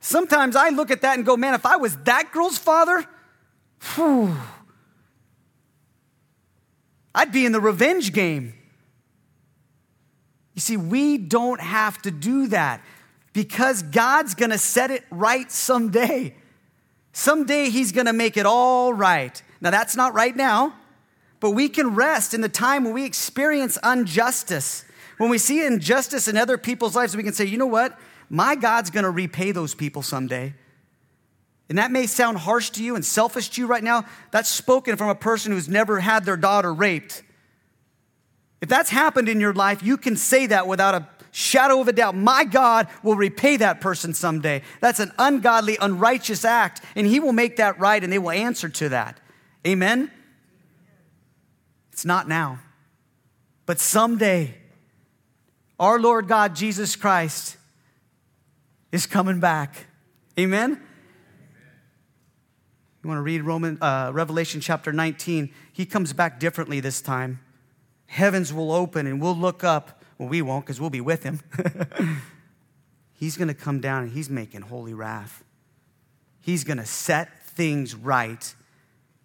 Sometimes 0.00 0.56
I 0.56 0.70
look 0.70 0.90
at 0.90 1.02
that 1.02 1.16
and 1.16 1.24
go, 1.24 1.36
man, 1.36 1.54
if 1.54 1.64
I 1.64 1.76
was 1.76 1.96
that 1.98 2.32
girl's 2.32 2.58
father, 2.58 3.06
Whew. 3.94 4.36
I'd 7.14 7.32
be 7.32 7.44
in 7.44 7.52
the 7.52 7.60
revenge 7.60 8.12
game. 8.12 8.54
You 10.54 10.60
see, 10.60 10.76
we 10.76 11.18
don't 11.18 11.60
have 11.60 12.00
to 12.02 12.10
do 12.10 12.48
that 12.48 12.82
because 13.32 13.82
God's 13.82 14.34
gonna 14.34 14.58
set 14.58 14.90
it 14.90 15.04
right 15.10 15.50
someday. 15.50 16.34
Someday 17.12 17.70
He's 17.70 17.92
gonna 17.92 18.12
make 18.12 18.36
it 18.36 18.46
all 18.46 18.92
right. 18.92 19.42
Now, 19.60 19.70
that's 19.70 19.96
not 19.96 20.14
right 20.14 20.34
now, 20.34 20.74
but 21.42 21.50
we 21.50 21.68
can 21.68 21.96
rest 21.96 22.34
in 22.34 22.40
the 22.40 22.48
time 22.48 22.84
when 22.84 22.94
we 22.94 23.04
experience 23.04 23.76
injustice. 23.84 24.84
When 25.18 25.28
we 25.28 25.38
see 25.38 25.66
injustice 25.66 26.28
in 26.28 26.36
other 26.36 26.56
people's 26.56 26.94
lives, 26.94 27.16
we 27.16 27.24
can 27.24 27.32
say, 27.32 27.44
you 27.46 27.58
know 27.58 27.66
what? 27.66 27.98
My 28.30 28.54
God's 28.54 28.90
gonna 28.90 29.10
repay 29.10 29.50
those 29.50 29.74
people 29.74 30.02
someday. 30.02 30.54
And 31.68 31.78
that 31.78 31.90
may 31.90 32.06
sound 32.06 32.38
harsh 32.38 32.70
to 32.70 32.84
you 32.84 32.94
and 32.94 33.04
selfish 33.04 33.48
to 33.50 33.60
you 33.60 33.66
right 33.66 33.82
now. 33.82 34.04
That's 34.30 34.48
spoken 34.48 34.96
from 34.96 35.08
a 35.08 35.16
person 35.16 35.50
who's 35.50 35.68
never 35.68 35.98
had 35.98 36.24
their 36.24 36.36
daughter 36.36 36.72
raped. 36.72 37.24
If 38.60 38.68
that's 38.68 38.90
happened 38.90 39.28
in 39.28 39.40
your 39.40 39.52
life, 39.52 39.82
you 39.82 39.96
can 39.96 40.14
say 40.14 40.46
that 40.46 40.68
without 40.68 40.94
a 40.94 41.08
shadow 41.32 41.80
of 41.80 41.88
a 41.88 41.92
doubt. 41.92 42.14
My 42.14 42.44
God 42.44 42.86
will 43.02 43.16
repay 43.16 43.56
that 43.56 43.80
person 43.80 44.14
someday. 44.14 44.62
That's 44.80 45.00
an 45.00 45.10
ungodly, 45.18 45.76
unrighteous 45.80 46.44
act, 46.44 46.82
and 46.94 47.04
He 47.04 47.18
will 47.18 47.32
make 47.32 47.56
that 47.56 47.80
right 47.80 48.02
and 48.02 48.12
they 48.12 48.20
will 48.20 48.30
answer 48.30 48.68
to 48.68 48.90
that. 48.90 49.18
Amen? 49.66 50.08
It's 51.92 52.04
not 52.04 52.26
now, 52.28 52.58
but 53.66 53.78
someday, 53.78 54.54
our 55.78 56.00
Lord 56.00 56.26
God, 56.26 56.56
Jesus 56.56 56.96
Christ, 56.96 57.56
is 58.90 59.06
coming 59.06 59.40
back. 59.40 59.86
Amen? 60.38 60.80
You 63.02 63.08
want 63.08 63.18
to 63.18 63.22
read 63.22 63.42
Roman, 63.42 63.82
uh, 63.82 64.10
Revelation 64.14 64.60
chapter 64.60 64.92
19? 64.92 65.52
He 65.72 65.84
comes 65.84 66.12
back 66.12 66.38
differently 66.38 66.80
this 66.80 67.00
time. 67.02 67.40
Heavens 68.06 68.52
will 68.52 68.72
open 68.72 69.06
and 69.06 69.20
we'll 69.20 69.36
look 69.36 69.64
up. 69.64 70.02
Well, 70.18 70.28
we 70.28 70.40
won't 70.40 70.64
because 70.64 70.80
we'll 70.80 70.90
be 70.90 71.00
with 71.00 71.24
him. 71.24 71.40
he's 73.14 73.36
going 73.36 73.48
to 73.48 73.54
come 73.54 73.80
down 73.80 74.04
and 74.04 74.12
he's 74.12 74.30
making 74.30 74.62
holy 74.62 74.94
wrath. 74.94 75.42
He's 76.40 76.64
going 76.64 76.78
to 76.78 76.86
set 76.86 77.42
things 77.44 77.94
right. 77.94 78.54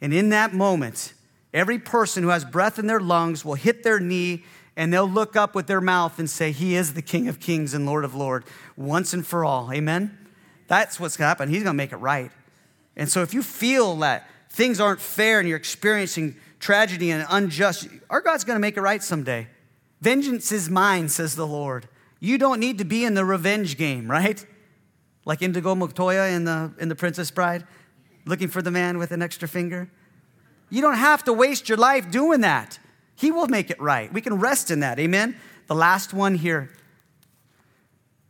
And 0.01 0.13
in 0.13 0.29
that 0.29 0.53
moment, 0.53 1.13
every 1.53 1.79
person 1.79 2.23
who 2.23 2.29
has 2.29 2.45
breath 2.45 2.79
in 2.79 2.87
their 2.87 2.99
lungs 2.99 3.43
will 3.43 3.55
hit 3.55 3.83
their 3.83 3.99
knee 3.99 4.43
and 4.75 4.93
they'll 4.93 5.09
look 5.09 5.35
up 5.35 5.55
with 5.55 5.67
their 5.67 5.81
mouth 5.81 6.19
and 6.19 6.29
say, 6.29 6.51
He 6.51 6.75
is 6.75 6.93
the 6.93 7.01
King 7.01 7.27
of 7.27 7.39
Kings 7.39 7.73
and 7.73 7.85
Lord 7.85 8.05
of 8.05 8.13
Lords, 8.13 8.45
once 8.75 9.13
and 9.13 9.25
for 9.25 9.43
all. 9.43 9.71
Amen? 9.73 10.17
That's 10.67 10.99
what's 10.99 11.17
to 11.17 11.23
happen. 11.23 11.49
He's 11.49 11.63
to 11.63 11.73
make 11.73 11.91
it 11.91 11.97
right. 11.97 12.31
And 12.95 13.09
so 13.09 13.21
if 13.21 13.33
you 13.33 13.41
feel 13.41 13.95
that 13.97 14.29
things 14.49 14.79
aren't 14.79 15.01
fair 15.01 15.39
and 15.39 15.47
you're 15.47 15.57
experiencing 15.57 16.35
tragedy 16.59 17.11
and 17.11 17.25
unjust, 17.29 17.87
our 18.09 18.21
God's 18.21 18.43
to 18.43 18.59
make 18.59 18.77
it 18.77 18.81
right 18.81 19.01
someday. 19.01 19.47
Vengeance 20.01 20.51
is 20.51 20.69
mine, 20.69 21.09
says 21.09 21.35
the 21.35 21.47
Lord. 21.47 21.87
You 22.19 22.37
don't 22.37 22.59
need 22.59 22.77
to 22.79 22.85
be 22.85 23.03
in 23.03 23.13
the 23.13 23.25
revenge 23.25 23.77
game, 23.77 24.09
right? 24.09 24.43
Like 25.25 25.41
Indigo 25.41 25.75
Montoya 25.75 26.27
in 26.27 26.45
the, 26.45 26.73
in 26.79 26.89
the 26.89 26.95
Princess 26.95 27.31
Bride, 27.31 27.65
looking 28.25 28.47
for 28.47 28.61
the 28.61 28.71
man 28.71 28.97
with 28.97 29.11
an 29.11 29.21
extra 29.21 29.47
finger. 29.47 29.89
You 30.69 30.81
don't 30.81 30.97
have 30.97 31.23
to 31.25 31.33
waste 31.33 31.69
your 31.69 31.77
life 31.77 32.11
doing 32.11 32.41
that. 32.41 32.79
He 33.15 33.31
will 33.31 33.47
make 33.47 33.69
it 33.69 33.79
right. 33.81 34.11
We 34.11 34.21
can 34.21 34.39
rest 34.39 34.69
in 34.69 34.81
that. 34.81 34.99
Amen. 34.99 35.35
The 35.67 35.75
last 35.75 36.13
one 36.13 36.35
here 36.35 36.69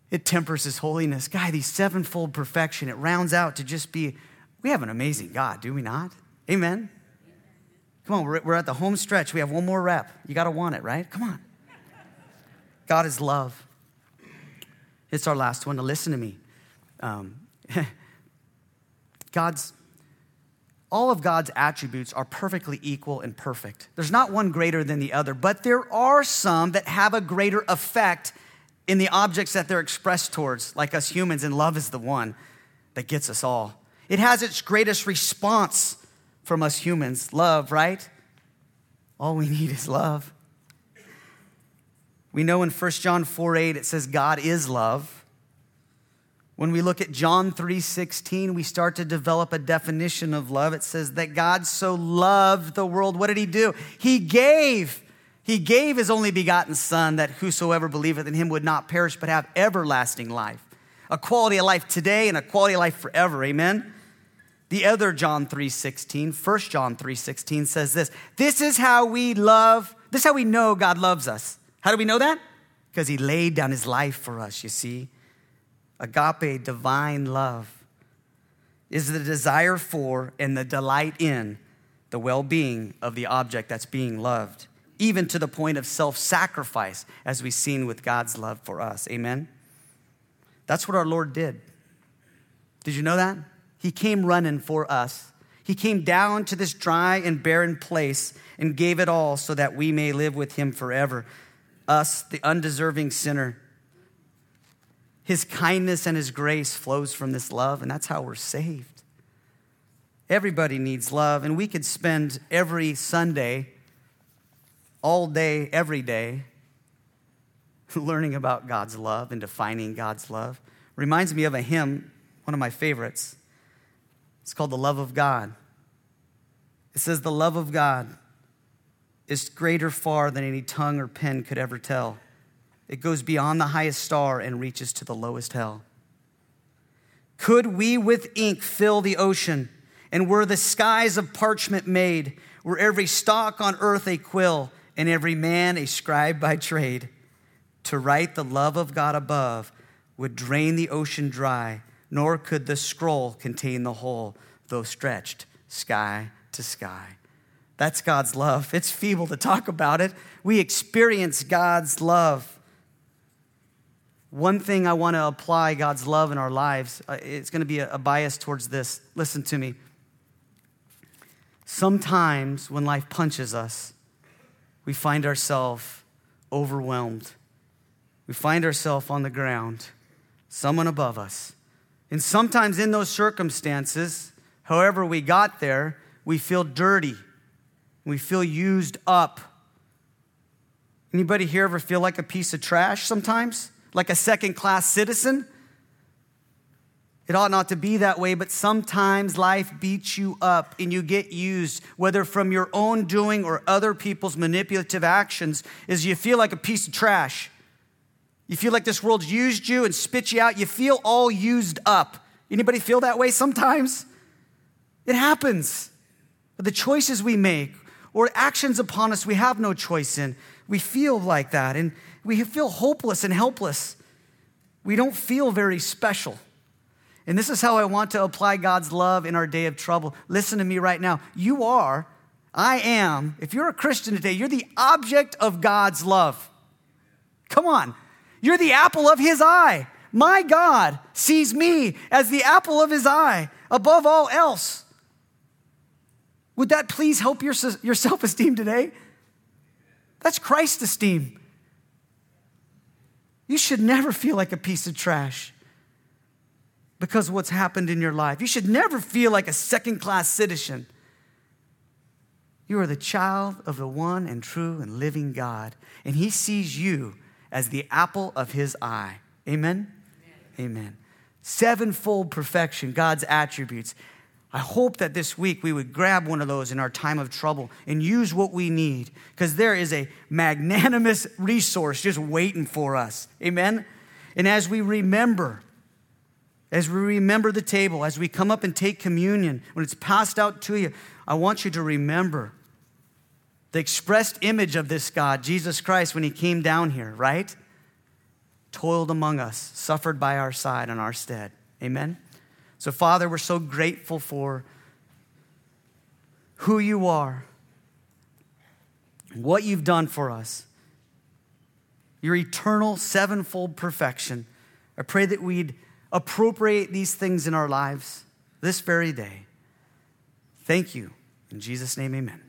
it 0.09 0.25
tempers 0.25 0.63
his 0.63 0.77
holiness. 0.77 1.27
Guy, 1.27 1.51
the 1.51 1.61
sevenfold 1.61 2.33
perfection, 2.33 2.89
it 2.89 2.93
rounds 2.93 3.33
out 3.33 3.55
to 3.57 3.63
just 3.63 3.91
be, 3.91 4.15
we 4.61 4.69
have 4.69 4.81
an 4.81 4.89
amazing 4.89 5.33
God, 5.33 5.61
do 5.61 5.73
we 5.73 5.81
not? 5.81 6.11
Amen. 6.49 6.89
Come 8.05 8.19
on, 8.19 8.23
we're, 8.23 8.41
we're 8.41 8.53
at 8.53 8.65
the 8.65 8.73
home 8.73 8.95
stretch. 8.95 9.33
We 9.33 9.41
have 9.41 9.51
one 9.51 9.65
more 9.65 9.81
rep. 9.81 10.11
You 10.25 10.33
got 10.33 10.45
to 10.45 10.51
want 10.51 10.75
it, 10.75 10.83
right? 10.83 11.09
Come 11.09 11.23
on. 11.23 11.41
God 12.87 13.05
is 13.05 13.19
love. 13.19 13.65
It's 15.11 15.27
our 15.27 15.35
last 15.35 15.65
one 15.65 15.75
to 15.75 15.81
listen 15.81 16.13
to 16.13 16.17
me. 16.17 16.37
Um, 17.01 17.41
God's 19.33 19.73
all 20.91 21.11
of 21.11 21.21
God's 21.21 21.51
attributes 21.55 22.13
are 22.13 22.25
perfectly 22.25 22.79
equal 22.81 23.19
and 23.19 23.35
perfect. 23.35 23.89
There's 23.95 24.11
not 24.11 24.31
one 24.31 24.51
greater 24.51 24.83
than 24.83 24.99
the 24.99 25.13
other, 25.13 25.33
but 25.33 25.63
there 25.63 25.91
are 25.93 26.23
some 26.23 26.71
that 26.71 26.87
have 26.87 27.13
a 27.13 27.21
greater 27.21 27.65
effect 27.67 28.31
in 28.87 28.97
the 28.97 29.09
objects 29.09 29.53
that 29.53 29.67
they're 29.67 29.81
expressed 29.81 30.31
towards, 30.31 30.75
like 30.75 30.93
us 30.93 31.09
humans, 31.09 31.43
and 31.43 31.55
love 31.55 31.75
is 31.75 31.89
the 31.89 31.99
one 31.99 32.35
that 32.93 33.07
gets 33.07 33.29
us 33.29 33.43
all. 33.43 33.81
It 34.07 34.19
has 34.19 34.41
its 34.41 34.61
greatest 34.61 35.05
response 35.05 35.97
from 36.43 36.63
us 36.63 36.77
humans 36.77 37.33
love, 37.33 37.73
right? 37.73 38.07
All 39.19 39.35
we 39.35 39.49
need 39.49 39.71
is 39.71 39.87
love. 39.89 40.33
We 42.31 42.43
know 42.43 42.63
in 42.63 42.69
1 42.69 42.91
John 42.91 43.25
4 43.25 43.57
8, 43.57 43.77
it 43.77 43.85
says, 43.85 44.07
God 44.07 44.39
is 44.39 44.69
love. 44.69 45.16
When 46.57 46.71
we 46.71 46.81
look 46.81 47.01
at 47.01 47.11
John 47.11 47.51
3:16, 47.51 48.55
we 48.55 48.63
start 48.63 48.95
to 48.95 49.05
develop 49.05 49.53
a 49.53 49.59
definition 49.59 50.33
of 50.33 50.49
love. 50.49 50.73
It 50.73 50.83
says 50.83 51.13
that 51.13 51.35
God 51.35 51.67
so 51.67 51.93
loved 51.93 52.73
the 52.73 52.85
world. 52.85 53.15
What 53.15 53.27
did 53.27 53.37
he 53.37 53.45
do? 53.45 53.73
He 53.99 54.17
gave. 54.17 55.03
He 55.43 55.59
gave 55.59 55.97
his 55.97 56.09
only 56.09 56.31
begotten 56.31 56.73
son 56.73 57.17
that 57.17 57.29
whosoever 57.29 57.87
believeth 57.87 58.27
in 58.27 58.33
him 58.33 58.49
would 58.49 58.63
not 58.63 58.87
perish 58.87 59.15
but 59.17 59.29
have 59.29 59.47
everlasting 59.55 60.29
life. 60.29 60.65
A 61.11 61.17
quality 61.17 61.57
of 61.57 61.65
life 61.65 61.87
today 61.87 62.27
and 62.27 62.35
a 62.35 62.41
quality 62.41 62.73
of 62.73 62.79
life 62.79 62.97
forever. 62.97 63.43
Amen. 63.43 63.93
The 64.69 64.83
other 64.85 65.13
John 65.13 65.45
3:16, 65.45 66.33
1 66.33 66.71
John 66.71 66.95
3:16 66.95 67.67
says 67.67 67.93
this. 67.93 68.09
This 68.35 68.61
is 68.61 68.77
how 68.77 69.05
we 69.05 69.35
love, 69.35 69.95
this 70.09 70.21
is 70.21 70.25
how 70.25 70.33
we 70.33 70.43
know 70.43 70.73
God 70.73 70.97
loves 70.97 71.27
us. 71.27 71.59
How 71.81 71.91
do 71.91 71.97
we 71.97 72.03
know 72.03 72.17
that? 72.17 72.39
Because 72.91 73.07
he 73.07 73.17
laid 73.17 73.53
down 73.53 73.69
his 73.69 73.85
life 73.85 74.15
for 74.15 74.39
us, 74.39 74.63
you 74.63 74.69
see. 74.69 75.07
Agape, 75.99 76.63
divine 76.63 77.25
love, 77.25 77.83
is 78.89 79.11
the 79.11 79.19
desire 79.19 79.77
for 79.77 80.33
and 80.39 80.57
the 80.57 80.63
delight 80.63 81.15
in 81.19 81.57
the 82.09 82.19
well 82.19 82.43
being 82.43 82.93
of 83.01 83.15
the 83.15 83.25
object 83.25 83.69
that's 83.69 83.85
being 83.85 84.19
loved, 84.19 84.67
even 84.99 85.27
to 85.27 85.39
the 85.39 85.47
point 85.47 85.77
of 85.77 85.85
self 85.85 86.17
sacrifice, 86.17 87.05
as 87.25 87.43
we've 87.43 87.53
seen 87.53 87.85
with 87.85 88.03
God's 88.03 88.37
love 88.37 88.59
for 88.63 88.79
us. 88.79 89.07
Amen? 89.09 89.47
That's 90.67 90.87
what 90.87 90.95
our 90.95 91.05
Lord 91.05 91.33
did. 91.33 91.61
Did 92.83 92.95
you 92.95 93.03
know 93.03 93.17
that? 93.17 93.37
He 93.79 93.91
came 93.91 94.25
running 94.25 94.59
for 94.59 94.89
us. 94.91 95.31
He 95.63 95.75
came 95.75 96.03
down 96.03 96.45
to 96.45 96.55
this 96.55 96.73
dry 96.73 97.17
and 97.17 97.43
barren 97.43 97.75
place 97.75 98.33
and 98.57 98.75
gave 98.75 98.99
it 98.99 99.09
all 99.09 99.35
so 99.35 99.53
that 99.53 99.75
we 99.75 99.91
may 99.91 100.13
live 100.13 100.35
with 100.35 100.55
him 100.55 100.71
forever. 100.71 101.25
Us, 101.87 102.21
the 102.23 102.39
undeserving 102.43 103.11
sinner 103.11 103.57
his 105.27 105.43
kindness 105.43 106.05
and 106.07 106.15
His 106.15 106.31
grace 106.31 106.73
flows 106.73 107.13
from 107.13 107.33
this 107.33 107.51
love, 107.51 107.81
and 107.81 107.91
that's 107.91 108.07
how 108.07 108.21
we're 108.21 108.33
saved. 108.33 109.03
Everybody 110.29 110.79
needs 110.79 111.11
love, 111.11 111.43
and 111.43 111.57
we 111.57 111.67
could 111.67 111.83
spend 111.83 112.39
every 112.49 112.95
Sunday, 112.95 113.67
all 115.01 115.27
day, 115.27 115.67
every 115.73 116.01
day, 116.01 116.45
learning 117.97 118.35
about 118.35 118.69
God's 118.69 118.95
love 118.95 119.33
and 119.33 119.41
defining 119.41 119.95
God's 119.95 120.29
love. 120.29 120.61
Reminds 120.95 121.33
me 121.33 121.43
of 121.43 121.53
a 121.53 121.61
hymn, 121.61 122.09
one 122.45 122.53
of 122.53 122.59
my 122.59 122.69
favorites. 122.69 123.35
It's 124.43 124.53
called 124.53 124.69
The 124.69 124.77
Love 124.77 124.97
of 124.97 125.13
God. 125.13 125.53
It 126.95 126.99
says, 126.99 127.19
The 127.19 127.33
love 127.33 127.57
of 127.57 127.73
God 127.73 128.17
is 129.27 129.49
greater 129.49 129.91
far 129.91 130.31
than 130.31 130.45
any 130.45 130.61
tongue 130.61 131.01
or 131.01 131.09
pen 131.09 131.43
could 131.43 131.57
ever 131.57 131.77
tell. 131.77 132.17
It 132.87 133.01
goes 133.01 133.21
beyond 133.21 133.59
the 133.59 133.67
highest 133.67 134.01
star 134.03 134.39
and 134.39 134.59
reaches 134.59 134.93
to 134.93 135.05
the 135.05 135.15
lowest 135.15 135.53
hell. 135.53 135.83
Could 137.37 137.67
we 137.67 137.97
with 137.97 138.31
ink 138.35 138.61
fill 138.61 139.01
the 139.01 139.17
ocean, 139.17 139.69
and 140.11 140.29
were 140.29 140.45
the 140.45 140.57
skies 140.57 141.17
of 141.17 141.33
parchment 141.33 141.85
made, 141.85 142.37
were 142.63 142.77
every 142.77 143.05
stalk 143.05 143.61
on 143.61 143.75
earth 143.79 144.07
a 144.07 144.17
quill, 144.17 144.71
and 144.95 145.07
every 145.07 145.35
man 145.35 145.77
a 145.77 145.85
scribe 145.85 146.39
by 146.39 146.55
trade, 146.55 147.09
to 147.83 147.99
write 147.99 148.35
the 148.35 148.43
love 148.43 148.75
of 148.75 148.93
God 148.93 149.15
above 149.15 149.71
would 150.17 150.35
drain 150.35 150.75
the 150.75 150.89
ocean 150.89 151.29
dry, 151.29 151.81
nor 152.09 152.37
could 152.37 152.65
the 152.65 152.75
scroll 152.75 153.33
contain 153.33 153.83
the 153.83 153.93
whole, 153.93 154.35
though 154.69 154.83
stretched 154.83 155.45
sky 155.67 156.31
to 156.53 156.63
sky. 156.63 157.17
That's 157.77 158.01
God's 158.01 158.35
love. 158.35 158.73
It's 158.73 158.89
feeble 158.89 159.27
to 159.27 159.37
talk 159.37 159.67
about 159.67 160.01
it. 160.01 160.13
We 160.43 160.59
experience 160.59 161.43
God's 161.43 162.01
love. 162.01 162.56
One 164.29 164.59
thing 164.59 164.87
I 164.87 164.93
want 164.93 165.15
to 165.15 165.25
apply 165.25 165.73
God's 165.73 166.05
love 166.05 166.31
in 166.31 166.37
our 166.37 166.51
lives, 166.51 167.01
uh, 167.07 167.17
it's 167.21 167.49
going 167.49 167.61
to 167.61 167.65
be 167.65 167.79
a, 167.79 167.91
a 167.93 167.97
bias 167.97 168.37
towards 168.37 168.69
this. 168.69 169.01
Listen 169.15 169.41
to 169.43 169.57
me. 169.57 169.75
Sometimes 171.65 172.69
when 172.69 172.85
life 172.85 173.09
punches 173.09 173.53
us, 173.53 173.93
we 174.85 174.93
find 174.93 175.25
ourselves 175.25 176.03
overwhelmed. 176.51 177.31
We 178.25 178.33
find 178.33 178.65
ourselves 178.65 179.09
on 179.09 179.23
the 179.23 179.29
ground, 179.29 179.87
someone 180.49 180.87
above 180.87 181.17
us. 181.17 181.53
And 182.09 182.21
sometimes 182.21 182.79
in 182.79 182.91
those 182.91 183.09
circumstances, 183.09 184.31
however 184.63 185.05
we 185.05 185.21
got 185.21 185.59
there, 185.59 185.97
we 186.25 186.37
feel 186.37 186.63
dirty. 186.63 187.15
We 188.05 188.17
feel 188.17 188.43
used 188.43 188.97
up. 189.05 189.39
Anybody 191.13 191.45
here 191.45 191.65
ever 191.65 191.79
feel 191.79 191.99
like 191.99 192.17
a 192.17 192.23
piece 192.23 192.53
of 192.53 192.61
trash 192.61 193.03
sometimes? 193.03 193.71
Like 193.97 194.11
a 194.11 194.15
second 194.15 194.53
class 194.53 194.85
citizen. 194.85 195.47
It 197.27 197.35
ought 197.35 197.49
not 197.49 197.69
to 197.69 197.75
be 197.75 197.97
that 197.97 198.19
way, 198.19 198.35
but 198.35 198.51
sometimes 198.51 199.37
life 199.37 199.73
beats 199.81 200.19
you 200.19 200.37
up 200.39 200.75
and 200.79 200.93
you 200.93 201.01
get 201.01 201.33
used, 201.33 201.83
whether 201.97 202.23
from 202.23 202.51
your 202.51 202.69
own 202.71 203.05
doing 203.05 203.43
or 203.43 203.63
other 203.65 203.95
people's 203.95 204.37
manipulative 204.37 205.03
actions, 205.03 205.63
is 205.87 206.05
you 206.05 206.15
feel 206.15 206.37
like 206.37 206.53
a 206.53 206.57
piece 206.57 206.87
of 206.87 206.93
trash. 206.93 207.49
You 208.45 208.55
feel 208.55 208.71
like 208.71 208.85
this 208.85 209.01
world's 209.01 209.29
used 209.29 209.67
you 209.67 209.83
and 209.83 209.93
spit 209.93 210.31
you 210.31 210.39
out. 210.39 210.59
You 210.59 210.67
feel 210.67 211.01
all 211.03 211.31
used 211.31 211.79
up. 211.85 212.25
Anybody 212.51 212.79
feel 212.79 213.01
that 213.01 213.17
way 213.17 213.31
sometimes? 213.31 214.05
It 215.07 215.15
happens. 215.15 215.89
But 216.55 216.65
the 216.65 216.71
choices 216.71 217.23
we 217.23 217.35
make 217.35 217.73
or 218.13 218.29
actions 218.35 218.77
upon 218.77 219.11
us 219.11 219.25
we 219.25 219.33
have 219.33 219.59
no 219.59 219.73
choice 219.73 220.19
in, 220.19 220.35
we 220.67 220.77
feel 220.79 221.19
like 221.19 221.51
that. 221.51 221.75
And 221.75 221.93
we 222.27 222.43
feel 222.43 222.69
hopeless 222.69 223.23
and 223.23 223.33
helpless. 223.33 223.95
We 224.83 224.95
don't 224.95 225.15
feel 225.15 225.51
very 225.51 225.79
special. 225.79 226.37
And 227.25 227.37
this 227.37 227.49
is 227.49 227.61
how 227.61 227.77
I 227.77 227.85
want 227.85 228.11
to 228.11 228.23
apply 228.23 228.57
God's 228.57 228.91
love 228.91 229.25
in 229.25 229.35
our 229.35 229.47
day 229.47 229.65
of 229.65 229.75
trouble. 229.75 230.13
Listen 230.27 230.59
to 230.59 230.65
me 230.65 230.77
right 230.77 230.99
now. 230.99 231.19
You 231.35 231.63
are, 231.63 232.05
I 232.53 232.79
am, 232.79 233.35
if 233.39 233.53
you're 233.53 233.69
a 233.69 233.73
Christian 233.73 234.15
today, 234.15 234.33
you're 234.33 234.47
the 234.47 234.65
object 234.75 235.35
of 235.39 235.61
God's 235.61 236.05
love. 236.05 236.49
Come 237.49 237.65
on. 237.65 237.95
You're 238.41 238.57
the 238.57 238.73
apple 238.73 239.07
of 239.07 239.19
his 239.19 239.41
eye. 239.41 239.87
My 240.11 240.41
God 240.43 240.99
sees 241.13 241.53
me 241.53 241.95
as 242.11 242.29
the 242.29 242.43
apple 242.43 242.81
of 242.81 242.91
his 242.91 243.05
eye 243.05 243.49
above 243.71 244.05
all 244.05 244.29
else. 244.29 244.85
Would 246.55 246.69
that 246.69 246.89
please 246.89 247.19
help 247.19 247.41
your, 247.43 247.53
your 247.83 247.95
self 247.95 248.23
esteem 248.23 248.55
today? 248.55 248.91
That's 250.21 250.39
Christ 250.39 250.81
esteem. 250.81 251.39
You 253.47 253.57
should 253.57 253.79
never 253.79 254.11
feel 254.11 254.35
like 254.35 254.51
a 254.51 254.57
piece 254.57 254.87
of 254.87 254.95
trash 254.95 255.53
because 256.99 257.29
of 257.29 257.33
what's 257.33 257.49
happened 257.49 257.89
in 257.89 258.01
your 258.01 258.11
life. 258.11 258.41
You 258.41 258.47
should 258.47 258.67
never 258.67 258.99
feel 258.99 259.31
like 259.31 259.47
a 259.47 259.53
second 259.53 259.99
class 259.99 260.27
citizen. 260.27 260.87
You 262.67 262.79
are 262.79 262.87
the 262.87 262.97
child 262.97 263.55
of 263.65 263.77
the 263.77 263.87
one 263.87 264.27
and 264.27 264.43
true 264.43 264.81
and 264.81 264.99
living 264.99 265.31
God, 265.31 265.75
and 266.03 266.15
He 266.15 266.29
sees 266.29 266.77
you 266.77 267.15
as 267.51 267.69
the 267.69 267.87
apple 267.89 268.33
of 268.35 268.51
His 268.51 268.75
eye. 268.81 269.19
Amen? 269.47 269.93
Amen. 270.59 270.71
Amen. 270.71 270.97
Sevenfold 271.41 272.29
perfection, 272.29 272.91
God's 272.91 273.23
attributes. 273.29 273.95
I 274.53 274.59
hope 274.59 274.97
that 274.97 275.13
this 275.13 275.37
week 275.37 275.61
we 275.61 275.73
would 275.73 275.91
grab 275.91 276.27
one 276.27 276.41
of 276.41 276.47
those 276.47 276.71
in 276.71 276.79
our 276.79 276.89
time 276.89 277.19
of 277.19 277.29
trouble 277.29 277.69
and 277.85 278.01
use 278.01 278.33
what 278.33 278.53
we 278.53 278.69
need 278.69 279.11
because 279.35 279.55
there 279.55 279.75
is 279.75 279.91
a 279.91 280.07
magnanimous 280.29 281.27
resource 281.37 282.01
just 282.01 282.17
waiting 282.17 282.65
for 282.65 282.95
us. 282.95 283.27
Amen? 283.43 283.85
And 284.35 284.47
as 284.47 284.69
we 284.69 284.79
remember, 284.79 285.63
as 286.71 286.89
we 286.89 286.99
remember 286.99 287.51
the 287.51 287.61
table, 287.61 288.05
as 288.05 288.17
we 288.17 288.27
come 288.29 288.49
up 288.49 288.63
and 288.63 288.75
take 288.75 288.99
communion, 288.99 289.63
when 289.73 289.83
it's 289.83 289.95
passed 289.95 290.39
out 290.39 290.61
to 290.63 290.75
you, 290.75 290.93
I 291.27 291.33
want 291.35 291.65
you 291.65 291.71
to 291.71 291.81
remember 291.81 292.53
the 293.73 293.79
expressed 293.79 294.37
image 294.41 294.75
of 294.75 294.87
this 294.87 295.09
God, 295.09 295.43
Jesus 295.43 295.81
Christ, 295.81 296.15
when 296.15 296.23
he 296.23 296.31
came 296.31 296.61
down 296.61 296.91
here, 296.91 297.13
right? 297.15 297.53
Toiled 298.71 299.11
among 299.11 299.39
us, 299.39 299.57
suffered 299.75 300.19
by 300.19 300.37
our 300.37 300.53
side 300.53 300.89
on 300.89 300.99
our 300.99 301.13
stead. 301.13 301.51
Amen? 301.83 302.17
So, 302.79 302.91
Father, 302.91 303.27
we're 303.27 303.37
so 303.37 303.59
grateful 303.59 304.19
for 304.19 304.63
who 306.61 306.79
you 306.79 307.07
are, 307.07 307.45
what 309.33 309.63
you've 309.63 309.83
done 309.83 310.07
for 310.07 310.29
us, 310.29 310.65
your 312.21 312.35
eternal 312.35 312.97
sevenfold 312.97 313.75
perfection. 313.75 314.45
I 314.97 315.03
pray 315.03 315.25
that 315.25 315.41
we'd 315.41 315.75
appropriate 316.11 316.91
these 316.91 317.13
things 317.15 317.47
in 317.47 317.53
our 317.53 317.69
lives 317.69 318.23
this 318.61 318.81
very 318.81 319.11
day. 319.11 319.45
Thank 320.63 320.95
you. 320.95 321.11
In 321.51 321.59
Jesus' 321.59 321.97
name, 321.97 322.13
amen. 322.15 322.46